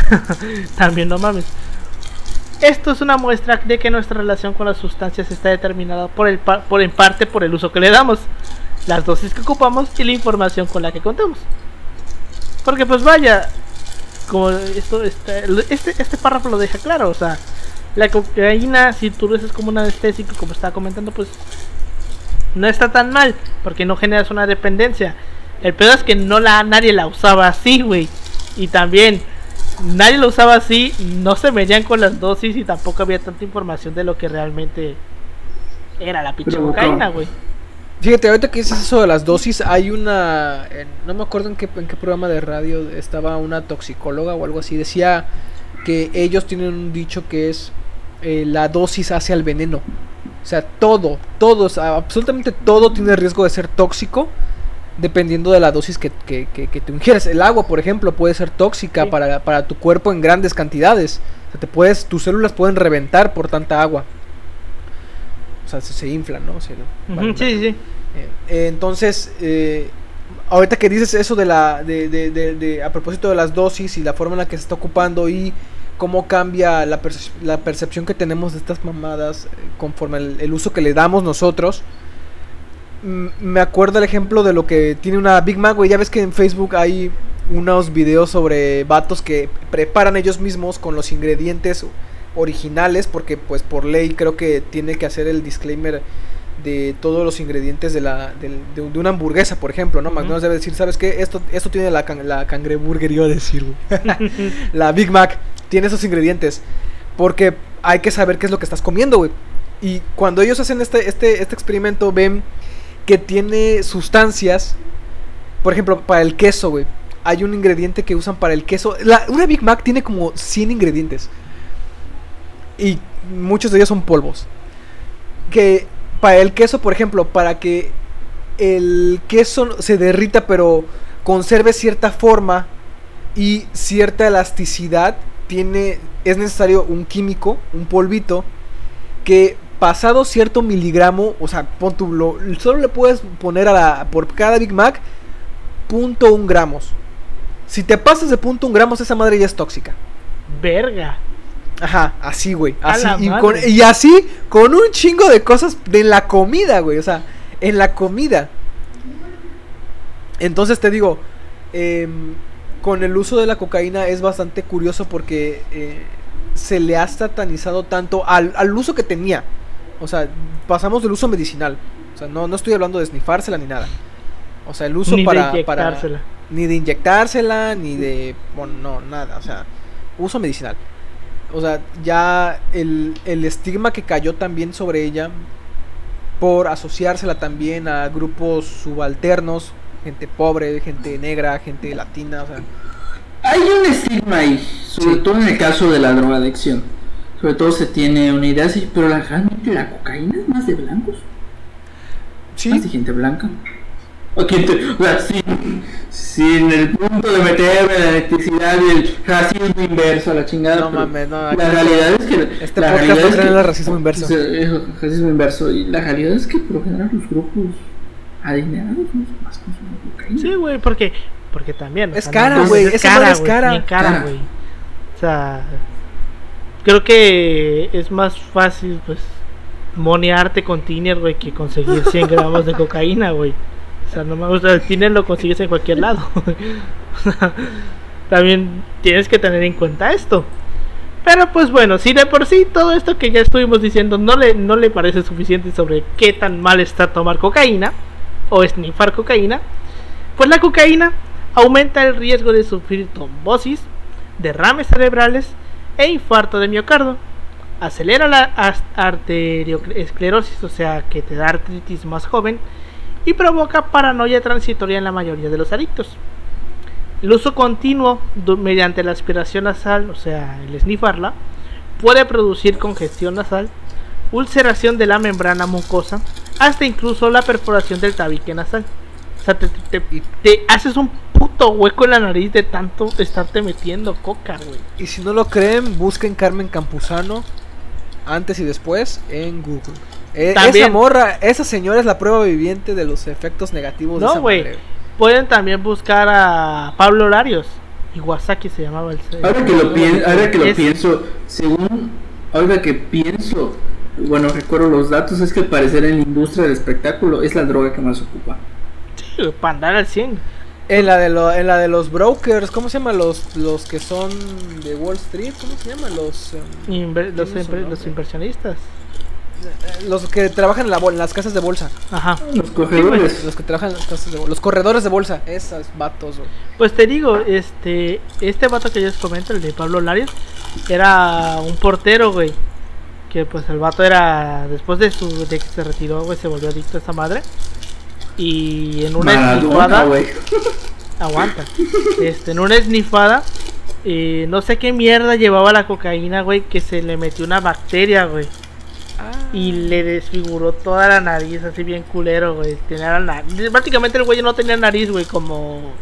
también 0.76 1.08
no 1.08 1.18
mames. 1.18 1.46
Esto 2.64 2.92
es 2.92 3.02
una 3.02 3.18
muestra 3.18 3.60
de 3.62 3.78
que 3.78 3.90
nuestra 3.90 4.16
relación 4.16 4.54
con 4.54 4.66
las 4.66 4.78
sustancias 4.78 5.30
está 5.30 5.50
determinada 5.50 6.08
por, 6.08 6.28
el 6.28 6.38
pa- 6.38 6.62
por 6.62 6.80
en 6.80 6.90
parte 6.90 7.26
por 7.26 7.44
el 7.44 7.52
uso 7.52 7.70
que 7.70 7.78
le 7.78 7.90
damos, 7.90 8.20
las 8.86 9.04
dosis 9.04 9.34
que 9.34 9.42
ocupamos 9.42 9.88
y 9.98 10.04
la 10.04 10.12
información 10.12 10.66
con 10.66 10.80
la 10.80 10.90
que 10.90 11.02
contamos. 11.02 11.36
Porque 12.64 12.86
pues 12.86 13.02
vaya, 13.04 13.50
como 14.28 14.48
esto 14.48 15.04
está- 15.04 15.40
este, 15.68 15.94
este 15.98 16.16
párrafo 16.16 16.48
lo 16.48 16.56
deja 16.56 16.78
claro, 16.78 17.10
o 17.10 17.14
sea, 17.14 17.36
la 17.96 18.08
cocaína 18.08 18.94
si 18.94 19.10
tú 19.10 19.28
lo 19.28 19.36
usas 19.36 19.52
como 19.52 19.68
un 19.68 19.76
anestésico, 19.76 20.34
como 20.34 20.52
estaba 20.54 20.72
comentando, 20.72 21.10
pues 21.12 21.28
no 22.54 22.66
está 22.66 22.90
tan 22.90 23.10
mal, 23.12 23.34
porque 23.62 23.84
no 23.84 23.94
generas 23.94 24.30
una 24.30 24.46
dependencia. 24.46 25.14
El 25.62 25.74
pedo 25.74 25.92
es 25.92 26.02
que 26.02 26.14
no 26.14 26.40
la 26.40 26.62
nadie 26.62 26.94
la 26.94 27.06
usaba 27.06 27.46
así, 27.46 27.82
güey. 27.82 28.08
Y 28.56 28.68
también 28.68 29.22
nadie 29.82 30.18
lo 30.18 30.28
usaba 30.28 30.54
así, 30.54 30.92
no 31.00 31.36
se 31.36 31.52
medían 31.52 31.82
con 31.82 32.00
las 32.00 32.20
dosis 32.20 32.56
y 32.56 32.64
tampoco 32.64 33.02
había 33.02 33.18
tanta 33.18 33.44
información 33.44 33.94
de 33.94 34.04
lo 34.04 34.16
que 34.16 34.28
realmente 34.28 34.94
era 36.00 36.22
la 36.22 36.34
pinche 36.34 36.56
cocaína, 36.56 37.06
no. 37.06 37.12
güey. 37.12 37.28
Fíjate, 38.00 38.28
ahorita 38.28 38.50
que 38.50 38.58
dices 38.60 38.80
eso 38.80 39.00
de 39.00 39.06
las 39.06 39.24
dosis, 39.24 39.60
hay 39.62 39.90
una. 39.90 40.66
en- 40.70 40.88
no 41.06 41.14
me 41.14 41.22
acuerdo 41.22 41.48
en 41.48 41.56
qué, 41.56 41.68
en 41.76 41.86
qué 41.86 41.96
programa 41.96 42.28
de 42.28 42.40
radio 42.40 42.90
estaba 42.90 43.36
una 43.36 43.62
toxicóloga 43.62 44.34
o 44.34 44.44
algo 44.44 44.58
así. 44.58 44.76
Decía 44.76 45.26
que 45.84 46.10
ellos 46.12 46.44
tienen 46.46 46.68
un 46.68 46.92
dicho 46.92 47.26
que 47.28 47.48
es: 47.48 47.72
eh, 48.20 48.44
la 48.46 48.68
dosis 48.68 49.10
hace 49.10 49.32
al 49.32 49.42
veneno. 49.42 49.78
O 50.42 50.46
sea, 50.46 50.60
todo, 50.62 51.18
todo, 51.38 51.64
o 51.64 51.68
sea, 51.70 51.96
absolutamente 51.96 52.52
todo 52.52 52.92
tiene 52.92 53.16
riesgo 53.16 53.44
de 53.44 53.50
ser 53.50 53.68
tóxico. 53.68 54.28
Dependiendo 54.98 55.50
de 55.50 55.58
la 55.60 55.72
dosis 55.72 55.98
que, 55.98 56.10
que, 56.26 56.46
que, 56.52 56.68
ingieres. 56.88 57.26
El 57.26 57.42
agua, 57.42 57.66
por 57.66 57.78
ejemplo, 57.80 58.12
puede 58.12 58.32
ser 58.34 58.50
tóxica 58.50 59.04
Sí. 59.04 59.10
para, 59.10 59.40
para 59.42 59.66
tu 59.66 59.74
cuerpo 59.76 60.12
en 60.12 60.20
grandes 60.20 60.54
cantidades. 60.54 61.20
O 61.48 61.52
sea, 61.52 61.60
te 61.60 61.66
puedes, 61.66 62.04
tus 62.06 62.22
células 62.22 62.52
pueden 62.52 62.76
reventar 62.76 63.34
por 63.34 63.48
tanta 63.48 63.82
agua. 63.82 64.04
O 65.66 65.68
sea, 65.68 65.80
se, 65.80 65.92
se 65.92 66.06
inflan, 66.08 66.46
¿no? 66.46 66.60
Se- 66.60 66.74
vale, 67.08 67.36
sí, 67.36 67.44
sí, 67.50 67.60
sí. 67.60 67.76
eh, 68.48 68.68
entonces, 68.68 69.32
eh, 69.40 69.88
ahorita 70.50 70.76
que 70.76 70.88
dices 70.88 71.12
eso 71.14 71.34
de 71.34 71.46
la, 71.46 71.82
de, 71.82 72.08
de- 72.08 72.30
de- 72.30 72.54
de- 72.54 72.82
a 72.84 72.92
propósito 72.92 73.28
de 73.30 73.34
las 73.34 73.52
dosis 73.54 73.96
y 73.98 74.02
la 74.02 74.12
forma 74.12 74.34
en 74.34 74.38
la 74.38 74.46
que 74.48 74.56
se 74.56 74.62
está 74.62 74.74
ocupando 74.76 75.28
y 75.28 75.52
cómo 75.96 76.28
cambia 76.28 76.84
la, 76.86 77.00
la 77.42 77.56
percepción 77.58 78.04
que 78.04 78.14
tenemos 78.14 78.52
de 78.52 78.58
estas 78.58 78.84
mamadas 78.84 79.46
eh, 79.46 79.48
conforme 79.78 80.18
el, 80.18 80.36
el 80.40 80.52
uso 80.52 80.72
que 80.72 80.80
le 80.82 80.92
damos 80.94 81.22
nosotros. 81.24 81.82
Me 83.40 83.60
acuerdo 83.60 83.98
el 83.98 84.04
ejemplo 84.04 84.42
de 84.42 84.52
lo 84.52 84.66
que 84.66 84.96
tiene 85.00 85.18
una 85.18 85.40
Big 85.40 85.58
Mac, 85.58 85.76
güey. 85.76 85.90
Ya 85.90 85.96
ves 85.98 86.10
que 86.10 86.20
en 86.22 86.32
Facebook 86.32 86.74
hay 86.76 87.10
unos 87.50 87.92
videos 87.92 88.30
sobre 88.30 88.84
vatos 88.84 89.20
que 89.20 89.50
preparan 89.70 90.16
ellos 90.16 90.40
mismos 90.40 90.78
con 90.78 90.94
los 90.94 91.12
ingredientes 91.12 91.84
originales, 92.36 93.06
porque 93.06 93.36
pues 93.36 93.62
por 93.62 93.84
ley 93.84 94.14
creo 94.14 94.36
que 94.36 94.60
tiene 94.62 94.96
que 94.96 95.06
hacer 95.06 95.28
el 95.28 95.42
disclaimer 95.42 96.00
de 96.64 96.94
todos 97.00 97.24
los 97.24 97.40
ingredientes 97.40 97.92
de 97.92 98.00
la 98.00 98.32
de, 98.40 98.50
de 98.74 98.98
una 98.98 99.10
hamburguesa, 99.10 99.56
por 99.56 99.70
ejemplo, 99.70 100.00
¿no? 100.00 100.08
Ujú. 100.08 100.14
McDonald's 100.16 100.42
debe 100.42 100.54
decir, 100.54 100.74
¿sabes 100.74 100.96
qué? 100.96 101.20
Esto 101.20 101.42
esto 101.52 101.68
tiene 101.70 101.90
la 101.90 102.04
can- 102.04 102.26
la 102.26 102.46
cangreburger 102.46 103.12
iba 103.12 103.26
a 103.26 103.28
decir, 103.28 103.64
güey. 103.64 104.00
la 104.72 104.92
Big 104.92 105.10
Mac 105.10 105.38
tiene 105.68 105.88
esos 105.88 106.02
ingredientes 106.04 106.62
porque 107.16 107.54
hay 107.82 107.98
que 107.98 108.10
saber 108.10 108.38
qué 108.38 108.46
es 108.46 108.50
lo 108.52 108.58
que 108.58 108.64
estás 108.64 108.80
comiendo, 108.82 109.18
güey. 109.18 109.30
Y 109.82 110.00
cuando 110.16 110.40
ellos 110.40 110.58
hacen 110.60 110.80
este 110.80 111.08
este 111.08 111.42
este 111.42 111.54
experimento 111.54 112.10
ven 112.12 112.42
que 113.06 113.18
tiene 113.18 113.82
sustancias, 113.82 114.76
por 115.62 115.72
ejemplo, 115.72 116.00
para 116.00 116.22
el 116.22 116.36
queso, 116.36 116.70
güey. 116.70 116.86
Hay 117.22 117.42
un 117.44 117.54
ingrediente 117.54 118.02
que 118.02 118.14
usan 118.14 118.36
para 118.36 118.54
el 118.54 118.64
queso. 118.64 118.96
La- 119.02 119.24
una 119.28 119.46
Big 119.46 119.62
Mac 119.62 119.82
tiene 119.82 120.02
como 120.02 120.32
100 120.34 120.70
ingredientes. 120.70 121.30
Y 122.78 122.98
muchos 123.34 123.70
de 123.70 123.78
ellos 123.78 123.88
son 123.88 124.02
polvos. 124.02 124.46
Que 125.50 125.86
para 126.20 126.36
el 126.36 126.52
queso, 126.52 126.80
por 126.80 126.92
ejemplo, 126.92 127.28
para 127.28 127.58
que 127.58 127.90
el 128.58 129.20
queso 129.26 129.80
se 129.82 129.98
derrita 129.98 130.46
pero 130.46 130.84
conserve 131.22 131.72
cierta 131.72 132.10
forma 132.10 132.66
y 133.34 133.66
cierta 133.72 134.26
elasticidad, 134.26 135.16
tiene 135.46 135.98
es 136.24 136.38
necesario 136.38 136.84
un 136.84 137.04
químico, 137.04 137.58
un 137.72 137.86
polvito 137.86 138.44
que 139.24 139.56
pasado 139.78 140.24
cierto 140.24 140.62
miligramo, 140.62 141.34
o 141.40 141.48
sea, 141.48 141.64
pon 141.78 141.94
tu, 141.96 142.12
lo- 142.12 142.38
solo 142.58 142.78
le 142.78 142.88
puedes 142.88 143.20
poner 143.40 143.68
a 143.68 143.72
la, 143.72 144.06
por 144.10 144.26
cada 144.34 144.58
Big 144.58 144.72
Mac 144.72 145.00
punto 145.88 146.32
un 146.32 146.46
gramos. 146.46 146.90
Si 147.66 147.82
te 147.82 147.98
pasas 147.98 148.30
de 148.30 148.36
punto 148.36 148.66
un 148.66 148.72
gramos, 148.72 149.00
esa 149.00 149.14
madre 149.14 149.38
ya 149.38 149.46
es 149.46 149.54
tóxica. 149.54 149.94
Verga. 150.62 151.16
Ajá, 151.80 152.14
así, 152.22 152.52
güey. 152.54 152.74
Así, 152.80 153.06
y, 153.20 153.28
con- 153.40 153.56
y 153.66 153.82
así, 153.82 154.28
con 154.48 154.74
un 154.74 154.90
chingo 154.92 155.28
de 155.28 155.42
cosas 155.42 155.76
de 155.86 156.04
la 156.04 156.26
comida, 156.26 156.80
güey. 156.80 156.98
O 156.98 157.02
sea, 157.02 157.22
en 157.60 157.78
la 157.78 157.94
comida. 157.94 158.48
Entonces 160.38 160.80
te 160.80 160.90
digo, 160.90 161.18
em, 161.72 162.34
con 162.82 163.02
el 163.02 163.16
uso 163.16 163.36
de 163.36 163.46
la 163.46 163.56
cocaína 163.56 164.06
es 164.08 164.20
bastante 164.20 164.62
curioso 164.62 165.06
porque 165.08 165.62
eh, 165.72 166.02
se 166.54 166.80
le 166.80 166.96
ha 166.96 167.08
satanizado 167.08 167.84
tanto 167.84 168.26
al, 168.28 168.52
al 168.56 168.76
uso 168.76 168.94
que 168.94 169.02
tenía. 169.02 169.44
O 170.00 170.08
sea, 170.08 170.28
pasamos 170.66 171.02
del 171.02 171.12
uso 171.12 171.28
medicinal. 171.28 171.76
O 172.14 172.18
sea, 172.18 172.28
no, 172.28 172.46
no 172.46 172.56
estoy 172.56 172.72
hablando 172.72 172.98
de 172.98 173.06
snifársela 173.06 173.58
ni 173.58 173.66
nada. 173.66 173.86
O 174.66 174.74
sea, 174.74 174.86
el 174.86 174.96
uso 174.96 175.16
Ni 175.16 175.24
para, 175.24 175.50
de 175.52 175.64
para 175.64 175.98
ni 176.50 176.66
de 176.66 176.74
inyectársela, 176.74 177.74
ni 177.74 177.96
de. 177.96 178.34
Bueno, 178.56 178.74
no, 178.82 179.00
nada. 179.00 179.38
O 179.38 179.42
sea, 179.42 179.64
uso 180.18 180.38
medicinal. 180.38 180.76
O 181.52 181.60
sea, 181.60 181.80
ya 182.02 182.60
el, 182.72 183.14
el 183.24 183.44
estigma 183.44 183.92
que 183.92 184.02
cayó 184.02 184.34
también 184.34 184.72
sobre 184.74 185.04
ella 185.04 185.30
por 186.40 186.66
asociársela 186.68 187.38
también 187.38 187.86
a 187.88 188.08
grupos 188.08 188.66
subalternos, 188.66 189.72
gente 190.02 190.26
pobre, 190.26 190.80
gente 190.80 191.16
negra, 191.18 191.58
gente 191.60 191.94
latina, 191.94 192.42
o 192.42 192.46
sea. 192.46 192.60
Hay 193.42 193.60
un 193.60 193.86
estigma 193.86 194.38
ahí, 194.38 194.58
sobre 194.86 195.14
Sí. 195.16 195.20
todo 195.20 195.36
en 195.40 195.48
el 195.48 195.58
caso 195.58 195.90
de 195.90 195.98
la 195.98 196.12
drogadicción. 196.12 196.82
Sobre 197.44 197.56
todo 197.56 197.72
se 197.72 197.84
tiene 197.84 198.32
una 198.32 198.46
idea 198.46 198.64
así, 198.64 198.88
pero 198.94 199.06
la, 199.06 199.20
realmente 199.20 199.74
la 199.74 199.90
cocaína 199.90 200.32
es 200.40 200.48
más 200.48 200.66
de 200.66 200.76
blancos, 200.76 201.16
más 202.70 202.82
de 202.82 202.88
gente 202.88 203.12
blanca. 203.12 203.50
O, 204.34 204.46
que 204.46 204.60
te- 204.60 204.86
o 204.92 204.96
sea, 204.96 205.18
sin, 205.20 205.82
sin 206.08 206.72
el 206.72 206.88
punto 206.96 207.30
de 207.30 207.40
meterme 207.44 207.98
la 207.98 208.08
electricidad 208.08 208.78
y 208.80 208.90
el 208.96 209.16
racismo 209.26 209.66
inverso 209.84 210.30
a 210.30 210.34
la 210.34 210.46
chingada. 210.46 210.76
No 210.80 210.90
pero 210.90 211.00
mames, 211.06 211.28
no, 211.28 211.52
La 211.52 211.70
realidad 211.70 212.08
es 212.18 212.24
que. 212.24 212.64
Este 212.64 212.80
la 212.80 212.92
podcast 212.92 213.08
realidad 213.08 213.28
es 213.28 213.36
que- 213.36 213.48
el 213.48 213.64
racismo 213.64 213.96
inverso. 213.98 214.26
eh, 214.30 214.80
racismo 215.02 215.28
inverso. 215.28 215.70
Y 215.70 215.84
la 215.84 216.00
realidad 216.00 216.32
es 216.32 216.46
que 216.46 216.56
por 216.60 216.76
lo 216.76 216.82
general 216.84 217.10
los 217.12 217.28
grupos 217.28 217.66
adinerados 218.42 218.96
son 219.12 219.26
los 219.30 219.42
más 219.42 219.58
consumen 219.58 219.98
cocaína. 220.12 220.40
Sí, 220.40 220.54
güey, 220.54 220.78
porque, 220.78 221.12
porque 221.52 221.74
también. 221.74 222.10
Es 222.14 222.26
cara, 222.26 222.64
güey, 222.66 222.86
es 222.86 223.02
güey, 223.02 223.46
cara. 223.46 223.70
bien 223.72 223.82
cara, 223.82 224.08
Cara. 224.08 224.22
güey. 224.22 224.36
O 224.36 225.20
sea, 225.20 225.60
creo 226.84 227.02
que 227.02 227.90
es 227.92 228.10
más 228.10 228.38
fácil, 228.38 229.00
pues, 229.06 229.18
monearte 229.96 230.62
con 230.62 230.82
tiner, 230.82 231.18
güey, 231.18 231.34
que 231.34 231.52
conseguir 231.52 232.04
100 232.04 232.28
gramos 232.28 232.66
de 232.66 232.74
cocaína, 232.74 233.30
güey. 233.32 233.52
O 234.06 234.12
sea, 234.12 234.24
no 234.24 234.36
me 234.36 234.46
gusta, 234.46 234.72
el 234.72 234.82
tiner 234.82 235.10
lo 235.10 235.24
consigues 235.24 235.58
en 235.60 235.68
cualquier 235.68 235.98
lado. 235.98 236.20
También 238.30 238.82
tienes 239.02 239.28
que 239.28 239.38
tener 239.38 239.62
en 239.62 239.72
cuenta 239.72 240.12
esto. 240.12 240.44
Pero 241.24 241.50
pues 241.52 241.70
bueno, 241.70 241.96
si 241.96 242.12
de 242.12 242.26
por 242.26 242.44
sí 242.44 242.66
todo 242.70 242.92
esto 242.92 243.16
que 243.16 243.30
ya 243.30 243.40
estuvimos 243.40 243.80
diciendo 243.80 244.18
no 244.18 244.36
le, 244.36 244.54
no 244.54 244.76
le 244.76 244.90
parece 244.90 245.22
suficiente 245.22 245.72
sobre 245.72 246.04
qué 246.18 246.34
tan 246.34 246.60
mal 246.60 246.80
está 246.80 247.14
tomar 247.14 247.38
cocaína 247.38 247.92
o 248.50 248.62
esnifar 248.62 249.12
cocaína, 249.12 249.60
pues 250.36 250.50
la 250.50 250.58
cocaína 250.58 251.12
aumenta 251.54 252.04
el 252.04 252.16
riesgo 252.16 252.52
de 252.52 252.62
sufrir 252.62 253.06
trombosis, 253.06 253.80
derrames 254.38 254.86
cerebrales 254.86 255.54
e 255.98 256.08
infarto 256.08 256.58
de 256.58 256.68
miocardio. 256.68 257.16
Acelera 257.80 258.28
la 258.28 258.44
arteriosclerosis, 258.96 260.62
o 260.64 260.68
sea 260.68 261.02
que 261.02 261.22
te 261.22 261.34
da 261.34 261.48
artritis 261.48 262.04
más 262.04 262.26
joven, 262.26 262.58
y 263.24 263.34
provoca 263.34 263.86
paranoia 263.86 264.40
transitoria 264.40 264.98
en 264.98 265.04
la 265.04 265.12
mayoría 265.12 265.50
de 265.50 265.58
los 265.58 265.72
adictos. 265.72 266.16
El 267.22 267.32
uso 267.32 267.54
continuo 267.54 268.20
mediante 268.58 269.02
la 269.02 269.12
aspiración 269.12 269.64
nasal, 269.64 270.10
o 270.10 270.14
sea, 270.14 270.60
el 270.66 270.74
esnifarla, 270.74 271.32
puede 272.00 272.24
producir 272.26 272.78
congestión 272.78 273.34
nasal, 273.34 273.68
ulceración 274.30 274.98
de 274.98 275.06
la 275.06 275.18
membrana 275.18 275.66
mucosa, 275.66 276.20
hasta 276.58 276.84
incluso 276.84 277.30
la 277.30 277.42
perforación 277.42 278.00
del 278.00 278.14
tabique 278.14 278.54
nasal. 278.54 278.84
Te 280.42 280.64
haces 280.68 280.96
un 280.96 281.10
puto 281.34 281.68
hueco 281.70 282.04
en 282.04 282.10
la 282.12 282.20
nariz 282.20 282.52
de 282.52 282.62
tanto 282.62 283.08
estarte 283.18 283.60
metiendo 283.60 284.14
coca, 284.14 284.56
güey. 284.56 284.78
Y 284.98 285.06
si 285.06 285.20
no 285.22 285.34
lo 285.34 285.44
creen, 285.46 285.98
busquen 285.98 286.34
Carmen 286.34 286.68
Campuzano 286.68 287.44
antes 288.26 288.58
y 288.60 288.64
después 288.64 289.20
en 289.28 289.60
Google. 289.62 289.92
Eh, 290.32 290.52
También- 290.54 290.84
esa 290.86 290.92
morra, 290.92 291.32
esa 291.42 291.64
señora 291.64 292.00
es 292.00 292.06
la 292.06 292.18
prueba 292.18 292.42
viviente 292.44 292.94
de 292.94 293.04
los 293.04 293.26
efectos 293.26 293.72
negativos 293.72 294.20
de 294.20 294.26
No, 294.26 294.32
esa 294.32 294.40
güey. 294.40 294.64
Pueden 295.18 295.46
también 295.46 295.82
buscar 295.82 296.28
a 296.28 296.94
Pablo 296.96 297.26
Horarios. 297.26 297.66
Iwasaki 298.16 298.68
se 298.68 298.82
llamaba 298.82 299.12
el. 299.12 299.18
Ahora 299.44 299.64
que 299.64 299.72
lo, 299.72 299.92
pien- 299.94 300.22
ahora 300.26 300.50
que 300.50 300.58
lo 300.58 300.64
Es- 300.64 300.76
pienso, 300.76 301.22
según, 301.46 302.10
ahora 302.52 302.80
que 302.80 302.94
pienso, 302.94 303.76
bueno, 304.18 304.48
recuerdo 304.48 304.88
los 304.88 305.10
datos, 305.10 305.40
es 305.40 305.52
que 305.52 305.60
al 305.60 305.66
parecer 305.66 306.04
en 306.04 306.16
la 306.18 306.22
industria 306.22 306.64
del 306.64 306.72
espectáculo 306.72 307.42
es 307.42 307.54
la 307.54 307.64
droga 307.64 307.92
que 307.92 308.00
más 308.00 308.20
ocupa. 308.22 308.56
Sí, 309.36 309.42
para 309.60 309.74
andar 309.74 309.96
al 309.96 310.06
100. 310.06 310.38
En 310.88 311.06
la 311.06 311.16
de 311.16 311.30
lo- 311.30 311.50
en 311.52 311.66
la 311.66 311.78
de 311.78 311.88
los 311.88 312.10
brokers, 312.12 312.70
¿cómo 312.70 312.88
se 312.90 312.98
llaman 312.98 313.16
los 313.16 313.56
los 313.56 313.84
que 313.86 313.98
son 313.98 314.30
de 314.82 314.94
Wall 314.94 315.16
Street? 315.16 315.54
¿Cómo 315.60 315.72
se 315.82 315.88
llaman 315.94 316.14
los 316.14 316.52
em, 316.54 317.14
Inver- 317.14 317.32
los, 317.34 317.48
los 317.88 318.06
inversionistas. 318.06 318.76
los 320.08 320.28
que 320.28 320.50
trabajan 320.50 320.84
en, 320.84 320.90
la 320.90 320.98
en 320.98 321.16
las 321.16 321.32
casas 321.32 321.54
de 321.54 321.60
bolsa. 321.60 321.90
Ajá. 322.10 322.36
Los 322.54 322.70
cogedores. 322.70 323.44
Los 323.44 323.56
que 323.56 323.62
trabajan 323.62 323.90
en 323.92 323.96
las 323.96 324.06
casas 324.06 324.26
de 324.30 324.36
bolsa. 324.36 324.50
Los 324.50 324.60
corredores 324.60 325.02
de 325.04 325.08
bolsa. 325.08 325.40
Esos 325.46 325.86
vatos, 325.96 326.36
güey. 326.36 326.48
Pues 326.76 326.92
te 326.92 327.06
digo, 327.06 327.38
este, 327.38 328.20
este 328.42 328.68
vato 328.68 328.92
que 328.92 329.00
yo 329.00 329.06
les 329.06 329.16
comento, 329.16 329.54
el 329.54 329.62
de 329.62 329.72
Pablo 329.72 330.02
Larios, 330.02 330.28
era 330.90 331.60
un 331.64 331.76
portero, 331.76 332.30
güey. 332.32 332.52
Que 333.30 333.46
pues 333.46 333.64
el 333.70 333.78
vato 333.78 334.04
era, 334.04 334.68
después 334.68 334.98
de 334.98 335.10
su, 335.10 335.46
de 335.46 335.58
que 335.58 335.66
se 335.66 335.82
retiró, 335.82 336.22
güey, 336.24 336.36
se 336.38 336.46
volvió 336.46 336.68
adicto 336.68 336.98
a 336.98 337.00
esta 337.00 337.12
madre. 337.14 337.40
Y 338.36 339.04
en 339.06 339.14
una 339.16 339.32
Maradona, 339.34 340.16
esnifada, 340.16 340.34
aguanta, 341.20 341.64
este, 342.20 342.50
en 342.50 342.58
una 342.58 342.74
esnifada, 342.76 343.42
eh, 344.04 344.46
no 344.48 344.60
sé 344.62 344.76
qué 344.76 344.92
mierda 344.92 345.36
llevaba 345.36 345.72
la 345.72 345.86
cocaína, 345.86 346.42
güey, 346.42 346.62
que 346.62 346.80
se 346.80 347.02
le 347.02 347.16
metió 347.16 347.44
una 347.44 347.60
bacteria, 347.60 348.24
güey. 348.26 348.46
Y 349.52 349.70
le 349.70 350.02
desfiguró 350.02 350.72
toda 350.72 351.06
la 351.08 351.20
nariz, 351.20 351.62
así 351.62 351.84
bien 351.84 352.02
culero, 352.02 352.56
güey. 352.56 352.76
Tenía 352.88 353.12
la 353.12 353.20
nariz. 353.20 353.70
Prácticamente 353.70 354.18
el 354.18 354.24
güey 354.24 354.42
no 354.42 354.52
tenía 354.54 354.76
nariz, 354.76 355.08
güey, 355.12 355.24
como. 355.24 355.92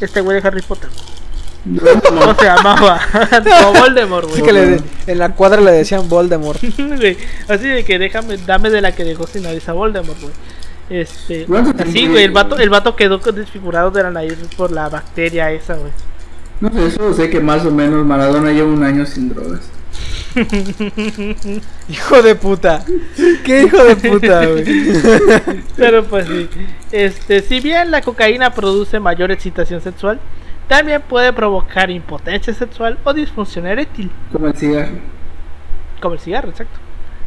Este 0.00 0.20
güey 0.20 0.40
de 0.40 0.46
Harry 0.48 0.62
Potter. 0.62 0.90
¿Cómo 2.08 2.34
se 2.34 2.44
llamaba? 2.44 3.00
como 3.62 3.80
Voldemort, 3.80 4.28
güey. 4.28 4.42
que 4.42 4.52
le- 4.52 4.80
en 5.06 5.18
la 5.18 5.34
cuadra 5.34 5.60
le 5.60 5.70
decían 5.70 6.08
Voldemort. 6.08 6.58
Así 7.48 7.68
de 7.68 7.84
que 7.84 7.98
déjame, 8.00 8.36
dame 8.38 8.70
de 8.70 8.80
la 8.80 8.92
que 8.92 9.04
dejó 9.04 9.26
sin 9.28 9.44
nariz 9.44 9.68
a 9.68 9.72
Voldemort, 9.72 10.20
güey. 10.20 10.32
Este, 10.90 11.44
¿Cuánto 11.44 11.82
así, 11.82 12.06
güey, 12.08 12.24
el 12.24 12.30
vato, 12.32 12.56
el 12.58 12.70
vato 12.70 12.96
quedó 12.96 13.18
desfigurado 13.18 13.90
de 13.90 14.02
la 14.02 14.10
nariz 14.10 14.38
por 14.56 14.70
la 14.70 14.88
bacteria 14.88 15.50
esa, 15.52 15.74
güey. 15.74 15.92
No 16.60 16.70
sé, 16.72 16.90
solo 16.92 17.12
sé 17.14 17.28
que 17.30 17.40
más 17.40 17.64
o 17.66 17.70
menos 17.70 18.04
Maradona 18.06 18.50
lleva 18.52 18.68
un 18.68 18.82
año 18.82 19.04
sin 19.06 19.28
drogas. 19.28 19.60
Hijo 21.88 22.22
de 22.22 22.34
puta. 22.34 22.84
¿Qué 23.44 23.62
hijo 23.64 23.84
de 23.84 23.96
puta, 23.96 24.46
güey? 24.46 24.64
Pero 25.76 26.04
pues 26.04 26.26
sí. 26.26 26.48
Este, 26.92 27.42
si 27.42 27.60
bien 27.60 27.90
la 27.90 28.02
cocaína 28.02 28.52
produce 28.54 29.00
mayor 29.00 29.30
excitación 29.30 29.80
sexual, 29.80 30.20
también 30.68 31.02
puede 31.02 31.32
provocar 31.32 31.90
impotencia 31.90 32.52
sexual 32.54 32.98
o 33.04 33.14
disfunción 33.14 33.66
eréctil, 33.66 34.10
Como 34.32 34.48
el 34.48 34.54
cigarro. 34.54 34.98
como 36.00 36.14
el 36.14 36.20
cigarro, 36.20 36.50
exacto. 36.50 36.78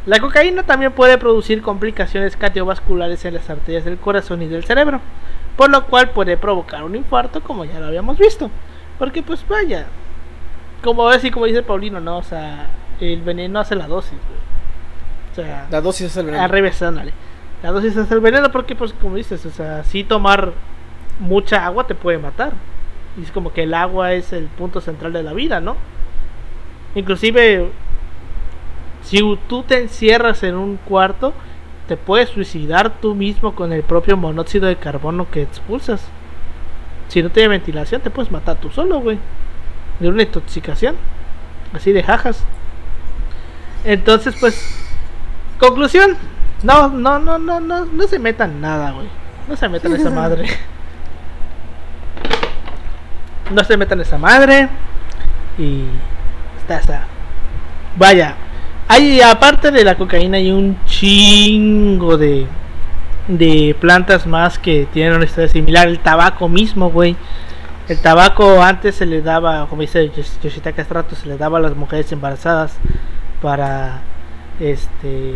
La 0.05 0.19
cocaína 0.19 0.63
también 0.63 0.91
puede 0.91 1.17
producir 1.17 1.61
complicaciones 1.61 2.35
cardiovasculares 2.35 3.23
en 3.25 3.35
las 3.35 3.49
arterias 3.49 3.85
del 3.85 3.97
corazón 3.97 4.41
y 4.41 4.47
del 4.47 4.63
cerebro, 4.63 4.99
por 5.55 5.69
lo 5.69 5.85
cual 5.85 6.09
puede 6.09 6.37
provocar 6.37 6.83
un 6.83 6.95
infarto, 6.95 7.41
como 7.41 7.65
ya 7.65 7.79
lo 7.79 7.87
habíamos 7.87 8.17
visto. 8.17 8.49
Porque 8.97 9.21
pues 9.21 9.47
vaya, 9.47 9.85
como 10.83 11.07
así 11.07 11.29
como 11.29 11.45
dice 11.45 11.61
Paulino, 11.61 11.99
no, 11.99 12.17
o 12.17 12.23
sea, 12.23 12.67
el 12.99 13.21
veneno 13.21 13.59
hace 13.59 13.75
la 13.75 13.87
dosis. 13.87 14.17
O 15.31 15.35
sea, 15.35 15.67
La 15.69 15.81
dosis 15.81 16.07
es 16.07 16.17
el 16.17 16.25
veneno. 16.25 16.43
al 16.43 16.49
revés, 16.49 16.81
ándale. 16.81 17.13
La 17.63 17.71
dosis 17.71 17.95
es 17.95 18.11
el 18.11 18.19
veneno 18.19 18.51
porque, 18.51 18.75
pues, 18.75 18.93
como 18.93 19.15
dices, 19.15 19.45
o 19.45 19.51
sea, 19.51 19.83
si 19.83 20.03
tomar 20.03 20.51
mucha 21.19 21.65
agua 21.65 21.85
te 21.85 21.95
puede 21.95 22.17
matar. 22.17 22.53
Y 23.17 23.23
es 23.23 23.31
como 23.31 23.53
que 23.53 23.63
el 23.63 23.73
agua 23.73 24.13
es 24.13 24.33
el 24.33 24.45
punto 24.45 24.81
central 24.81 25.13
de 25.13 25.23
la 25.23 25.33
vida, 25.33 25.59
¿no? 25.59 25.75
Inclusive, 26.95 27.69
si 29.03 29.19
tú 29.47 29.63
te 29.63 29.81
encierras 29.81 30.43
en 30.43 30.55
un 30.55 30.77
cuarto, 30.77 31.33
te 31.87 31.97
puedes 31.97 32.29
suicidar 32.29 33.01
tú 33.01 33.15
mismo 33.15 33.55
con 33.55 33.73
el 33.73 33.83
propio 33.83 34.15
monóxido 34.17 34.67
de 34.67 34.77
carbono 34.77 35.29
que 35.29 35.41
expulsas. 35.41 36.07
Si 37.07 37.21
no 37.21 37.29
tiene 37.29 37.49
ventilación, 37.49 38.01
te 38.01 38.09
puedes 38.09 38.31
matar 38.31 38.57
tú 38.57 38.69
solo, 38.69 39.01
güey. 39.01 39.19
De 39.99 40.07
una 40.07 40.23
intoxicación. 40.23 40.95
Así 41.73 41.91
de 41.91 42.03
jajas. 42.03 42.45
Entonces, 43.83 44.35
pues, 44.39 44.79
conclusión. 45.59 46.15
No, 46.63 46.89
no, 46.89 47.19
no, 47.19 47.37
no, 47.37 47.59
no, 47.59 47.85
no 47.85 48.07
se 48.07 48.19
metan 48.19 48.61
nada, 48.61 48.91
güey. 48.91 49.07
No 49.49 49.55
se 49.55 49.67
metan 49.67 49.93
esa 49.93 50.09
madre. 50.09 50.47
No 53.51 53.65
se 53.65 53.75
metan 53.75 53.99
esa 53.99 54.17
madre. 54.17 54.69
Y 55.57 55.83
está 56.61 56.77
esa. 56.77 57.03
Vaya. 57.97 58.37
Hay, 58.93 59.21
aparte 59.21 59.71
de 59.71 59.85
la 59.85 59.95
cocaína, 59.95 60.35
hay 60.35 60.51
un 60.51 60.77
chingo 60.85 62.17
de, 62.17 62.45
de 63.29 63.73
plantas 63.79 64.27
más 64.27 64.59
que 64.59 64.85
tienen 64.91 65.13
una 65.13 65.23
historia 65.23 65.47
similar. 65.47 65.87
El 65.87 65.99
tabaco 65.99 66.49
mismo, 66.49 66.89
güey. 66.89 67.15
El 67.87 67.99
tabaco 67.99 68.61
antes 68.61 68.95
se 68.95 69.05
le 69.05 69.21
daba, 69.21 69.65
como 69.67 69.81
dice 69.81 70.11
Yosh- 70.11 70.41
Yoshitaka 70.43 70.83
Strato, 70.83 71.15
se 71.15 71.27
le 71.27 71.37
daba 71.37 71.59
a 71.59 71.61
las 71.61 71.75
mujeres 71.77 72.11
embarazadas 72.11 72.73
para 73.41 74.01
este 74.59 75.35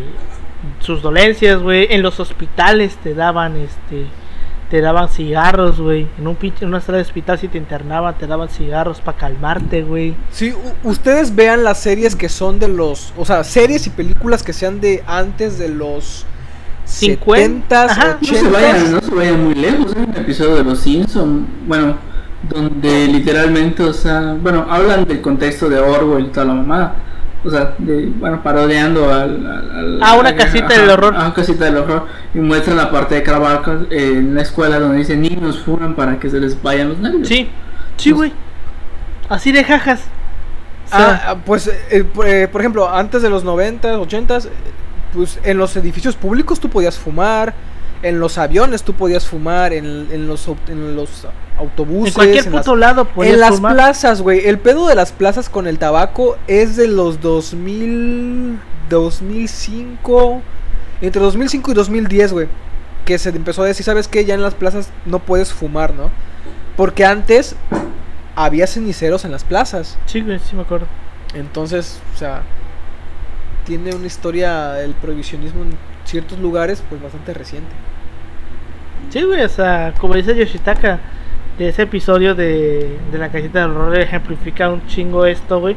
sus 0.80 1.01
dolencias, 1.01 1.62
güey. 1.62 1.88
En 1.91 2.01
los 2.01 2.20
hospitales 2.20 2.97
te 2.97 3.14
daban 3.14 3.56
este 3.56 4.06
te 4.70 4.82
daban 4.82 5.09
cigarros, 5.09 5.80
güey. 5.80 6.07
En 6.18 6.28
un 6.28 6.36
pinche 6.36 6.63
en 6.66 6.70
una 6.70 6.82
sala 6.82 6.97
de 6.97 7.03
hospital 7.03 7.38
si 7.39 7.47
te 7.47 7.57
internaban 7.57 8.16
te 8.18 8.26
daban 8.28 8.49
cigarros 8.49 8.99
para 9.01 9.18
calmarte, 9.18 9.84
güey. 9.84 10.16
U- 10.51 10.89
ustedes 10.89 11.36
vean 11.36 11.63
las 11.63 11.80
series 11.80 12.16
que 12.16 12.30
son 12.30 12.57
de 12.59 12.68
los. 12.68 13.13
O 13.18 13.26
sea, 13.26 13.43
series 13.43 13.86
y 13.88 13.89
películas 13.91 14.41
que 14.43 14.53
sean 14.53 14.82
de 14.82 15.03
antes 15.07 15.57
de 15.59 15.70
los. 15.70 16.26
50, 16.86 17.88
70s, 17.88 17.89
ajá. 17.89 18.18
No 18.22 18.28
se 18.28 18.43
80s. 18.45 18.51
vayan, 18.51 18.91
no 18.91 19.01
se 19.01 19.16
vayan 19.16 19.43
muy 19.43 19.55
lejos. 19.55 19.93
Hay 19.95 20.03
un 20.03 20.16
episodio 20.16 20.55
de 20.57 20.63
Los 20.63 20.80
Simpson, 20.80 21.47
bueno, 21.68 21.97
donde 22.47 23.07
literalmente, 23.07 23.82
o 23.84 23.91
sea, 23.93 24.36
bueno, 24.39 24.68
hablan 24.70 25.05
del 25.05 25.20
contexto 25.22 25.68
de 25.68 25.80
Orwell 25.80 26.26
y 26.26 26.30
toda 26.30 26.45
la 26.45 26.53
mamada. 26.53 26.95
O 27.45 27.49
sea, 27.49 27.75
de, 27.77 28.07
bueno, 28.17 28.41
parodiando 28.41 29.13
al, 29.13 29.45
al- 29.45 29.71
al- 29.71 29.99
Ah, 30.01 30.15
una 30.19 30.29
al- 30.29 30.35
casita 30.35 30.69
del 30.79 30.89
horror. 30.89 31.15
A 31.15 31.19
una 31.25 31.33
casita 31.33 31.65
del 31.65 31.77
horror. 31.77 32.07
Y 32.33 32.39
muestran 32.39 32.77
la 32.77 32.89
parte 32.89 33.15
de 33.15 33.23
Caravaca 33.23 33.79
en 33.91 34.33
la 34.33 34.41
escuela 34.41 34.79
donde 34.79 34.97
dice 34.97 35.15
niños 35.15 35.59
fuman 35.59 35.93
para 35.95 36.19
que 36.19 36.29
se 36.29 36.39
les 36.39 36.61
vayan 36.61 36.89
los 36.89 36.97
nervios. 36.99 37.27
Sí, 37.27 37.49
sí, 37.97 38.11
güey. 38.11 38.33
Así 39.29 39.51
de 39.51 39.63
jajas. 39.63 40.01
O 40.85 40.89
sea, 40.89 40.99
Ah, 41.09 41.21
ah, 41.31 41.35
pues, 41.45 41.67
eh, 41.91 42.03
por, 42.03 42.27
eh, 42.27 42.47
por 42.47 42.61
ejemplo, 42.61 42.89
antes 42.93 43.21
de 43.21 43.29
los 43.29 43.43
90s, 43.43 43.95
80s, 43.99 44.45
eh, 44.45 44.49
pues 45.13 45.39
en 45.43 45.57
los 45.57 45.75
edificios 45.77 46.15
públicos 46.15 46.59
tú 46.59 46.69
podías 46.69 46.97
fumar, 46.97 47.53
en 48.03 48.19
los 48.19 48.37
aviones 48.37 48.83
tú 48.83 48.93
podías 48.93 49.25
fumar, 49.25 49.73
en, 49.73 50.07
en 50.11 50.27
los, 50.27 50.47
en 50.67 50.95
los 50.95 51.27
autobuses, 51.58 52.10
en 52.10 52.14
cualquier 52.16 52.45
en 52.47 52.51
las- 52.53 52.66
puto 52.66 52.76
lado 52.76 53.06
podías 53.06 53.34
en 53.36 53.39
las 53.39 53.56
fumar. 53.56 53.74
plazas, 53.74 54.22
güey. 54.22 54.45
El 54.47 54.60
pedo 54.60 54.88
de 54.88 54.95
las 54.95 55.12
plazas 55.12 55.49
con 55.49 55.68
el 55.68 55.80
tabaco 55.80 56.38
es 56.47 56.76
de 56.76 56.88
los 56.88 57.22
2000, 57.22 58.60
2005, 58.89 60.41
entre 61.01 61.22
2005 61.22 61.72
y 61.72 61.74
2010, 61.74 62.34
güey. 62.34 62.47
Que 63.06 63.18
se 63.20 63.30
empezó 63.30 63.62
a 63.64 63.66
decir, 63.66 63.86
¿sabes 63.86 64.08
qué? 64.08 64.26
Ya 64.26 64.34
en 64.34 64.41
las 64.41 64.56
plazas 64.56 64.89
no 65.06 65.20
puedes 65.20 65.53
fumar, 65.53 65.93
¿no? 65.93 66.10
Porque 66.76 67.06
antes 67.06 67.56
había 68.36 68.68
ceniceros 68.68 69.24
en 69.26 69.32
las 69.32 69.43
plazas. 69.43 69.97
Sí, 70.08 70.22
güey, 70.22 70.39
sí 70.39 70.56
me 70.56 70.64
acuerdo. 70.64 70.88
Entonces, 71.36 71.99
o 72.16 72.18
sea, 72.18 72.41
tiene 73.66 73.93
una 73.95 74.08
historia 74.08 74.82
el 74.82 74.93
prohibicionismo 74.93 75.62
en 75.64 75.78
ciertos 76.06 76.39
lugares, 76.39 76.84
pues 76.89 77.01
bastante 77.01 77.34
reciente. 77.34 77.70
Sí, 79.12 79.22
güey, 79.24 79.43
o 79.43 79.49
sea, 79.49 79.93
como 79.99 80.16
dice 80.16 80.36
Yoshitaka, 80.36 80.99
de 81.58 81.70
ese 81.70 81.84
episodio 81.84 82.36
de, 82.36 82.97
de 83.12 83.18
la 83.18 83.30
cajita 83.30 83.62
del 83.62 83.72
horror 83.72 83.97
ejemplifica 83.99 84.70
un 84.70 84.86
chingo 84.88 85.26
esto, 85.26 85.60
güey. 85.60 85.76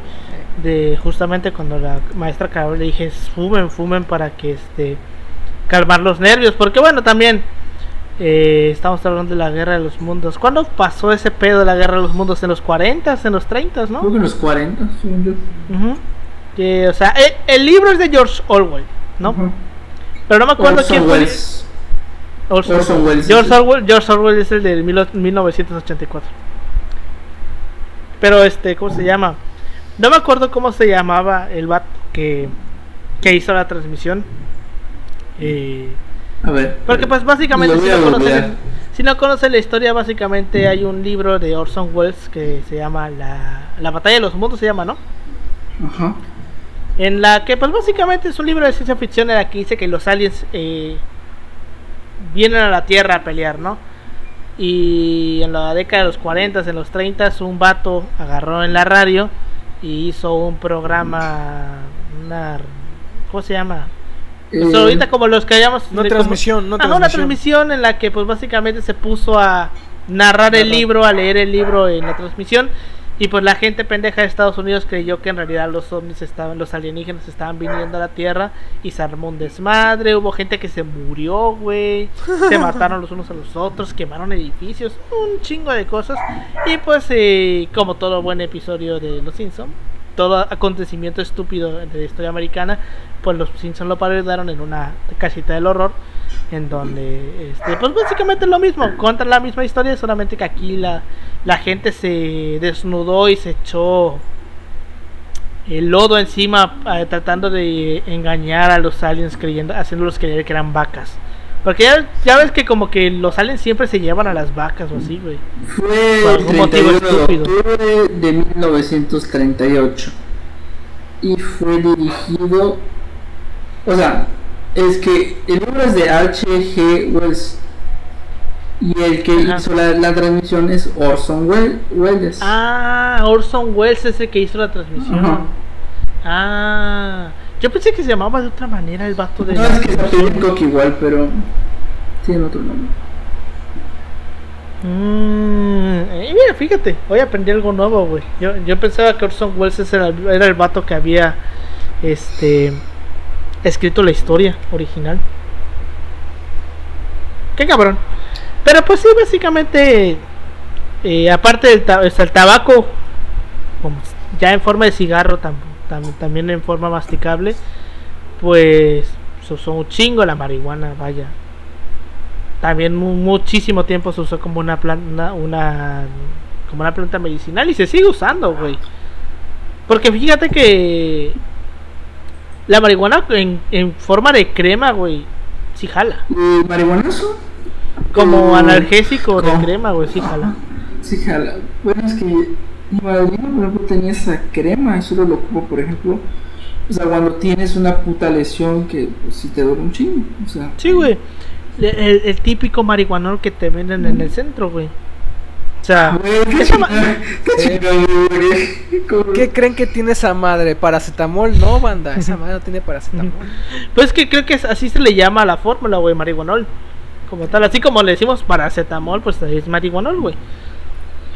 De 0.63 0.99
justamente 1.01 1.51
cuando 1.53 1.79
la 1.79 1.99
maestra 2.15 2.49
Carol 2.49 2.77
le 2.77 2.85
dije, 2.85 3.09
fumen, 3.11 3.69
fumen 3.69 4.03
para 4.03 4.31
que 4.31 4.53
este 4.53 4.97
calmar 5.67 6.01
los 6.01 6.19
nervios. 6.19 6.53
Porque 6.53 6.81
bueno, 6.81 7.01
también 7.01 7.43
eh, 8.19 8.69
estamos 8.73 9.05
hablando 9.05 9.29
de 9.35 9.37
la 9.37 9.49
guerra 9.51 9.73
de 9.73 9.79
los 9.79 10.01
mundos. 10.01 10.37
¿Cuándo 10.37 10.65
pasó 10.65 11.13
ese 11.13 11.31
pedo 11.31 11.59
de 11.59 11.65
la 11.65 11.75
guerra 11.75 11.95
de 11.95 12.01
los 12.01 12.13
mundos? 12.13 12.43
¿En 12.43 12.49
los 12.49 12.61
40, 12.61 13.17
en 13.23 13.33
los 13.33 13.45
30, 13.45 13.85
Creo 13.85 14.01
no? 14.01 14.09
que 14.09 14.17
en 14.17 14.21
los 14.21 14.35
40, 14.35 14.89
según 15.01 15.23
yo. 15.23 15.31
O 16.89 16.93
sea, 16.93 17.13
eh, 17.17 17.37
el 17.47 17.65
libro 17.65 17.91
es 17.91 17.99
de 17.99 18.09
George 18.09 18.43
Orwell, 18.47 18.83
¿no? 19.19 19.33
Pero 20.27 20.39
no 20.39 20.45
me 20.45 20.51
acuerdo 20.51 20.79
Orson 20.79 20.89
quién 20.89 21.03
fue. 21.03 21.13
Welles. 21.13 21.65
Orson, 22.49 22.75
Orson 22.77 23.05
Welles, 23.05 23.27
George. 23.27 23.53
Orwell, 23.53 23.85
George 23.85 24.11
Orwell 24.11 24.39
es 24.39 24.51
el 24.51 24.63
de 24.63 24.81
mil- 24.83 25.07
1984. 25.13 26.29
Pero 28.19 28.43
este, 28.43 28.75
¿cómo 28.75 28.93
se 28.93 29.03
llama? 29.03 29.35
No 29.97 30.09
me 30.09 30.15
acuerdo 30.15 30.51
cómo 30.51 30.71
se 30.71 30.87
llamaba 30.87 31.49
el 31.51 31.67
vato 31.67 31.85
que, 32.11 32.49
que 33.21 33.33
hizo 33.33 33.53
la 33.53 33.67
transmisión. 33.67 34.23
Eh, 35.39 35.89
A 36.43 36.51
ver. 36.51 36.77
porque 36.85 37.07
pues 37.07 37.23
básicamente 37.23 37.77
si 37.79 37.87
no, 37.87 38.01
conocen, 38.03 38.55
si 38.93 39.03
no 39.03 39.17
conocen 39.17 39.51
la 39.53 39.57
historia, 39.57 39.93
básicamente 39.93 40.67
hay 40.67 40.83
un 40.83 41.01
libro 41.03 41.39
de 41.39 41.55
Orson 41.55 41.91
Welles 41.93 42.29
que 42.29 42.61
se 42.67 42.75
llama 42.75 43.09
La, 43.09 43.69
la 43.79 43.91
batalla 43.91 44.15
de 44.15 44.21
los 44.21 44.35
mundos, 44.35 44.59
se 44.59 44.65
llama, 44.65 44.83
¿no? 44.85 44.97
Ajá. 45.87 46.15
En 46.97 47.21
la 47.21 47.45
que, 47.45 47.55
pues 47.55 47.71
básicamente 47.71 48.27
es 48.27 48.37
un 48.39 48.45
libro 48.47 48.65
de 48.65 48.73
ciencia 48.73 48.97
ficción 48.97 49.29
en 49.29 49.37
la 49.37 49.49
que 49.49 49.59
dice 49.59 49.77
que 49.77 49.87
los 49.87 50.05
aliens 50.09 50.45
eh, 50.51 50.97
vienen 52.33 52.61
a 52.61 52.69
la 52.69 52.85
Tierra 52.85 53.15
a 53.15 53.23
pelear, 53.23 53.59
¿no? 53.59 53.77
Y 54.57 55.41
en 55.43 55.53
la 55.53 55.73
década 55.73 56.03
de 56.03 56.07
los 56.07 56.17
40, 56.17 56.61
en 56.61 56.75
los 56.75 56.89
30, 56.89 57.31
un 57.41 57.59
vato 57.59 58.03
agarró 58.17 58.63
en 58.63 58.73
la 58.73 58.83
radio 58.83 59.29
y 59.81 60.09
hizo 60.09 60.33
un 60.33 60.57
programa, 60.57 61.77
una 62.25 62.59
¿cómo 63.31 63.41
se 63.41 63.53
llama? 63.53 63.87
Pues 64.51 64.73
Eh, 64.73 64.77
ahorita 64.77 65.09
como 65.09 65.27
los 65.27 65.45
que 65.45 65.55
hayamos... 65.55 65.83
Una 65.91 66.03
transmisión, 66.03 66.63
como, 66.63 66.75
una 66.75 66.83
Ajá, 66.83 66.95
una 66.95 67.07
transmisión. 67.07 67.67
transmisión 67.67 67.71
en 67.71 67.81
la 67.81 67.97
que 67.97 68.11
pues 68.11 68.27
básicamente 68.27 68.81
se 68.81 68.93
puso 68.93 69.39
a 69.39 69.69
narrar 70.07 70.55
el 70.55 70.69
libro, 70.69 71.05
a 71.05 71.13
leer 71.13 71.37
el 71.37 71.51
libro 71.51 71.87
en 71.87 72.05
la 72.05 72.17
transmisión. 72.17 72.69
Y 73.21 73.27
pues 73.27 73.43
la 73.43 73.55
gente 73.55 73.83
pendeja 73.83 74.21
de 74.21 74.27
Estados 74.27 74.57
Unidos 74.57 74.85
creyó 74.87 75.21
que 75.21 75.27
en 75.27 75.35
realidad 75.35 75.69
los 75.69 75.91
ovnis 75.91 76.21
estaban, 76.21 76.57
los 76.57 76.73
alienígenas 76.73 77.27
estaban 77.27 77.59
viniendo 77.59 77.97
a 77.97 77.99
la 77.99 78.07
Tierra 78.07 78.53
y 78.81 78.91
se 78.91 79.03
armó 79.03 79.27
un 79.27 79.37
desmadre, 79.37 80.15
hubo 80.15 80.31
gente 80.31 80.57
que 80.57 80.69
se 80.69 80.83
murió, 80.83 81.51
güey, 81.51 82.09
se 82.47 82.57
mataron 82.59 83.01
los 83.01 83.11
unos 83.11 83.29
a 83.29 83.33
los 83.33 83.57
otros, 83.57 83.93
quemaron 83.93 84.31
edificios, 84.31 84.97
un 85.11 85.41
chingo 85.41 85.73
de 85.73 85.85
cosas. 85.85 86.17
Y 86.65 86.77
pues 86.77 87.07
eh, 87.09 87.67
como 87.73 87.95
todo 87.95 88.21
buen 88.21 88.39
episodio 88.39 89.01
de 89.01 89.21
Los 89.21 89.35
Simpsons, 89.35 89.73
todo 90.15 90.37
acontecimiento 90.37 91.21
estúpido 91.21 91.73
de 91.73 91.87
la 91.87 92.05
historia 92.05 92.29
americana, 92.29 92.79
pues 93.21 93.37
los 93.37 93.49
Simpsons 93.57 93.89
lo 93.89 93.97
parodiaron 93.97 94.49
en 94.49 94.61
una 94.61 94.93
casita 95.17 95.53
del 95.53 95.67
horror, 95.67 95.91
en 96.51 96.69
donde, 96.69 97.51
este, 97.51 97.75
pues 97.77 97.93
básicamente 97.93 98.45
es 98.45 98.51
lo 98.51 98.59
mismo, 98.59 98.85
cuentan 98.97 99.29
la 99.29 99.39
misma 99.39 99.65
historia, 99.65 99.95
solamente 99.97 100.37
que 100.37 100.43
aquí 100.43 100.77
la, 100.77 101.03
la 101.45 101.57
gente 101.57 101.91
se 101.91 102.57
desnudó 102.59 103.29
y 103.29 103.35
se 103.35 103.51
echó 103.51 104.17
el 105.69 105.87
lodo 105.89 106.17
encima, 106.17 106.77
eh, 106.95 107.05
tratando 107.07 107.49
de 107.49 108.03
engañar 108.07 108.71
a 108.71 108.79
los 108.79 109.03
aliens, 109.03 109.37
creyendo, 109.37 109.73
haciéndolos 109.75 110.17
creer 110.17 110.43
que 110.43 110.53
eran 110.53 110.73
vacas. 110.73 111.17
Porque 111.63 111.83
ya, 111.83 112.09
ya 112.23 112.37
ves 112.37 112.51
que 112.51 112.65
como 112.65 112.89
que 112.89 113.11
los 113.11 113.37
aliens 113.37 113.61
siempre 113.61 113.85
se 113.87 113.99
llevan 113.99 114.27
a 114.27 114.33
las 114.33 114.55
vacas 114.55 114.89
o 114.91 114.97
así, 114.97 115.19
güey. 115.21 115.37
Fue 115.67 116.21
Por 116.23 116.31
el 116.31 116.37
algún 116.37 116.55
motivo 116.57 116.89
31 116.91 116.99
de 116.99 117.07
estúpido. 117.07 117.43
octubre 117.43 118.07
de 118.07 118.33
1938 118.33 120.11
y 121.21 121.35
fue 121.35 121.81
dirigido, 121.81 122.77
o 123.85 123.95
sea, 123.95 124.27
es 124.73 124.97
que 124.97 125.37
el 125.47 125.59
libro 125.59 125.81
es 125.81 125.95
de 125.95 126.09
H.G. 126.09 127.11
Wells 127.11 127.59
y 128.81 129.01
el 129.01 129.23
que 129.23 129.33
Ajá. 129.43 129.55
hizo 129.57 129.73
la, 129.75 129.89
la 129.91 130.13
transmisión 130.13 130.69
es 130.71 130.91
Orson 130.95 131.47
Wel- 131.49 131.79
Welles. 131.91 132.39
Ah, 132.41 133.23
Orson 133.25 133.73
Welles 133.75 134.05
es 134.05 134.19
el 134.19 134.29
que 134.29 134.39
hizo 134.39 134.57
la 134.57 134.71
transmisión. 134.71 135.19
Ajá. 135.25 135.39
Ah, 136.23 137.27
yo 137.61 137.69
pensé 137.71 137.91
que 137.93 138.03
se 138.03 138.09
llamaba 138.09 138.41
de 138.41 138.47
otra 138.47 138.67
manera 138.67 139.05
el 139.07 139.15
vato 139.15 139.43
de 139.43 139.53
no 139.53 139.63
es 139.63 139.79
que 139.79 139.93
apellida 139.93 140.39
Cook 140.39 140.61
igual, 140.61 140.97
pero 140.99 141.27
tiene 142.25 142.45
otro 142.45 142.61
nombre. 142.61 142.87
Mm, 144.81 146.03
eh, 146.11 146.33
mira, 146.33 146.53
fíjate, 146.53 146.95
hoy 147.09 147.19
aprendí 147.19 147.51
algo 147.51 147.73
nuevo, 147.73 148.05
güey. 148.05 148.23
Yo, 148.39 148.55
yo 148.65 148.79
pensaba 148.79 149.17
que 149.17 149.25
Orson 149.25 149.53
Welles 149.57 149.93
era, 149.93 150.07
era 150.07 150.45
el 150.45 150.53
vato 150.53 150.85
que 150.85 150.93
había 150.93 151.35
este 152.01 152.71
escrito 153.63 154.01
la 154.03 154.11
historia 154.11 154.55
original. 154.71 155.19
Qué 157.57 157.67
cabrón. 157.67 157.97
Pero 158.63 158.83
pues 158.85 158.99
sí, 158.99 159.07
básicamente, 159.19 160.17
eh, 161.03 161.31
aparte 161.31 161.67
del 161.67 161.83
ta- 161.85 162.01
o 162.01 162.09
sea, 162.09 162.25
el 162.25 162.31
tabaco, 162.31 162.85
ya 164.39 164.53
en 164.53 164.61
forma 164.61 164.85
de 164.85 164.91
cigarro, 164.91 165.39
tam- 165.39 165.53
tam- 165.89 166.13
también 166.19 166.49
en 166.49 166.61
forma 166.61 166.89
masticable, 166.89 167.55
pues 168.41 169.09
se 169.47 169.53
usó 169.53 169.71
un 169.73 169.87
chingo 169.87 170.25
la 170.25 170.35
marihuana, 170.35 170.93
vaya. 170.99 171.25
También 172.61 172.95
mu- 172.95 173.15
muchísimo 173.15 173.85
tiempo 173.85 174.11
se 174.11 174.21
usó 174.21 174.39
como 174.39 174.59
una 174.59 174.79
planta, 174.79 175.33
una, 175.33 176.03
como 176.69 176.81
una 176.81 176.93
planta 176.93 177.17
medicinal 177.17 177.69
y 177.69 177.73
se 177.73 177.87
sigue 177.87 178.05
usando, 178.07 178.53
güey. 178.53 178.77
Porque 179.87 180.11
fíjate 180.11 180.49
que 180.49 181.33
la 182.67 182.79
marihuana 182.81 183.25
en, 183.29 183.59
en 183.71 183.93
forma 183.93 184.31
de 184.31 184.51
crema, 184.53 184.91
güey, 184.91 185.25
sí 185.73 185.87
jala. 185.87 186.25
¿Y 186.29 186.67
marihuanazo? 186.67 187.37
Como 188.13 188.55
analgésico 188.55 189.41
de 189.41 189.51
crema, 189.63 189.91
güey, 189.91 190.07
sí 190.09 190.21
jala. 190.21 190.55
Sí, 191.01 191.17
jala. 191.17 191.55
Bueno, 191.83 192.05
es 192.05 192.13
que 192.13 192.25
mi 192.25 192.99
madrina, 193.01 193.49
por 193.49 193.63
ejemplo, 193.63 193.85
tenía 193.87 194.11
esa 194.11 194.41
crema 194.51 194.97
y 194.97 195.01
solo 195.01 195.25
lo 195.25 195.35
ocupo, 195.35 195.65
por 195.65 195.79
ejemplo, 195.79 196.19
o 196.89 196.93
sea, 196.93 197.05
cuando 197.05 197.33
tienes 197.35 197.75
una 197.75 197.97
puta 197.97 198.29
lesión 198.29 198.87
que 198.87 199.09
pues, 199.23 199.35
sí 199.35 199.49
te 199.49 199.61
duele 199.61 199.81
un 199.81 199.91
chingo, 199.91 200.23
o 200.43 200.49
sea. 200.49 200.71
Sí, 200.77 200.91
güey. 200.91 201.17
El, 201.79 202.41
típico 202.41 202.83
marihuanol 202.83 203.39
que 203.39 203.51
te 203.51 203.69
venden 203.69 204.05
en 204.05 204.19
el 204.19 204.31
centro, 204.31 204.69
güey. 204.69 204.87
O 205.81 205.85
sea, 205.85 206.19
Güey, 206.21 206.57
qué 206.57 206.63
esa 206.63 206.77
ma- 206.77 206.87
chingada, 206.87 207.17
qué 207.45 207.51
chingada, 207.69 207.95
güey. 207.95 209.07
¿Cómo? 209.07 209.33
¿Qué 209.33 209.49
creen 209.49 209.75
que 209.75 209.87
tiene 209.87 210.11
esa 210.11 210.33
madre? 210.33 210.75
Paracetamol, 210.75 211.57
no, 211.57 211.79
banda. 211.79 212.15
Esa 212.15 212.35
madre 212.35 212.55
no 212.55 212.59
tiene 212.59 212.81
paracetamol. 212.81 213.31
Pues 213.95 214.07
es 214.07 214.13
que 214.13 214.27
creo 214.27 214.45
que 214.45 214.55
así 214.55 214.89
se 214.89 214.99
le 214.99 215.13
llama 215.15 215.43
a 215.43 215.45
la 215.45 215.57
fórmula, 215.57 215.97
güey, 215.97 216.15
marihuanol. 216.15 216.67
Como 217.29 217.47
tal, 217.47 217.63
así 217.63 217.79
como 217.79 218.01
le 218.01 218.11
decimos 218.11 218.43
paracetamol, 218.43 219.21
pues 219.21 219.41
es 219.41 219.67
marihuanol, 219.67 220.19
güey. 220.19 220.35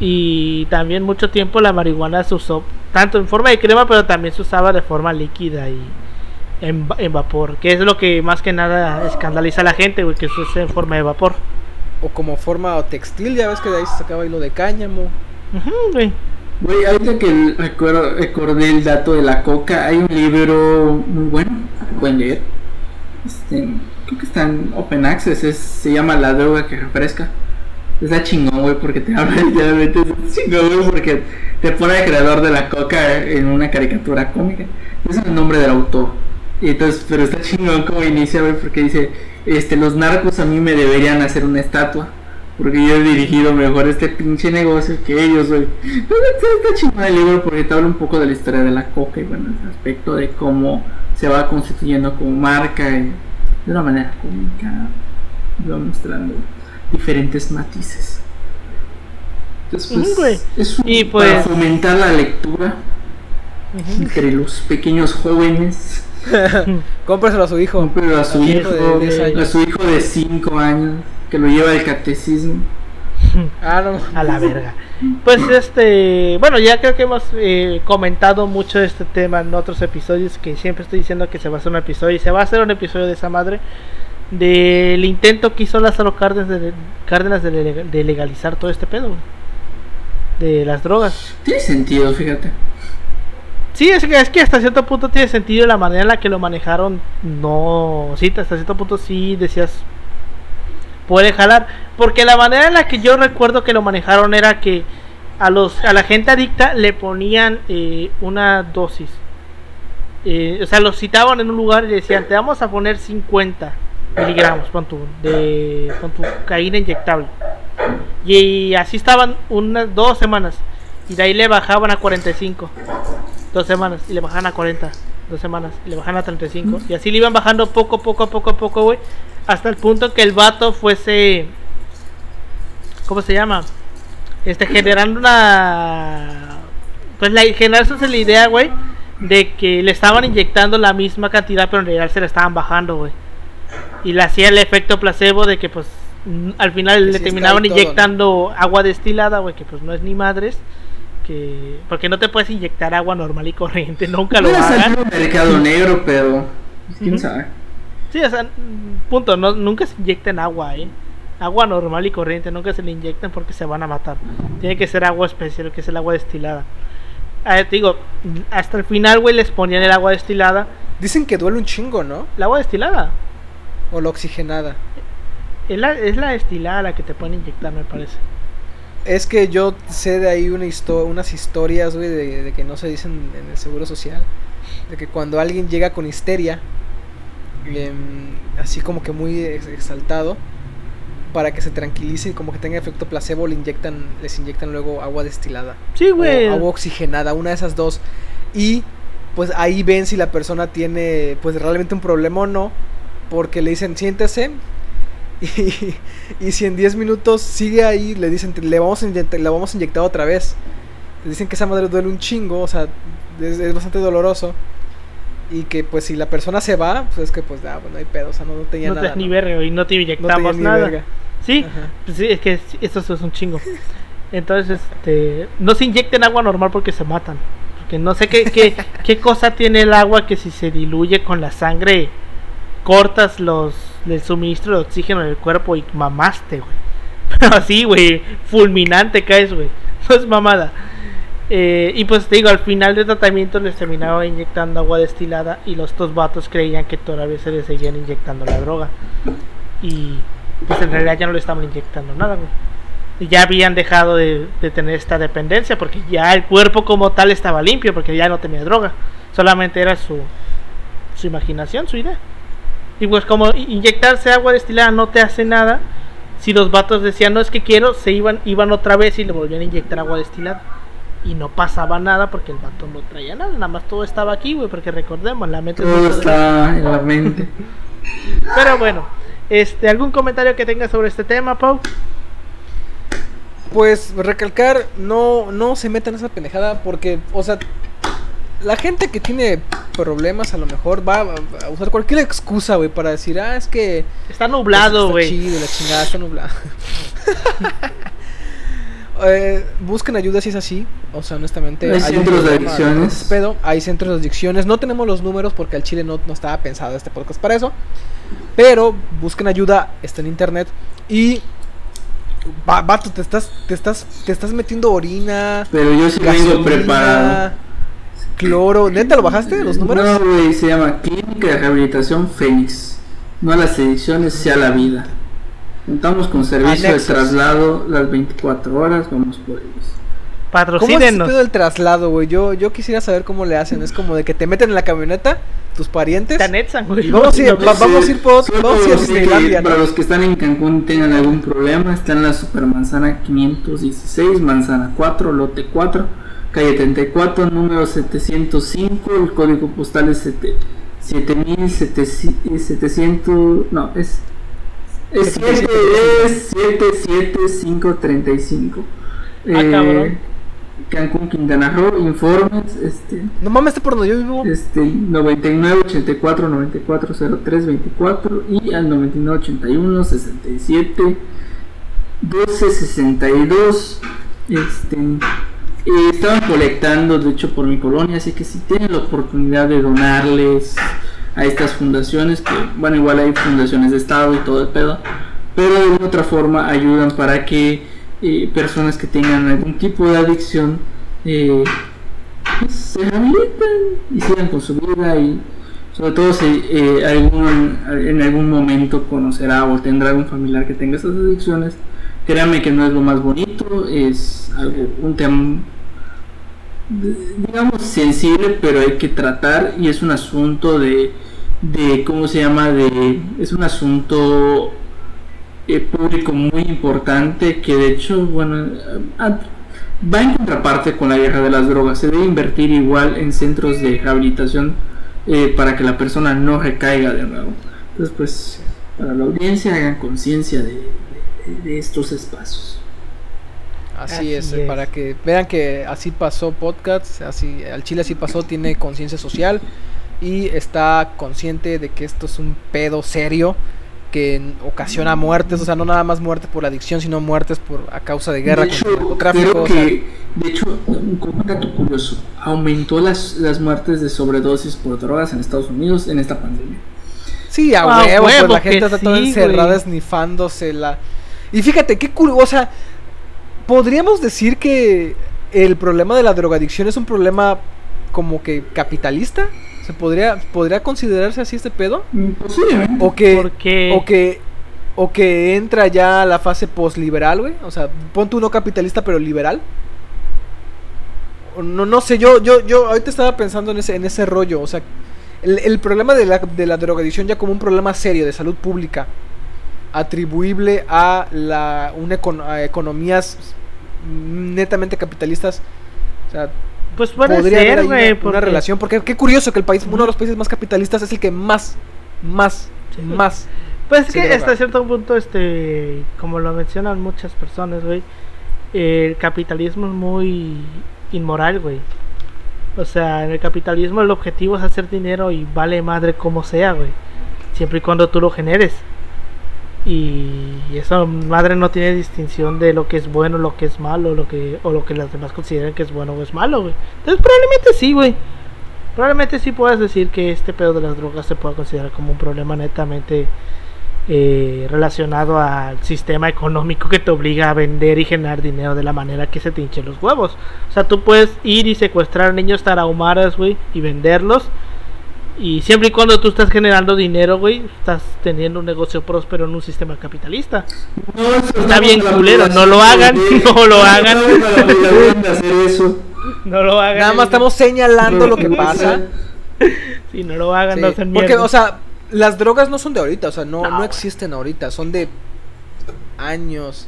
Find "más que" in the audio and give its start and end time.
8.22-8.52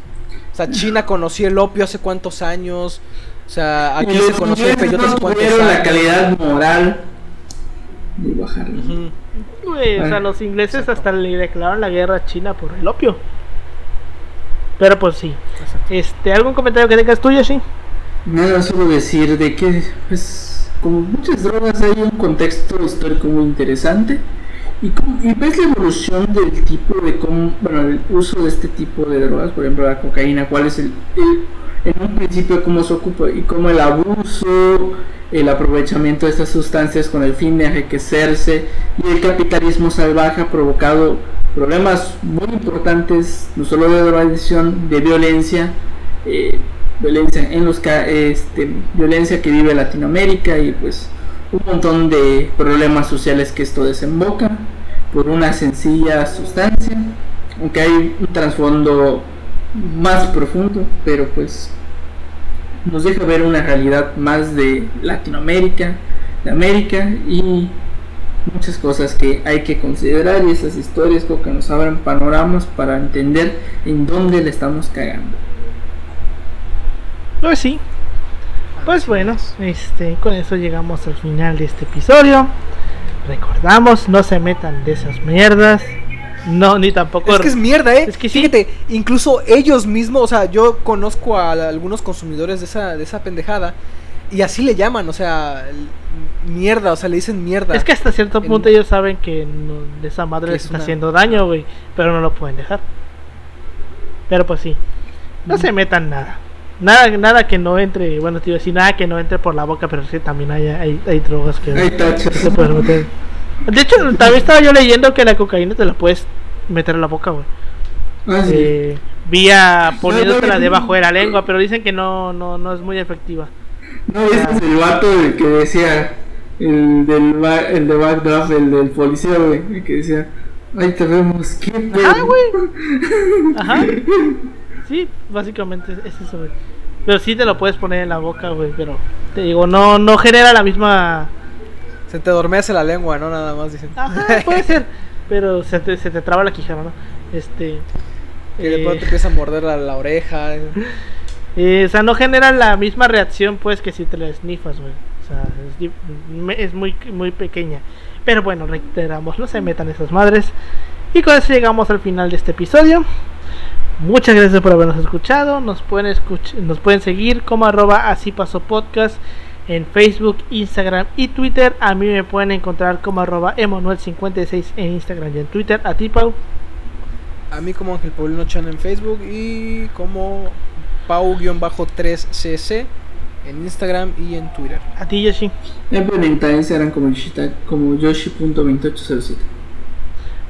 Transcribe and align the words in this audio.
O 0.52 0.56
sea, 0.56 0.70
China 0.70 1.04
conoció 1.04 1.48
el 1.48 1.58
opio 1.58 1.84
hace 1.84 1.98
cuántos 1.98 2.42
años. 2.42 3.00
O 3.46 3.50
sea, 3.50 3.98
aquí 3.98 4.16
se 4.18 4.32
conoció 4.32 4.68
el 4.68 4.76
peyote 4.76 5.04
hace 5.06 5.18
cuántos 5.20 5.44
años. 5.44 5.58
la 5.58 5.82
calidad 5.82 6.38
moral 6.38 7.00
bajarlo. 8.18 8.82
Güey, 9.64 9.98
o 10.00 10.06
sea, 10.08 10.20
los 10.20 10.40
ingleses 10.42 10.80
exacto. 10.80 10.92
hasta 10.92 11.12
le 11.12 11.36
declararon 11.36 11.80
la 11.80 11.88
guerra 11.90 12.16
a 12.16 12.24
China 12.24 12.54
por 12.54 12.72
el 12.74 12.86
opio. 12.88 13.16
Pero 14.78 14.98
pues 14.98 15.16
sí. 15.16 15.34
Este, 15.90 16.32
¿algún 16.32 16.54
comentario 16.54 16.88
que 16.88 16.96
tengas 16.96 17.20
tuyo, 17.20 17.42
sí? 17.44 17.60
Nada, 18.26 18.60
solo 18.62 18.88
decir 18.88 19.38
de 19.38 19.54
que, 19.54 19.82
pues, 20.08 20.70
como 20.82 21.00
muchas 21.00 21.42
drogas 21.42 21.80
hay 21.80 22.02
un 22.02 22.10
contexto 22.10 22.84
histórico 22.84 23.26
muy 23.28 23.44
interesante 23.44 24.18
y, 24.82 24.86
y 25.22 25.34
ves 25.34 25.56
la 25.58 25.64
evolución 25.68 26.26
del 26.32 26.64
tipo 26.64 27.00
de 27.00 27.16
cómo, 27.18 27.54
bueno, 27.62 27.80
el 27.82 28.00
uso 28.10 28.42
de 28.42 28.48
este 28.48 28.68
tipo 28.68 29.04
de 29.06 29.26
drogas, 29.26 29.52
por 29.52 29.64
ejemplo 29.64 29.86
la 29.86 30.00
cocaína, 30.00 30.48
cuál 30.48 30.66
es 30.66 30.78
el, 30.78 30.86
el- 31.16 31.46
en 31.86 32.02
un 32.02 32.16
principio 32.16 32.64
cómo 32.64 32.82
se 32.82 32.94
ocupa 32.94 33.30
y 33.30 33.42
cómo 33.42 33.70
el 33.70 33.80
abuso, 33.80 34.94
el 35.30 35.48
aprovechamiento 35.48 36.26
de 36.26 36.32
estas 36.32 36.48
sustancias 36.48 37.08
con 37.08 37.22
el 37.22 37.34
fin 37.34 37.58
de 37.58 37.66
enriquecerse 37.66 38.66
y 39.02 39.08
el 39.08 39.20
capitalismo 39.20 39.90
salvaje 39.90 40.42
ha 40.42 40.50
provocado 40.50 41.16
problemas 41.54 42.14
muy 42.22 42.48
importantes, 42.52 43.48
no 43.54 43.64
solo 43.64 43.88
de 43.88 45.00
violencia, 45.00 45.72
eh, 46.26 46.58
violencia 47.00 47.48
en 47.50 47.64
los 47.64 47.80
este, 47.84 48.70
violencia 48.94 49.40
que 49.40 49.50
vive 49.50 49.74
Latinoamérica 49.74 50.58
y 50.58 50.72
pues 50.72 51.08
un 51.52 51.60
montón 51.64 52.10
de 52.10 52.50
problemas 52.56 53.06
sociales 53.08 53.52
que 53.52 53.62
esto 53.62 53.84
desemboca 53.84 54.50
por 55.12 55.28
una 55.28 55.52
sencilla 55.52 56.26
sustancia, 56.26 56.96
aunque 57.60 57.80
hay 57.80 58.16
un 58.18 58.26
trasfondo 58.32 59.22
más 60.00 60.28
profundo, 60.28 60.84
pero 61.04 61.28
pues 61.34 61.70
nos 62.90 63.04
deja 63.04 63.24
ver 63.24 63.42
una 63.42 63.62
realidad 63.62 64.16
más 64.16 64.54
de 64.54 64.86
Latinoamérica, 65.02 65.94
de 66.44 66.50
América 66.50 67.10
y 67.28 67.68
muchas 68.52 68.78
cosas 68.78 69.14
que 69.14 69.42
hay 69.44 69.62
que 69.62 69.78
considerar 69.80 70.44
y 70.44 70.52
esas 70.52 70.76
historias 70.76 71.24
como 71.24 71.42
que 71.42 71.50
nos 71.50 71.70
abren 71.70 71.96
panoramas 71.98 72.64
para 72.64 72.96
entender 72.96 73.58
en 73.84 74.06
dónde 74.06 74.42
le 74.42 74.50
estamos 74.50 74.88
cagando. 74.88 75.36
Pues 77.40 77.58
sí. 77.58 77.78
Pues 78.84 79.06
bueno, 79.06 79.32
es. 79.32 79.54
este, 79.58 80.16
con 80.20 80.32
eso 80.34 80.54
llegamos 80.54 81.06
al 81.08 81.14
final 81.14 81.58
de 81.58 81.64
este 81.64 81.84
episodio. 81.84 82.46
Recordamos, 83.26 84.08
no 84.08 84.22
se 84.22 84.38
metan 84.38 84.84
de 84.84 84.92
esas 84.92 85.20
mierdas. 85.22 85.82
No, 86.46 86.78
ni 86.78 86.92
tampoco. 86.92 87.32
Es 87.34 87.40
que 87.40 87.48
es 87.48 87.56
mierda, 87.56 87.94
¿eh? 87.94 88.04
Es 88.08 88.16
que 88.16 88.28
sí. 88.28 88.38
Fíjate, 88.40 88.68
incluso 88.88 89.42
ellos 89.46 89.86
mismos, 89.86 90.22
o 90.22 90.26
sea, 90.26 90.44
yo 90.50 90.78
conozco 90.78 91.36
a 91.36 91.52
algunos 91.52 92.02
consumidores 92.02 92.60
de 92.60 92.66
esa, 92.66 92.96
de 92.96 93.02
esa 93.02 93.22
pendejada 93.22 93.74
y 94.30 94.42
así 94.42 94.62
le 94.62 94.74
llaman, 94.74 95.08
o 95.08 95.12
sea, 95.12 95.66
mierda, 96.46 96.92
o 96.92 96.96
sea, 96.96 97.08
le 97.08 97.16
dicen 97.16 97.44
mierda. 97.44 97.74
Es 97.74 97.82
que 97.84 97.92
hasta 97.92 98.12
cierto 98.12 98.38
En- 98.38 98.44
punto 98.46 98.68
ellos 98.68 98.86
saben 98.86 99.16
que 99.16 99.44
no- 99.44 100.00
de 100.02 100.08
esa 100.08 100.24
madre 100.26 100.52
les 100.52 100.62
es 100.62 100.64
está 100.66 100.76
una- 100.76 100.82
haciendo 100.84 101.12
daño, 101.12 101.46
güey. 101.46 101.64
Pero 101.96 102.12
no 102.12 102.20
lo 102.20 102.32
pueden 102.32 102.56
dejar. 102.56 102.80
Pero 104.28 104.46
pues 104.46 104.60
sí. 104.60 104.76
No 105.46 105.58
se 105.58 105.70
metan 105.72 106.10
nada. 106.10 106.38
Nada, 106.80 107.08
nada 107.16 107.46
que 107.46 107.56
no 107.58 107.78
entre, 107.78 108.18
bueno, 108.20 108.40
te 108.40 108.50
iba 108.50 108.56
a 108.56 108.58
decir 108.58 108.74
nada 108.74 108.96
que 108.96 109.06
no 109.06 109.18
entre 109.18 109.38
por 109.38 109.54
la 109.54 109.64
boca, 109.64 109.88
pero 109.88 110.04
sí 110.04 110.18
también 110.20 110.50
hay, 110.50 110.66
hay, 110.68 111.00
hay 111.06 111.20
drogas 111.20 111.58
que, 111.58 111.72
Hay 111.72 111.90
que 111.90 111.96
tachas. 111.96 112.34
se 112.34 112.50
pueden 112.50 112.76
meter. 112.78 113.06
De 113.66 113.80
hecho, 113.80 113.96
también 114.18 114.34
estaba 114.34 114.60
yo 114.60 114.72
leyendo 114.72 115.14
que 115.14 115.24
la 115.24 115.34
cocaína 115.36 115.74
te 115.74 115.84
la 115.86 115.94
puedes 115.94 116.26
meter 116.68 116.94
a 116.94 116.98
la 116.98 117.06
boca, 117.06 117.30
güey. 117.30 117.44
Ah, 118.28 118.42
sí. 118.44 118.52
Eh, 118.56 118.98
vía 119.30 119.92
poniéndotela 120.00 120.54
no, 120.54 120.60
debajo 120.60 120.94
de 120.94 121.00
la 121.00 121.12
lengua, 121.12 121.44
pero 121.44 121.58
dicen 121.58 121.82
que 121.82 121.92
no, 121.92 122.32
no, 122.32 122.58
no 122.58 122.72
es 122.74 122.80
muy 122.80 122.98
efectiva. 122.98 123.48
No, 124.12 124.22
ese 124.24 124.42
es 124.52 124.62
el 124.62 124.76
vato 124.76 125.08
del 125.16 125.36
que 125.36 125.44
decía, 125.44 126.14
el 126.58 127.06
del 127.06 127.34
ba- 127.34 127.60
el 127.68 127.86
de 127.88 127.94
Backdraft, 127.96 128.50
el 128.52 128.70
del 128.70 128.90
policía, 128.90 129.36
güey, 129.38 129.62
el 129.72 129.84
que 129.84 129.94
decía, 129.96 130.28
ahí 130.78 130.92
te 130.92 131.06
vemos, 131.06 131.54
qué 131.60 131.70
pedo. 131.72 132.06
Ajá, 132.06 132.20
güey. 132.22 132.42
Ajá. 133.56 133.84
Sí, 134.88 135.08
básicamente 135.30 135.92
es 136.04 136.14
eso, 136.20 136.38
güey. 136.38 136.50
Pero 137.04 137.18
sí 137.20 137.36
te 137.36 137.44
lo 137.44 137.56
puedes 137.56 137.76
poner 137.76 138.02
en 138.02 138.08
la 138.08 138.18
boca, 138.18 138.48
güey, 138.50 138.72
pero 138.76 138.96
te 139.34 139.42
digo, 139.42 139.66
no, 139.66 139.98
no 139.98 140.16
genera 140.18 140.52
la 140.52 140.62
misma... 140.64 141.28
Se 142.08 142.18
te 142.20 142.30
adormece 142.30 142.72
la 142.72 142.82
lengua, 142.84 143.18
¿no? 143.18 143.30
Nada 143.30 143.54
más 143.54 143.72
dicen. 143.72 143.90
Ajá, 143.96 144.24
puede 144.44 144.62
ser, 144.64 144.86
pero 145.28 145.62
se 145.62 145.80
te, 145.80 145.96
se 145.96 146.10
te 146.10 146.22
traba 146.22 146.44
la 146.44 146.52
quijada, 146.52 146.82
¿no? 146.84 146.92
Este... 147.36 147.78
Que 148.56 148.70
de 148.70 148.80
eh, 148.80 148.84
pronto 148.84 149.00
te 149.00 149.04
empieza 149.04 149.28
a 149.28 149.30
morder 149.30 149.62
la, 149.62 149.76
la 149.76 149.96
oreja. 149.96 150.56
Eh, 151.58 151.84
o 151.86 151.88
sea, 151.88 152.02
no 152.02 152.14
genera 152.14 152.52
la 152.52 152.76
misma 152.76 153.08
reacción, 153.08 153.56
pues, 153.56 153.80
que 153.80 153.90
si 153.90 154.04
te 154.04 154.18
la 154.18 154.30
snifas, 154.30 154.78
güey. 154.78 154.92
O 154.92 155.26
sea, 155.26 155.44
es, 156.58 156.74
muy, 156.74 156.94
muy 157.10 157.30
pequeña. 157.30 157.80
Pero 158.26 158.42
bueno, 158.42 158.66
reiteramos, 158.66 159.38
no 159.38 159.46
se 159.46 159.62
metan 159.62 159.88
esas 159.88 160.12
madres. 160.12 160.52
Y 161.14 161.22
con 161.22 161.34
eso 161.34 161.52
llegamos 161.52 161.88
al 161.88 162.00
final 162.00 162.28
de 162.28 162.36
este 162.36 162.50
episodio. 162.50 163.04
Muchas 164.00 164.34
gracias 164.34 164.60
por 164.60 164.72
habernos 164.72 164.98
escuchado. 164.98 165.60
Nos 165.60 165.80
pueden, 165.80 166.06
escuch 166.12 166.52
nos 166.54 166.78
pueden 166.78 167.00
seguir 167.00 167.42
como 167.42 167.64
arroba 167.64 168.10
así 168.10 168.32
pasó 168.32 168.60
podcast 168.60 169.16
en 169.68 169.86
Facebook, 169.86 170.38
Instagram 170.50 171.06
y 171.16 171.28
Twitter. 171.28 171.76
A 171.80 171.94
mí 171.94 172.06
me 172.06 172.24
pueden 172.24 172.52
encontrar 172.52 173.00
como 173.00 173.20
arroba 173.20 173.56
Emanuel56 173.56 174.64
en 174.76 174.92
Instagram 174.92 175.34
y 175.34 175.38
en 175.40 175.46
Twitter. 175.46 175.80
A 175.84 175.94
ti, 175.94 176.08
Pau. 176.08 176.32
A 177.50 177.60
mí 177.60 177.72
como 177.72 177.94
Ángel 177.94 178.10
Paulino 178.10 178.44
Chan 178.44 178.66
en 178.68 178.78
Facebook 178.78 179.20
y 179.22 179.86
como 179.88 180.50
Pau-3cc 181.06 182.86
en 183.46 183.62
Instagram 183.62 184.12
y 184.18 184.34
en 184.34 184.52
Twitter. 184.52 184.80
A 184.98 185.06
ti, 185.06 185.22
Yoshi. 185.22 185.50
Me 185.90 186.02
pueden 186.02 186.24
encontrar 186.24 186.52
en 186.52 186.58
Instagram 186.58 186.90
como, 186.90 187.10
Yoshi, 187.10 187.32
como 187.68 187.94
Yoshi.2807. 187.94 189.36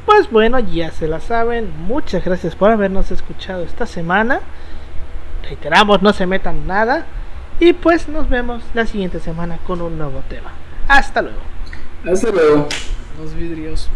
Pues 0.07 0.31
bueno, 0.31 0.59
ya 0.61 0.91
se 0.91 1.09
la 1.09 1.21
saben. 1.21 1.71
Muchas 1.87 2.25
gracias 2.25 2.55
por 2.55 2.71
habernos 2.71 3.11
escuchado 3.11 3.65
esta 3.65 3.87
semana. 3.87 4.41
Reiteramos, 5.43 6.01
no 6.01 6.13
se 6.13 6.27
metan 6.27 6.67
nada. 6.67 7.05
Y 7.59 7.73
pues 7.73 8.09
nos 8.09 8.29
vemos 8.29 8.63
la 8.75 8.87
siguiente 8.87 9.21
semana 9.21 9.59
con 9.67 9.81
un 9.81 9.97
nuevo 9.97 10.23
tema. 10.29 10.53
Hasta 10.89 11.23
luego. 11.23 11.41
Hasta 12.05 12.31
luego. 12.31 12.69
Los 13.19 13.35
vidrios. 13.35 13.89